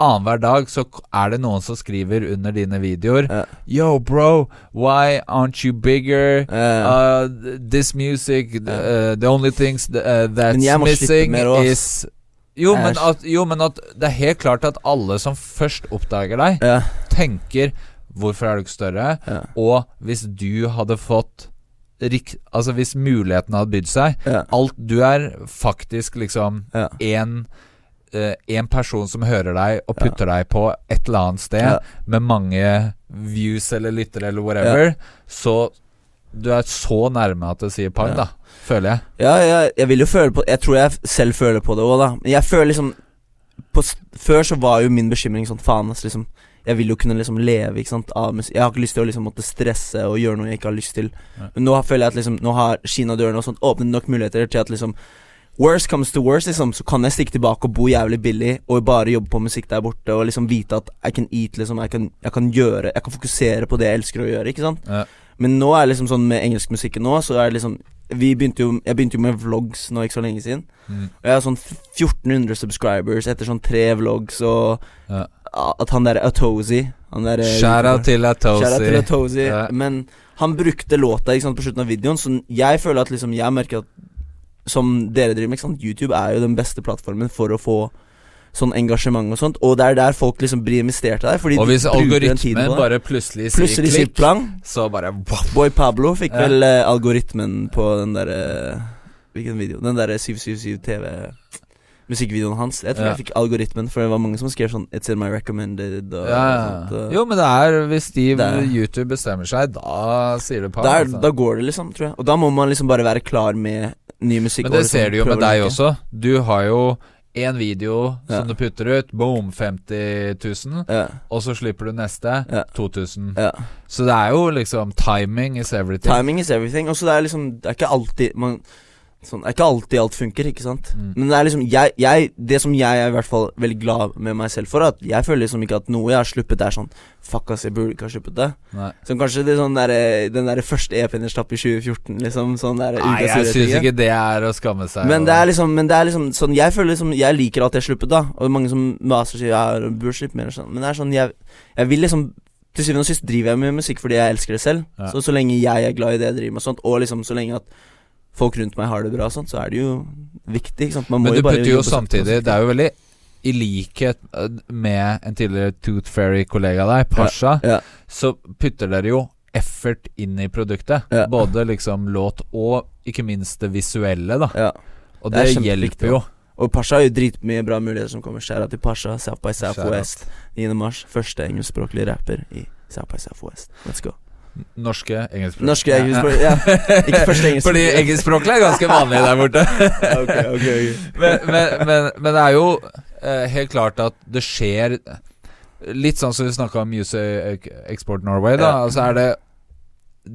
Annenhver 0.01 0.39
dag 0.39 0.67
så 0.71 0.85
er 1.13 1.31
det 1.31 1.41
noen 1.43 1.61
som 1.61 1.75
skriver 1.75 2.23
under 2.33 2.53
dine 2.55 2.79
videoer. 2.79 3.27
Yo, 3.67 3.99
bro, 3.99 4.49
why 4.73 5.21
aren't 5.27 5.65
you 5.65 5.73
bigger? 5.73 6.47
Uh, 6.49 7.27
this 7.59 7.97
music, 7.97 8.55
uh, 8.69 9.17
the 9.17 9.27
only 9.27 9.51
things 9.51 9.89
th- 9.89 10.05
uh, 10.05 10.29
that's 10.29 10.63
missing 10.85 11.35
is 11.35 12.07
jo 12.59 12.75
men, 12.77 12.99
at, 12.99 13.23
jo, 13.27 13.45
men 13.49 13.63
at 13.69 13.79
det 13.95 14.09
er 14.11 14.17
helt 14.19 14.41
klart 14.43 14.67
at 14.67 14.81
alle 14.87 15.19
som 15.23 15.37
først 15.39 15.87
oppdager 15.95 16.41
deg, 16.41 16.59
ja. 16.65 16.81
tenker 17.15 17.73
'Hvorfor 18.19 18.49
er 18.49 18.57
du 18.59 18.65
ikke 18.65 18.75
større?' 18.75 19.19
Ja. 19.29 19.41
Og 19.55 19.85
hvis 20.03 20.27
du 20.27 20.69
hadde 20.75 20.97
fått 20.99 21.49
Altså 21.99 22.73
hvis 22.77 22.95
muligheten 22.95 23.55
hadde 23.59 23.73
bydd 23.73 23.89
seg 23.91 24.15
Ja. 24.25 24.45
Alt 24.55 24.77
Du 24.79 25.01
er 25.03 25.33
faktisk 25.51 26.15
liksom 26.15 26.65
Ja. 26.75 26.89
en 27.01 27.47
eh, 28.13 28.35
en 28.49 28.69
person 28.69 29.09
som 29.09 29.23
hører 29.23 29.53
deg 29.53 29.81
og 29.89 29.97
putter 29.97 30.27
deg 30.27 30.49
på 30.49 30.75
et 30.89 31.09
eller 31.09 31.19
annet 31.19 31.41
sted 31.41 31.61
Ja. 31.61 31.79
med 32.07 32.23
mange 32.23 32.95
views 33.11 33.73
eller 33.73 33.91
lyttere 33.91 34.29
eller 34.29 34.43
whatever, 34.43 34.95
så 35.27 35.71
du 36.33 36.51
er 36.53 36.63
så 36.63 37.11
nærme 37.13 37.51
at 37.51 37.59
det 37.59 37.73
sier 37.73 37.91
pang, 37.91 38.09
Ja. 38.09 38.15
da. 38.15 38.29
Føler 38.69 38.91
jeg. 38.91 39.05
Ja, 39.25 39.35
jeg, 39.43 39.71
jeg 39.79 39.89
vil 39.89 40.05
jo 40.05 40.07
føle 40.07 40.33
på 40.35 40.43
Jeg 40.47 40.61
tror 40.61 40.77
jeg 40.77 40.99
selv 41.09 41.37
føler 41.39 41.65
på 41.65 41.77
det 41.79 41.85
òg, 41.85 41.99
da. 42.01 42.09
Men 42.23 42.33
jeg 42.33 42.45
føler 42.45 42.71
liksom 42.73 42.91
på, 43.75 43.85
Før 44.17 44.43
så 44.43 44.59
var 44.61 44.83
jo 44.85 44.93
min 44.93 45.09
bekymring 45.11 45.47
sånn 45.49 45.63
faen, 45.63 45.91
ass, 45.95 46.05
liksom. 46.07 46.27
Jeg 46.69 46.77
vil 46.77 46.91
jo 46.93 46.99
kunne 47.01 47.17
liksom 47.17 47.39
leve 47.41 47.81
ikke 47.81 47.95
sant 47.95 48.11
av 48.19 48.35
musikk. 48.37 48.53
Jeg 48.55 48.61
har 48.61 48.73
ikke 48.73 48.83
lyst 48.83 48.99
til 48.99 49.07
å 49.07 49.09
liksom 49.09 49.25
måtte 49.25 49.45
stresse 49.47 50.03
og 50.05 50.19
gjøre 50.21 50.37
noe 50.37 50.51
jeg 50.51 50.59
ikke 50.59 50.69
har 50.69 50.77
lyst 50.77 50.99
til. 50.99 51.09
Ja. 51.39 51.49
Men 51.55 51.65
nå 51.65 51.79
føler 51.87 52.05
jeg 52.05 52.13
at 52.13 52.19
liksom 52.19 52.37
Nå 52.45 52.53
har 52.59 52.83
Kina-dørene 52.85 53.41
og 53.41 53.47
sånt 53.47 53.65
åpnet 53.65 53.89
nok 53.95 54.11
muligheter 54.13 54.45
til 54.51 54.61
at 54.61 54.73
liksom 54.75 54.93
Worst 55.59 55.89
comes 55.91 56.13
to 56.15 56.21
worst, 56.23 56.47
liksom, 56.47 56.71
så 56.73 56.85
kan 56.87 57.03
jeg 57.03 57.17
stikke 57.17 57.35
tilbake 57.35 57.67
og 57.67 57.73
bo 57.75 57.89
jævlig 57.91 58.21
billig 58.23 58.53
og 58.71 58.85
bare 58.87 59.11
jobbe 59.11 59.27
på 59.33 59.41
musikk 59.43 59.67
der 59.67 59.81
borte 59.83 60.15
og 60.15 60.29
liksom 60.29 60.47
vite 60.47 60.79
at 60.79 60.93
I 61.03 61.11
can 61.11 61.27
eat, 61.35 61.59
liksom. 61.59 61.81
Jeg 61.83 61.91
kan, 61.91 62.05
jeg 62.23 62.33
kan 62.33 62.51
gjøre 62.55 62.93
Jeg 62.95 63.03
kan 63.03 63.15
fokusere 63.17 63.67
på 63.67 63.79
det 63.81 63.89
jeg 63.89 63.99
elsker 63.99 64.23
å 64.23 64.29
gjøre, 64.29 64.53
ikke 64.53 64.63
sant. 64.63 64.85
Ja. 64.87 65.03
Men 65.43 65.59
nå 65.59 65.73
er 65.75 65.83
det 65.83 65.97
liksom 65.97 66.11
sånn 66.13 66.29
med 66.31 66.45
engelskmusikken 66.45 67.03
nå, 67.03 67.17
så 67.27 67.41
er 67.41 67.51
det 67.51 67.59
liksom 67.59 67.75
begynte 68.09 68.63
jo, 68.65 68.81
Jeg 68.85 68.97
begynte 68.97 69.19
jo 69.19 69.21
med 69.21 69.39
vlogs 69.43 69.91
nå 69.93 70.03
ikke 70.07 70.15
så 70.19 70.23
lenge 70.25 70.41
siden. 70.41 70.65
Mm. 70.89 71.09
Og 71.09 71.25
jeg 71.29 71.33
har 71.33 71.43
sånn 71.45 71.59
1400 71.59 72.57
subscribers 72.57 73.29
etter 73.29 73.45
sånn 73.49 73.61
tre 73.63 73.95
vlogs, 73.95 74.41
og 74.41 74.81
Ja. 75.09 75.27
at 75.81 75.91
han 75.91 76.05
derre 76.05 76.25
Atozy 76.25 76.87
han 77.13 77.25
der, 77.25 77.43
til 78.05 78.21
Shout-out 78.21 78.85
til. 78.85 78.97
Atozy. 78.97 79.47
Ja. 79.47 79.67
Men 79.71 80.09
han 80.37 80.57
brukte 80.57 80.97
låta 80.97 81.41
sant, 81.41 81.57
på 81.57 81.63
slutten 81.63 81.81
av 81.81 81.89
videoen, 81.89 82.17
så 82.17 82.43
jeg 82.49 82.81
føler 82.81 83.01
at 83.01 83.11
liksom 83.11 83.35
Jeg 83.35 83.53
merker 83.53 83.79
at 83.79 83.85
Som 84.67 85.13
dere 85.15 85.33
driver 85.33 85.49
med, 85.49 85.83
YouTube 85.83 86.13
er 86.13 86.35
jo 86.35 86.41
den 86.41 86.55
beste 86.55 86.83
plattformen 86.83 87.31
for 87.31 87.49
å 87.49 87.57
få 87.59 87.91
sånn 88.55 88.73
engasjement 88.75 89.31
og 89.33 89.39
sånt. 89.39 89.57
Og 89.63 89.77
det 89.77 89.85
er 89.87 89.95
der 89.95 90.13
folk 90.13 90.39
liksom 90.41 90.63
blir 90.65 90.81
investert 90.81 91.23
i 91.25 91.29
deg. 91.33 91.41
Fordi 91.41 91.59
Og 91.59 91.67
hvis 91.69 91.83
de 91.83 91.91
algoritmen 91.91 92.77
bare 92.77 92.99
plutselig 92.99 93.53
sier 93.53 93.61
Plutselig 93.65 93.93
klikk, 93.95 94.15
plang. 94.17 94.61
så 94.65 94.91
bare 94.91 95.13
wow. 95.13 95.45
Boy 95.55 95.71
Pablo 95.71 96.15
fikk 96.15 96.33
Ja. 96.33 96.47
vel 96.49 96.63
eh, 96.63 96.83
algoritmen 96.85 97.71
på 97.71 97.99
den 98.01 98.15
derre 98.15 98.83
Hvilken 99.35 99.59
video? 99.59 99.79
Den 99.81 99.95
derre 99.95 100.19
777 100.19 100.79
TV 100.83 101.31
Musikkvideoen 102.09 102.57
hans. 102.57 102.83
Jeg 102.83 102.97
tror 102.97 103.05
Ja. 103.05 103.15
jeg 103.15 103.27
fikk 103.27 103.33
algoritmen, 103.37 103.89
for 103.91 104.01
det 104.01 104.09
var 104.09 104.19
mange 104.19 104.39
som 104.39 104.49
skrev 104.49 104.71
sånn 104.73 104.87
It's 104.91 105.11
in 105.13 105.19
my 105.19 105.29
recommended 105.29 106.15
og 106.15 106.27
ja, 106.27 106.89
sånt, 106.89 106.91
ja. 106.91 106.97
og- 107.05 107.13
Jo, 107.13 107.25
men 107.27 107.37
det 107.37 107.45
er 107.45 107.87
hvis 107.87 108.13
de 108.15 108.35
Det 108.35 108.41
er- 108.41 108.63
YouTube 108.65 109.09
bestemmer 109.11 109.45
seg, 109.47 109.73
da 109.75 110.39
sier 110.39 110.63
det 110.63 110.73
pang. 110.73 110.85
Der, 110.85 111.05
altså. 111.05 111.21
Da 111.21 111.31
går 111.31 111.57
det, 111.57 111.65
liksom, 111.67 111.93
tror 111.93 112.07
jeg. 112.09 112.15
Og 112.19 112.25
da 112.25 112.35
må 112.37 112.51
man 112.51 112.71
liksom 112.71 112.89
bare 112.89 113.05
være 113.05 113.21
klar 113.23 113.55
med 113.55 113.95
ny 114.23 114.41
musikk. 114.41 114.65
Men 114.65 114.73
det 114.73 114.81
liksom 114.85 114.91
ser 114.91 115.11
du 115.11 115.17
jo 115.19 115.25
med 115.27 115.39
deg 115.39 115.63
også. 115.63 115.99
Du 116.19 116.41
har 116.43 116.63
jo 116.65 116.97
én 117.37 117.57
video 117.59 118.17
Ja. 118.29 118.39
som 118.39 118.49
du 118.49 118.55
putter 118.55 118.87
ut, 118.99 119.11
boom, 119.17 119.53
50 119.53 120.35
000. 120.67 120.85
Ja. 120.89 121.07
Og 121.31 121.43
så 121.43 121.55
slipper 121.55 121.85
du 121.87 121.93
neste, 121.93 122.45
Ja. 122.51 122.63
2000. 122.75 123.35
ja. 123.37 123.51
Så 123.89 124.05
det 124.05 124.13
er 124.15 124.29
jo 124.31 124.51
liksom 124.51 124.93
Timing 124.93 125.59
is 125.59 125.73
everything. 125.73 126.15
Timing 126.15 126.41
is 126.41 126.51
everything. 126.51 126.89
Og 126.89 126.97
så 126.97 127.07
det 127.07 127.15
er 127.15 127.21
liksom 127.21 127.51
Det 127.61 127.67
er 127.67 127.71
ikke 127.71 127.87
alltid 127.93 128.31
man, 128.35 128.61
Sånn, 129.19 129.41
det 129.43 129.49
er 129.51 129.55
ikke 129.57 129.67
alltid 129.67 129.99
alt 129.99 130.15
funker, 130.15 130.47
ikke 130.47 130.63
sant? 130.63 130.93
Mm. 130.95 131.07
Men 131.17 131.31
det 131.31 131.35
er 131.35 131.47
liksom 131.49 131.63
jeg, 131.67 131.91
jeg, 131.99 132.27
Det 132.39 132.61
som 132.63 132.75
jeg 132.79 133.01
er 133.03 133.09
i 133.11 133.15
hvert 133.17 133.27
fall 133.27 133.49
veldig 133.59 133.79
glad 133.83 134.15
med 134.15 134.37
meg 134.39 134.53
selv 134.55 134.71
for, 134.71 134.85
at 134.87 135.01
jeg 135.03 135.27
føler 135.27 135.43
liksom 135.43 135.65
ikke 135.67 135.81
at 135.81 135.91
noe 135.91 136.13
jeg 136.13 136.21
har 136.21 136.29
sluppet, 136.29 136.63
er 136.63 136.77
sånn 136.77 136.87
Fuck, 137.29 137.51
ass, 137.51 137.65
jeg 137.67 137.75
burde 137.75 137.97
ikke 137.97 138.07
ha 138.07 138.13
sluppet 138.13 138.37
det. 138.39 138.47
Nei. 138.79 138.93
Som 139.05 139.19
kanskje 139.21 139.43
det 139.45 139.59
sånn 139.59 139.75
der, 139.75 139.93
den 140.33 140.47
der 140.47 140.63
første 140.65 140.97
EP-en 140.97 141.27
jeg 141.27 141.35
slapp 141.35 141.51
i 141.51 141.59
2014, 141.59 142.23
liksom. 142.25 142.55
Sånn 142.63 142.79
der 142.79 143.01
Nei, 143.03 143.17
jeg 143.27 143.51
syns 143.51 143.75
ikke 143.81 143.93
det 143.99 144.09
er 144.15 144.47
å 144.47 144.55
skamme 144.57 144.87
seg. 144.89 145.11
Men 145.11 145.27
det 145.27 145.35
er 145.35 145.51
liksom 145.51 145.75
Men 145.75 145.91
det 145.91 145.99
er 145.99 146.09
liksom 146.13 146.31
sånn 146.39 146.55
Jeg 146.57 146.77
føler 146.79 146.95
liksom 146.95 147.13
Jeg 147.19 147.37
liker 147.37 147.67
at 147.67 147.75
jeg 147.75 147.83
har 147.83 147.89
sluppet, 147.91 148.15
da. 148.15 148.23
Og 148.39 148.55
mange 148.55 148.71
som 148.71 148.89
maser 149.03 149.43
sier 149.43 149.51
jeg 149.51 149.93
burde 149.99 150.15
slippe 150.23 150.39
mer 150.39 150.55
sånn. 150.55 150.71
Men 150.71 150.87
det 150.87 150.93
er 150.93 151.03
sånn 151.03 151.13
Jeg, 151.19 151.35
jeg 151.75 151.91
vil 151.91 152.07
liksom 152.07 152.29
Til 152.71 152.87
syvende 152.87 153.03
og 153.03 153.11
sist 153.11 153.27
driver 153.27 153.57
jeg 153.57 153.65
med 153.67 153.79
musikk 153.83 153.99
fordi 153.99 154.21
jeg 154.21 154.39
elsker 154.39 154.55
det 154.55 154.63
selv. 154.63 154.87
Ja. 154.95 155.11
Så 155.11 155.27
så 155.27 155.35
lenge 155.35 155.59
jeg 155.59 155.91
er 155.91 155.99
glad 155.99 156.15
i 156.15 156.23
det 156.23 156.31
jeg 156.31 156.39
driver 156.39 156.61
med, 156.61 156.69
sånt 156.71 156.85
og 156.87 157.01
liksom 157.03 157.27
så 157.27 157.35
lenge 157.35 157.59
at 157.59 157.67
folk 158.39 158.57
rundt 158.61 158.77
meg 158.79 158.89
har 158.91 159.05
det 159.07 159.13
bra, 159.15 159.29
sånt, 159.35 159.51
så 159.53 159.61
er 159.65 159.75
det 159.75 159.83
jo 159.83 159.93
viktig. 160.49 160.93
Men 161.13 161.29
du 161.35 161.43
putter 161.43 161.69
jo 161.69 161.83
samtidig. 161.87 162.41
Det 162.47 162.53
er 162.55 162.65
jo 162.65 162.71
veldig 162.73 162.89
i 163.49 163.53
likhet 163.55 164.19
eh, 164.35 164.49
med 164.75 165.21
en 165.27 165.35
tidligere 165.39 165.75
Tooth 165.85 166.11
Fairy-kollega 166.11 166.83
av 166.87 166.95
deg, 166.97 167.11
Pasha, 167.15 167.59
Ja. 167.63 167.81
så 168.11 168.33
putter 168.59 168.91
dere 168.91 169.13
jo 169.13 169.21
effort 169.55 170.09
inn 170.17 170.39
i 170.43 170.49
produktet. 170.53 171.07
Ja. 171.15 171.27
Både 171.31 171.65
liksom 171.69 172.09
låt 172.15 172.43
og 172.53 172.89
ikke 173.09 173.25
minst 173.25 173.61
det 173.63 173.71
visuelle, 173.75 174.39
da. 174.43 174.51
ja. 174.55 174.73
Og 175.23 175.33
Det 175.35 175.47
det, 175.49 175.63
hjelper 175.67 176.07
jo. 176.13 176.21
Og 176.59 176.71
Pasha 176.75 176.99
har 176.99 177.05
jo 177.07 177.11
dritmye 177.15 177.63
bra 177.67 177.79
muligheter 177.83 178.11
som 178.11 178.23
kommer. 178.23 178.43
Skjæra 178.43 178.69
til 178.71 178.79
Pasha, 178.83 179.17
South 179.19 179.41
by 179.43 179.53
South 179.55 179.79
Southwest 179.79 180.27
9. 180.57 180.75
mars. 180.75 181.05
Første 181.11 181.47
engelskspråklige 181.47 182.07
rapper 182.11 182.45
i 182.51 182.67
South 182.91 183.07
by 183.11 183.19
Southwest. 183.23 183.71
Let's 183.87 184.03
go. 184.03 184.15
Norske, 184.77 185.27
engelskspråklige 185.33 185.67
Norske 185.71 185.97
engelskspråklige 185.97 186.43
Ja. 186.43 186.55
Ikke 187.07 187.25
første 187.27 187.49
engelskspråklige. 187.51 187.63
Fordi 187.63 187.85
engelskspråklige 188.01 188.55
er 188.57 188.61
ganske 188.65 188.89
vanlig 188.91 189.19
der 189.25 189.37
borte. 189.37 189.65
okay, 190.23 190.45
okay, 190.55 190.55
okay. 190.55 190.93
men, 191.21 191.39
men, 191.47 191.87
men, 191.87 192.11
men 192.19 192.35
det 192.35 192.43
er 192.43 192.55
jo 192.57 192.67
eh, 193.23 193.45
helt 193.55 193.71
klart 193.71 194.01
at 194.01 194.17
det 194.27 194.43
skjer 194.43 194.99
Litt 195.95 196.19
sånn 196.19 196.33
som 196.35 196.49
vi 196.49 196.53
snakka 196.53 196.81
om 196.83 196.89
Music 196.91 197.69
Export 197.87 198.25
Norway, 198.27 198.57
da. 198.59 198.67
Ja. 198.67 198.81
Altså 198.89 199.05
er 199.05 199.13
det 199.15 199.27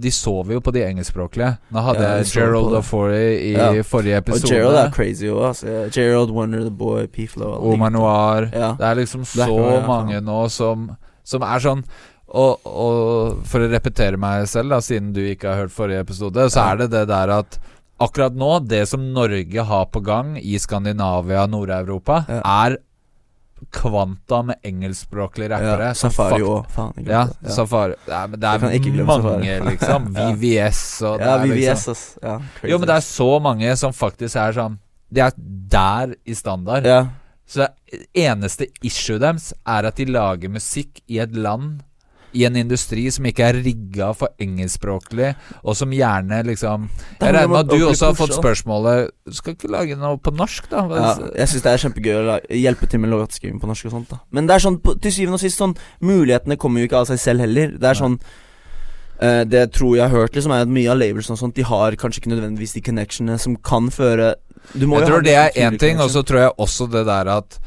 De 0.03 0.11
sover 0.15 0.55
jo 0.55 0.61
på 0.63 0.71
de 0.73 0.85
engelskspråklige. 0.87 1.49
Nå 1.75 1.81
hadde 1.83 2.05
Ja, 2.05 2.13
jeg 2.21 2.29
Gerald. 2.31 2.73
Ofori 2.79 3.19
i 3.19 3.51
Ja. 3.51 3.67
forrige 3.83 4.21
Og 4.21 4.23
episode. 4.29 4.53
Gerald 4.53 4.77
er 4.79 4.91
crazy 4.95 5.27
òg, 5.27 5.43
altså. 5.49 5.67
Gerald, 5.93 6.31
Wonder 6.31 6.63
the 6.63 6.71
Boy, 6.71 7.05
P-Flow 7.07 7.59
Omar 7.73 7.89
Noir. 7.89 8.47
Ja. 8.53 8.71
Det 8.79 8.87
er 8.87 8.93
liksom 9.01 9.25
så 9.25 9.83
mange 9.85 10.21
nå 10.21 10.47
som, 10.49 10.87
som 11.23 11.41
er 11.43 11.59
sånn 11.59 11.83
og, 12.27 12.63
og 12.65 13.43
for 13.49 13.65
å 13.65 13.69
repetere 13.71 14.17
meg 14.17 14.47
selv, 14.49 14.69
da 14.73 14.79
siden 14.81 15.11
du 15.13 15.21
ikke 15.25 15.49
har 15.51 15.65
hørt 15.65 15.75
forrige 15.75 16.01
episode, 16.05 16.47
så 16.53 16.63
er 16.71 16.83
det 16.83 16.91
det 16.95 17.03
der 17.11 17.33
at 17.41 17.59
akkurat 18.03 18.33
nå, 18.35 18.55
det 18.67 18.85
som 18.89 19.03
Norge 19.13 19.63
har 19.69 19.85
på 19.93 20.01
gang 20.03 20.33
i 20.39 20.57
Skandinavia 20.59 21.43
og 21.45 21.51
Nord-Europa, 21.53 22.23
Ja. 22.29 22.41
er 22.67 22.77
kvanta 23.71 24.41
med 24.43 24.55
engelskspråklige 24.67 25.49
rappere. 25.53 25.85
Ja, 25.91 25.93
Safari 25.95 26.41
òg, 26.43 26.65
faen. 26.73 26.97
Ja, 27.07 27.21
ja. 27.41 27.49
Safari. 27.55 27.95
Ja, 28.09 28.25
men 28.27 28.39
det 28.39 28.49
er 28.49 28.59
mange, 28.59 29.05
Safari. 29.05 29.53
liksom. 29.69 30.07
VVS 30.17 30.81
og 31.07 31.19
det 31.21 31.29
ja, 31.29 31.37
VVS, 31.45 31.85
liksom. 31.87 32.23
Ja. 32.27 32.35
Jo, 32.73 32.79
men 32.81 32.89
det 32.89 32.97
er 32.97 33.05
så 33.07 33.29
mange 33.43 33.75
som 33.79 33.95
faktisk 33.95 34.35
er 34.41 34.57
sånn 34.57 34.75
De 35.13 35.21
er 35.21 35.31
der 35.37 36.15
i 36.25 36.33
standard. 36.35 36.85
Ja, 36.89 37.05
Så 37.47 37.67
eneste 38.17 38.67
issue 38.83 39.19
deres 39.21 39.51
er 39.67 39.85
at 39.85 39.95
de 39.99 40.05
lager 40.09 40.49
musikk 40.49 40.99
i 41.07 41.19
et 41.23 41.35
land 41.35 41.83
i 42.33 42.45
en 42.47 42.57
industri 42.57 43.05
som 43.13 43.25
ikke 43.29 43.45
er 43.45 43.59
rigga 43.63 44.09
for 44.17 44.33
engelskspråklig, 44.41 45.33
og 45.61 45.77
som 45.77 45.93
gjerne 45.93 46.41
liksom 46.47 46.87
Jeg 47.19 47.33
regner 47.35 47.51
med 47.51 47.59
at 47.61 47.71
du 47.71 47.87
også 47.87 48.09
har 48.11 48.17
fått 48.17 48.35
spørsmålet 48.35 49.11
Du 49.29 49.35
skal 49.37 49.55
ikke 49.55 49.71
lage 49.71 49.97
noe 49.99 50.17
på 50.17 50.33
norsk, 50.35 50.69
da? 50.71 50.85
ja, 50.89 51.11
jeg 51.43 51.51
syns 51.51 51.65
det 51.65 51.73
er 51.73 51.83
kjempegøy 51.85 52.15
å 52.17 52.39
hjelpe 52.63 52.89
til 52.89 53.03
med 53.03 53.13
låtskriving 53.13 53.59
på 53.61 53.69
norsk 53.69 53.89
og 53.89 53.97
sånt. 53.97 54.15
da 54.15 54.21
Men 54.33 54.49
det 54.49 54.57
er 54.57 54.65
sånn, 54.65 54.79
til 54.81 55.13
syvende 55.13 55.39
og 55.39 55.43
sist, 55.43 55.61
sånn 55.61 55.75
mulighetene 56.03 56.57
kommer 56.61 56.81
jo 56.81 56.89
ikke 56.89 57.03
av 57.03 57.11
seg 57.11 57.21
selv 57.21 57.45
heller. 57.45 57.77
Det 57.77 57.91
er 57.91 57.99
sånn 57.99 58.17
eh, 59.19 59.43
Det 59.49 59.61
jeg 59.65 59.71
tror 59.77 59.95
jeg 59.99 60.07
har 60.07 60.15
hørt, 60.17 60.33
liksom 60.37 60.55
er 60.55 60.65
at 60.65 60.73
mye 60.79 60.89
av 60.93 60.99
labels 61.01 61.29
og 61.33 61.39
sånt 61.39 61.55
De 61.59 61.67
har 61.67 61.99
kanskje 61.99 62.23
ikke 62.23 62.33
nødvendigvis 62.33 62.75
de 62.79 62.85
connectionene 62.89 63.39
som 63.41 63.55
kan 63.61 63.93
føre 63.93 64.33
Jeg 64.73 65.07
tror 65.07 65.23
det 65.25 65.37
er 65.37 65.55
én 65.67 65.79
ting, 65.79 66.01
og 66.01 66.11
så 66.13 66.25
tror 66.25 66.47
jeg 66.47 66.57
også 66.57 66.89
det 66.91 67.05
der 67.09 67.31
at 67.37 67.61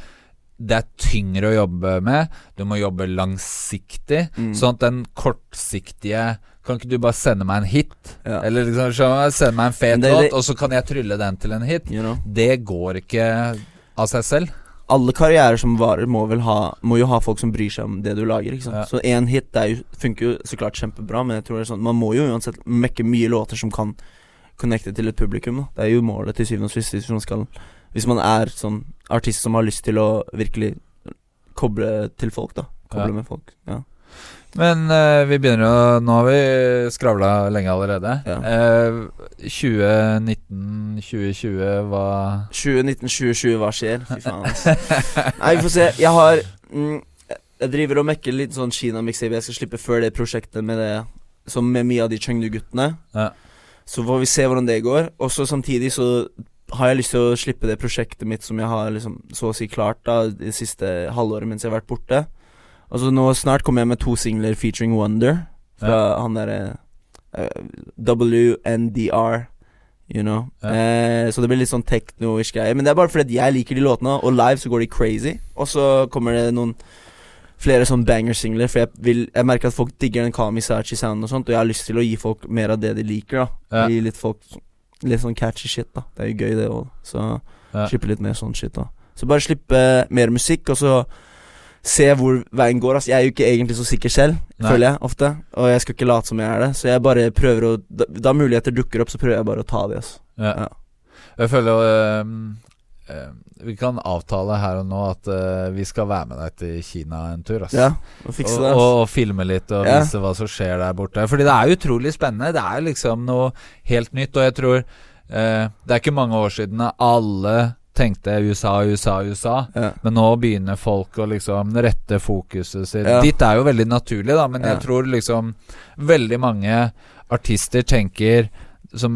det 0.57 0.77
er 0.79 0.85
tyngre 1.01 1.51
å 1.51 1.57
jobbe 1.59 1.97
med. 2.05 2.37
Du 2.57 2.65
må 2.69 2.79
jobbe 2.81 3.09
langsiktig. 3.11 4.27
Mm. 4.37 4.53
Sånn 4.57 4.77
at 4.77 4.85
den 4.87 5.03
kortsiktige 5.17 6.37
Kan 6.67 6.81
ikke 6.81 6.89
du 6.91 6.99
bare 6.99 7.15
sende 7.15 7.47
meg 7.47 7.61
en 7.63 7.69
hit? 7.71 8.15
Ja. 8.27 8.41
Eller 8.43 8.67
liksom 8.67 8.91
sende 9.31 9.55
meg 9.55 9.69
en 9.71 9.77
fet 9.77 10.01
låt, 10.03 10.33
og 10.35 10.43
så 10.43 10.57
kan 10.59 10.73
jeg 10.75 10.83
trylle 10.89 11.15
den 11.21 11.37
til 11.39 11.53
en 11.55 11.63
hit. 11.63 11.93
you 11.93 12.03
know? 12.03 12.17
Det 12.27 12.65
går 12.67 13.05
ikke 13.05 13.27
av 13.95 14.09
seg 14.11 14.25
selv. 14.27 14.57
Alle 14.91 15.15
karrierer 15.15 15.59
som 15.59 15.77
varer, 15.79 16.07
må 16.07 16.25
vel 16.31 16.43
ha 16.47 16.75
Må 16.87 16.99
jo 16.99 17.07
ha 17.11 17.21
folk 17.23 17.39
som 17.43 17.53
bryr 17.55 17.71
seg 17.71 17.87
om 17.87 18.01
det 18.03 18.17
du 18.19 18.25
lager. 18.27 18.59
Ja. 18.59 18.83
Så 18.87 18.99
én 19.07 19.31
hit 19.31 19.53
det 19.55 19.65
jo, 19.71 19.79
funker 19.99 20.27
jo 20.27 20.35
så 20.43 20.59
klart 20.59 20.79
kjempebra, 20.79 21.23
men 21.23 21.39
jeg 21.39 21.47
tror 21.47 21.61
det 21.61 21.67
er 21.69 21.71
sånn 21.71 21.87
man 21.87 21.99
må 22.03 22.13
jo 22.19 22.27
uansett 22.27 22.59
mekke 22.67 23.07
mye 23.07 23.31
låter 23.31 23.63
som 23.63 23.71
kan 23.71 23.95
connecte 24.59 24.91
til 24.97 25.07
et 25.07 25.17
publikum. 25.17 25.63
Da. 25.63 25.67
Det 25.77 25.87
er 25.87 25.95
jo 25.95 26.03
målet 26.07 26.39
til 26.39 26.51
syvende 26.51 26.71
og 26.71 26.75
sist 26.75 26.95
hvis 26.97 27.11
man 27.13 27.23
skal 27.23 27.47
Hvis 27.97 28.05
man 28.11 28.18
er 28.20 28.51
sånn 28.53 28.82
artist 29.09 29.40
som 29.40 29.55
har 29.57 29.64
lyst 29.64 29.80
til 29.86 29.97
å 30.03 30.20
virkelig 30.36 30.74
koble 31.57 32.11
til 32.20 32.28
folk, 32.34 32.53
da. 32.59 32.66
Koble 32.92 33.09
Ja. 33.09 33.12
med 33.16 33.24
folk. 33.26 33.55
Ja. 33.66 33.80
Men 34.57 34.86
uh, 34.88 35.24
vi 35.28 35.36
begynner 35.42 35.66
å 35.68 36.01
Nå 36.01 36.12
har 36.16 36.24
vi 36.28 36.36
skravla 36.94 37.49
lenge 37.53 37.68
allerede. 37.72 38.12
Ja. 38.24 38.36
Uh, 38.40 39.11
2019-2020 39.42 41.88
hva 41.90 42.05
2019-2020, 42.55 43.57
hva 43.61 43.70
skjer? 43.74 43.99
Fy 44.09 44.20
faen. 44.24 44.44
Nei, 45.42 45.53
vi 45.57 45.62
får 45.66 45.72
se. 45.76 45.86
Jeg 46.01 46.12
har 46.16 46.34
mm, 46.72 46.99
Jeg 47.62 47.70
driver 47.74 47.97
og 48.03 48.09
mekker 48.12 48.32
litt 48.36 48.53
sånn 48.57 48.72
Kina-mixtape 48.74 49.34
jeg 49.38 49.44
skal 49.49 49.59
slippe 49.61 49.78
før 49.80 49.99
det 50.05 50.14
prosjektet 50.16 50.62
med 50.64 50.76
det 50.80 50.92
Som 51.53 51.64
med 51.72 51.84
mye 51.88 52.03
av 52.07 52.11
de 52.12 52.18
Chengdu-guttene. 52.20 52.88
Ja. 53.16 53.28
Så 53.86 53.99
får 54.07 54.18
vi 54.24 54.28
se 54.30 54.42
hvordan 54.49 54.66
det 54.66 54.80
går. 54.82 55.03
Og 55.22 55.28
så 55.30 55.42
samtidig 55.47 55.90
så 55.94 56.07
har 56.75 56.91
jeg 56.91 56.99
lyst 56.99 57.12
til 57.14 57.23
å 57.23 57.37
slippe 57.39 57.69
det 57.71 57.79
prosjektet 57.79 58.27
mitt 58.29 58.43
som 58.43 58.59
jeg 58.59 58.69
har 58.71 58.91
liksom 58.91 59.21
så 59.35 59.51
å 59.51 59.57
si 59.57 59.69
klart 59.71 60.01
da 60.07 60.25
det 60.31 60.55
siste 60.57 61.12
halvåret 61.14 61.49
mens 61.49 61.62
jeg 61.62 61.71
har 61.71 61.79
vært 61.79 61.91
borte. 61.91 62.25
Altså 62.91 63.11
nå 63.14 63.27
snart 63.39 63.62
kommer 63.67 63.85
jeg 63.85 63.93
med 63.93 64.03
to 64.03 64.17
singler 64.19 64.59
featuring 64.59 64.97
Wonder. 64.99 65.45
Fra 65.79 66.17
han 66.23 66.39
derre 66.39 66.59
uh, 67.37 67.62
WNDR. 67.99 69.47
You 70.07 70.23
know. 70.23 70.47
Ja. 70.62 70.71
Eh, 70.71 71.29
så 71.35 71.43
det 71.43 71.49
blir 71.51 71.59
litt 71.59 71.73
sånn 71.73 71.83
techno-ish 71.87 72.53
greie. 72.55 72.75
Men 72.79 72.87
det 72.87 72.93
er 72.93 72.99
bare 72.99 73.11
fordi 73.11 73.41
jeg 73.41 73.55
liker 73.57 73.75
de 73.75 73.83
låtene, 73.83 74.21
og 74.23 74.37
live 74.37 74.62
så 74.62 74.71
går 74.71 74.85
de 74.85 74.91
crazy. 74.91 75.33
Og 75.59 75.67
så 75.67 75.87
kommer 76.14 76.37
det 76.37 76.55
noen 76.55 76.77
flere 77.59 77.89
sånn 77.89 78.05
banger-singler, 78.07 78.71
for 78.71 78.85
jeg, 78.85 78.93
vil, 79.03 79.25
jeg 79.33 79.49
merker 79.49 79.73
at 79.73 79.75
folk 79.75 79.95
digger 79.99 80.27
den 80.27 80.35
Kami 80.37 80.62
Sachi-sounden 80.62 81.27
og 81.27 81.33
sånt, 81.33 81.49
og 81.49 81.57
jeg 81.57 81.59
har 81.59 81.67
lyst 81.67 81.89
til 81.89 81.99
å 81.99 82.05
gi 82.05 82.14
folk 82.21 82.45
mer 82.47 82.75
av 82.75 82.83
det 82.83 82.93
de 82.99 83.05
liker, 83.07 83.43
da. 83.43 83.47
Ja. 83.73 83.89
Gi 83.91 84.03
litt 84.05 84.21
folk 84.21 84.45
litt 85.03 85.20
sånn 85.20 85.36
catchy 85.36 85.68
shit, 85.68 85.88
da. 85.94 86.03
Det 86.16 86.24
er 86.24 86.28
jo 86.32 86.38
gøy, 86.44 86.57
det 86.57 86.68
òg. 86.70 86.88
Så 87.05 87.40
Ja. 87.74 87.86
slippe 87.88 88.07
litt 88.09 88.20
mer 88.20 88.32
sånn 88.32 88.55
shit, 88.55 88.72
da. 88.72 88.84
Så 89.14 89.26
bare 89.26 89.40
slippe 89.40 90.07
mer 90.11 90.28
musikk, 90.28 90.68
og 90.70 90.76
så 90.76 91.05
se 91.82 92.14
hvor 92.14 92.42
veien 92.53 92.80
går. 92.80 92.94
Altså, 92.99 93.09
jeg 93.12 93.16
er 93.18 93.24
jo 93.24 93.30
ikke 93.32 93.47
egentlig 93.47 93.76
så 93.76 93.84
sikker 93.86 94.09
selv, 94.11 94.38
Nei. 94.59 94.70
føler 94.70 94.90
jeg 94.90 94.99
ofte. 95.01 95.36
Og 95.55 95.68
jeg 95.70 95.80
skal 95.80 95.94
ikke 95.94 96.07
late 96.09 96.26
som 96.26 96.38
jeg 96.38 96.49
er 96.51 96.61
det. 96.61 96.70
Så 96.76 96.88
jeg 96.88 97.03
bare 97.03 97.30
prøver 97.30 97.62
å 97.62 97.82
Da, 97.90 98.05
da 98.11 98.32
muligheter 98.32 98.72
dukker 98.74 99.01
opp, 99.01 99.09
så 99.09 99.18
prøver 99.18 99.36
jeg 99.36 99.44
bare 99.47 99.62
å 99.62 99.66
ta 99.66 99.86
de, 99.86 99.97
altså. 99.97 100.18
Ja. 100.38 100.55
Ja. 100.64 100.68
Jeg 101.38 101.49
føler 101.51 102.22
øhm, 102.24 102.57
Vi 103.65 103.77
kan 103.79 103.99
avtale 104.03 104.57
her 104.61 104.81
og 104.83 104.87
nå 104.91 105.01
at 105.13 105.29
uh, 105.31 105.71
vi 105.75 105.85
skal 105.87 106.09
være 106.11 106.27
med 106.33 106.41
deg 106.43 106.57
til 106.61 106.77
Kina 106.85 107.21
en 107.33 107.45
tur. 107.47 107.63
Altså. 107.67 107.79
Ja, 107.79 107.91
og 108.27 108.35
fikse 108.37 108.59
det. 108.59 108.71
Altså. 108.73 108.83
og, 108.83 109.01
og 109.05 109.09
filme 109.09 109.47
litt 109.47 109.71
og 109.73 109.87
Ja. 109.87 110.01
vise 110.03 110.21
hva 110.21 110.35
som 110.37 110.51
skjer 110.51 110.77
der 110.83 110.93
borte. 110.99 111.25
Fordi 111.31 111.47
det 111.47 111.55
er 111.55 111.73
utrolig 111.77 112.13
spennende. 112.17 112.53
Det 112.57 112.65
er 112.67 112.85
liksom 112.91 113.25
noe 113.29 113.51
helt 113.89 114.13
nytt. 114.13 114.37
Og 114.37 114.43
jeg 114.49 114.55
tror 114.59 114.79
uh, 114.83 115.65
Det 115.71 115.95
er 115.95 116.03
ikke 116.03 116.17
mange 116.19 116.37
år 116.37 116.51
siden 116.59 116.83
alle 116.99 117.57
tenkte 117.97 118.35
USA, 118.45 118.75
USA, 118.85 119.23
USA. 119.25 119.57
Ja. 119.75 119.91
Men 120.03 120.19
nå 120.19 120.27
begynner 120.37 120.77
folk 120.77 121.17
å 121.17 121.29
liksom 121.31 121.73
rette 121.81 122.19
fokuset 122.21 122.85
sitt 122.91 123.07
Ja. 123.09 123.23
Ditt 123.25 123.41
er 123.41 123.57
jo 123.57 123.65
veldig 123.65 123.87
naturlig, 123.89 124.35
da, 124.37 124.45
men 124.53 124.67
jeg 124.69 124.83
tror 124.83 125.09
liksom 125.09 125.55
veldig 125.97 126.39
mange 126.43 126.93
artister 127.33 127.83
tenker 127.83 128.51
som 128.97 129.14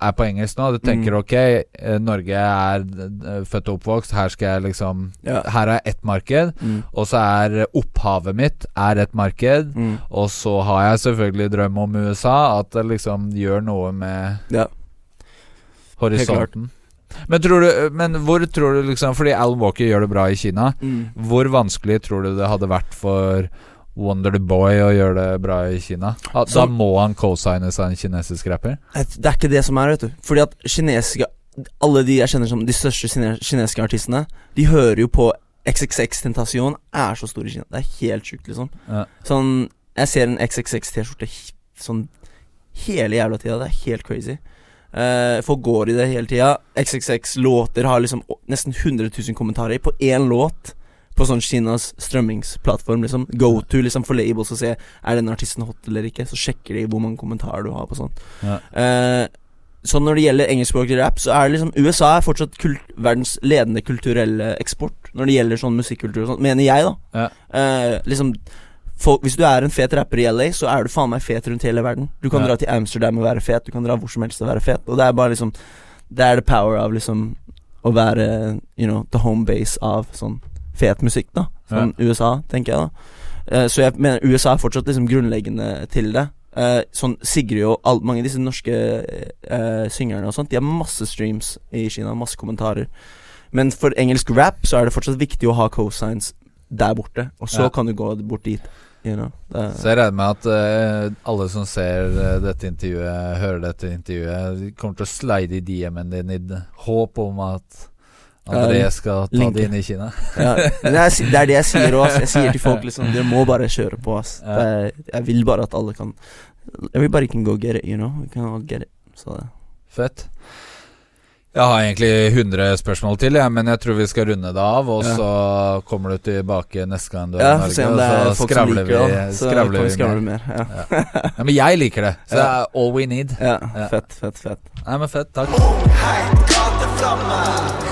er 0.00 0.12
på 0.12 0.24
engelsk 0.26 0.56
nå, 0.58 0.72
du 0.72 0.78
tenker 0.78 1.12
Mm. 1.12 1.18
ok, 1.18 1.32
eh, 1.34 1.98
Norge 1.98 2.34
er 2.34 2.80
eh, 2.82 3.44
født 3.48 3.68
og 3.68 3.80
oppvokst, 3.80 4.12
her 4.12 4.28
skal 4.28 4.48
jeg 4.60 4.62
liksom 4.72 5.12
Ja. 5.24 5.42
Her 5.48 5.68
er 5.76 5.80
ett 5.86 6.02
marked, 6.04 6.52
Mm. 6.60 6.82
og 6.94 7.06
så 7.06 7.18
er 7.18 7.66
opphavet 7.74 8.34
mitt 8.34 8.66
er 8.76 8.98
et 8.98 9.14
marked. 9.14 9.74
Mm. 9.74 9.98
Og 10.10 10.28
så 10.30 10.62
har 10.64 10.90
jeg 10.90 10.98
selvfølgelig 11.12 11.50
drøm 11.52 11.78
om 11.78 11.96
USA, 11.96 12.58
at 12.60 12.70
det 12.70 12.86
liksom 12.86 13.30
gjør 13.32 13.62
noe 13.64 13.92
med 13.92 14.38
Ja. 14.50 14.66
horisonten. 16.00 16.70
Men, 17.28 17.42
tror 17.44 17.60
du, 17.60 17.90
men 17.92 18.14
hvor 18.24 18.40
tror 18.48 18.78
du 18.80 18.86
liksom 18.88 19.14
Fordi 19.14 19.34
Alan 19.36 19.58
Walker 19.60 19.84
gjør 19.84 20.00
det 20.06 20.10
bra 20.14 20.24
i 20.32 20.34
Kina. 20.34 20.70
Mm. 20.80 21.10
Hvor 21.28 21.44
vanskelig 21.52 22.00
tror 22.06 22.22
du 22.24 22.30
det 22.38 22.48
hadde 22.48 22.68
vært 22.70 22.94
for 22.96 23.48
Wonder 23.96 24.32
the 24.32 24.40
Boy 24.40 24.78
Og 24.80 24.94
gjøre 24.96 25.14
det 25.18 25.42
bra 25.44 25.58
i 25.68 25.80
Kina? 25.80 26.14
Da, 26.32 26.44
da 26.44 26.50
Som- 26.50 26.76
må 26.78 26.98
han 27.00 27.14
co-signes 27.14 27.78
av 27.78 27.90
en 27.90 27.96
kinesisk 27.96 28.46
rapper? 28.48 28.78
Det 28.94 29.26
er 29.26 29.36
ikke 29.36 29.50
det 29.52 29.64
som 29.64 29.76
er, 29.78 29.88
vet 29.88 30.00
du. 30.00 30.10
Fordi 30.22 30.40
at 30.46 30.56
kinesiske 30.64 31.24
Alle 31.84 32.02
de 32.02 32.16
jeg 32.16 32.28
kjenner 32.32 32.48
som 32.48 32.64
de 32.64 32.72
største 32.72 33.10
kinesiske 33.44 33.82
artistene, 33.84 34.26
de 34.56 34.64
hører 34.66 35.02
jo 35.04 35.08
på 35.08 35.30
XXX 35.68 36.22
Tentasjon 36.22 36.74
er 36.94 37.14
så 37.14 37.28
stor 37.28 37.44
i 37.44 37.50
Kina. 37.52 37.64
Det 37.70 37.82
er 37.82 37.90
helt 38.00 38.24
sjukt, 38.24 38.48
liksom. 38.48 38.70
Ja. 38.88 39.04
Sånn 39.24 39.68
Jeg 39.94 40.08
ser 40.08 40.22
en 40.24 40.38
XXX-T-skjorte 40.40 41.28
sånn 41.76 42.08
hele 42.86 43.18
jævla 43.18 43.38
tida. 43.38 43.58
Det 43.60 43.68
er 43.68 43.80
helt 43.84 44.06
crazy. 44.08 44.38
Uh, 44.92 45.40
folk 45.44 45.60
går 45.64 45.90
i 45.90 45.96
det 45.96 46.08
hele 46.08 46.26
tida. 46.28 46.56
XXX-låter 46.76 47.84
har 47.84 48.00
liksom 48.00 48.22
nesten 48.48 48.72
100 48.72 49.10
000 49.12 49.36
kommentarer 49.36 49.78
på 49.78 49.92
én 50.00 50.28
låt. 50.28 50.74
På 51.16 51.26
sånn 51.28 51.42
Kinas 51.44 51.90
strømmingsplattform. 52.00 53.02
Liksom 53.04 53.26
Go 53.38 53.60
to 53.68 53.82
liksom 53.84 54.04
for 54.06 54.14
labels 54.14 54.52
og 54.54 54.58
se 54.58 54.72
Er 54.76 55.16
denne 55.18 55.32
artisten 55.34 55.64
hot 55.66 55.88
eller 55.88 56.02
ikke. 56.08 56.24
Så 56.28 56.36
sjekker 56.40 56.74
de 56.78 56.86
hvor 56.86 57.00
mange 57.04 57.18
kommentarer 57.20 57.64
du 57.66 57.70
har 57.74 57.86
på 57.86 57.98
sånn. 57.98 58.10
Ja. 58.42 58.58
Eh, 58.72 59.28
så 59.84 59.98
når 59.98 60.14
det 60.14 60.22
gjelder 60.28 60.50
engelskspråklig 60.52 60.98
rap, 61.00 61.16
så 61.18 61.32
er 61.34 61.48
det 61.48 61.56
liksom 61.58 61.72
USA 61.76 62.12
er 62.16 62.22
fortsatt 62.22 62.54
kult, 62.62 62.82
verdens 62.96 63.32
ledende 63.42 63.82
kulturelle 63.82 64.52
eksport 64.62 65.10
når 65.12 65.26
det 65.26 65.34
gjelder 65.34 65.58
sånn 65.58 65.74
musikkultur 65.80 66.22
og 66.22 66.28
sånt, 66.30 66.40
mener 66.44 66.62
jeg, 66.62 66.84
da. 66.86 66.92
Ja. 67.18 67.24
Eh, 67.58 67.96
liksom 68.06 68.30
folk, 69.02 69.24
Hvis 69.26 69.34
du 69.36 69.42
er 69.44 69.64
en 69.66 69.74
fet 69.74 69.92
rapper 69.98 70.20
i 70.22 70.28
LA, 70.30 70.52
så 70.54 70.68
er 70.70 70.84
du 70.86 70.88
faen 70.94 71.10
meg 71.10 71.24
fet 71.26 71.48
rundt 71.50 71.64
hele 71.66 71.82
verden. 71.82 72.08
Du 72.22 72.30
kan 72.30 72.40
Ja. 72.42 72.46
dra 72.52 72.56
til 72.56 72.68
Amsterdam 72.70 73.18
og 73.18 73.24
være 73.24 73.42
fet, 73.42 73.64
du 73.64 73.72
kan 73.72 73.82
dra 73.82 73.96
hvor 73.96 74.08
som 74.08 74.22
helst 74.22 74.40
og 74.40 74.46
være 74.48 74.60
fet. 74.62 74.80
Og 74.86 74.96
det 74.96 75.04
er 75.08 75.12
bare 75.12 75.30
liksom 75.34 75.52
Det 76.14 76.20
er 76.24 76.36
the 76.36 76.42
power 76.42 76.76
av 76.76 76.92
liksom 76.92 77.34
å 77.84 77.92
være 77.92 78.60
you 78.76 78.86
know, 78.86 79.06
the 79.10 79.18
home 79.18 79.44
base 79.44 79.78
av 79.82 80.06
sånn 80.12 80.40
fet 80.74 81.02
musikk, 81.02 81.28
da. 81.36 81.46
Sånn 81.70 81.94
USA, 81.98 82.42
tenker 82.52 82.72
jeg, 82.72 82.86
da. 82.88 83.18
Eh, 83.46 83.66
så 83.68 83.82
jeg 83.82 83.98
mener 83.98 84.22
USA 84.24 84.54
er 84.54 84.62
fortsatt 84.62 84.86
liksom 84.86 85.08
grunnleggende 85.10 85.86
til 85.92 86.12
det. 86.14 86.28
Eh, 86.56 86.82
sånn 86.92 87.16
Sigrid 87.24 87.64
og 87.64 87.80
all, 87.88 88.02
mange 88.04 88.20
av 88.20 88.28
disse 88.28 88.40
norske 88.40 88.76
eh, 88.76 89.88
syngerne 89.92 90.28
og 90.28 90.36
sånt, 90.36 90.50
de 90.52 90.58
har 90.60 90.64
masse 90.66 91.06
streams 91.08 91.56
i 91.72 91.88
Kina, 91.92 92.14
masse 92.14 92.36
kommentarer. 92.36 92.90
Men 93.52 93.72
for 93.72 93.92
engelsk 94.00 94.30
rap 94.36 94.64
så 94.68 94.78
er 94.78 94.88
det 94.88 94.94
fortsatt 94.94 95.20
viktig 95.20 95.48
å 95.48 95.56
ha 95.58 95.68
cosigns 95.72 96.32
der 96.72 96.94
borte, 96.96 97.30
og 97.40 97.48
så 97.52 97.66
Ja. 97.66 97.68
kan 97.68 97.86
du 97.86 97.92
gå 97.92 98.14
bort 98.28 98.44
dit. 98.44 98.60
You 99.04 99.16
know. 99.16 99.32
Så 99.50 99.88
jeg 99.88 99.98
regner 99.98 100.14
med 100.14 100.30
at 100.30 100.46
uh, 100.46 101.12
alle 101.26 101.48
som 101.50 101.64
ser 101.66 102.06
uh, 102.14 102.38
dette 102.40 102.68
intervjuet, 102.70 103.40
hører 103.42 103.58
dette 103.58 103.90
intervjuet, 103.90 104.76
kommer 104.78 104.94
til 104.94 105.02
å 105.02 105.10
slide 105.10 105.56
i 105.58 105.60
DM-en 105.60 106.12
din 106.12 106.30
i 106.30 106.38
håp 106.86 107.18
om 107.18 107.40
at 107.40 107.88
André 108.48 108.80
Ja, 108.80 108.90
skal 108.90 109.28
ta 109.28 109.36
linke. 109.38 109.54
det 109.54 109.64
inn 109.68 109.74
i 109.78 109.82
Kina. 109.86 110.08
ja. 110.36 110.54
Men 110.82 110.92
det, 110.96 111.00
er, 111.04 111.10
det 111.30 111.38
er 111.42 111.46
det 111.46 111.54
jeg 111.60 111.64
sier 111.68 111.94
òg. 111.94 112.16
Jeg 112.20 112.28
sier 112.28 112.50
til 112.52 112.60
folk 112.60 112.82
liksom 112.88 113.12
Dere 113.14 113.24
må 113.28 113.44
bare 113.46 113.68
kjøre 113.70 114.00
på. 114.02 114.18
Ass. 114.18 114.40
Ja. 114.42 114.56
Det 114.58 114.66
er, 114.66 114.92
jeg 115.14 115.26
vil 115.30 115.44
bare 115.44 115.62
at 115.68 115.74
alle 115.78 115.94
kan 115.94 116.12
Everybody 116.94 117.26
can 117.28 117.42
go 117.44 117.56
get 117.58 117.76
it, 117.76 117.84
you 117.84 117.96
know. 117.96 118.10
We 118.20 118.28
can 118.32 118.44
all 118.46 118.62
get 118.62 118.82
it. 118.82 118.90
Så 119.14 119.36
det 119.38 119.46
Fett. 119.92 120.28
Jeg 121.54 121.62
har 121.68 121.82
egentlig 121.84 122.08
100 122.32 122.76
spørsmål 122.80 123.18
til, 123.20 123.34
ja, 123.36 123.44
men 123.52 123.66
jeg 123.68 123.78
tror 123.82 123.94
vi 123.98 124.06
skal 124.08 124.24
runde 124.30 124.52
det 124.56 124.62
av. 124.62 124.88
Og 124.88 125.04
Ja. 125.04 125.16
så 125.18 125.82
kommer 125.84 126.14
du 126.14 126.18
tilbake 126.18 126.86
neste 126.88 127.12
gang 127.12 127.30
du 127.34 127.36
er 127.38 127.42
Ja, 127.44 127.66
i 127.68 127.84
Norge, 127.92 128.30
og 128.30 128.36
så 128.38 128.46
skravler 128.48 128.84
vi. 128.88 128.94
Så 129.36 129.50
skravler 129.50 129.78
vi 129.78 129.84
vi 129.84 129.90
skravle 129.90 130.20
mer. 130.24 130.40
mer. 130.48 130.56
Ja. 130.56 130.86
Ja. 130.96 131.04
ja, 131.26 131.30
Men 131.44 131.54
jeg 131.54 131.78
liker 131.78 132.02
det, 132.08 132.14
så 132.26 132.34
det 132.40 132.46
er 132.46 132.66
all 132.74 132.92
we 132.96 133.06
need. 133.06 133.36
ja. 133.40 133.58
Ja. 133.76 133.88
Fett, 133.92 134.12
fett, 134.22 134.38
fett. 134.38 134.60
Nei, 134.86 134.98
men 134.98 135.08
fett. 135.12 135.32
Takk. 135.34 135.52
Oh, 135.60 135.84
gateflamme. 136.48 137.91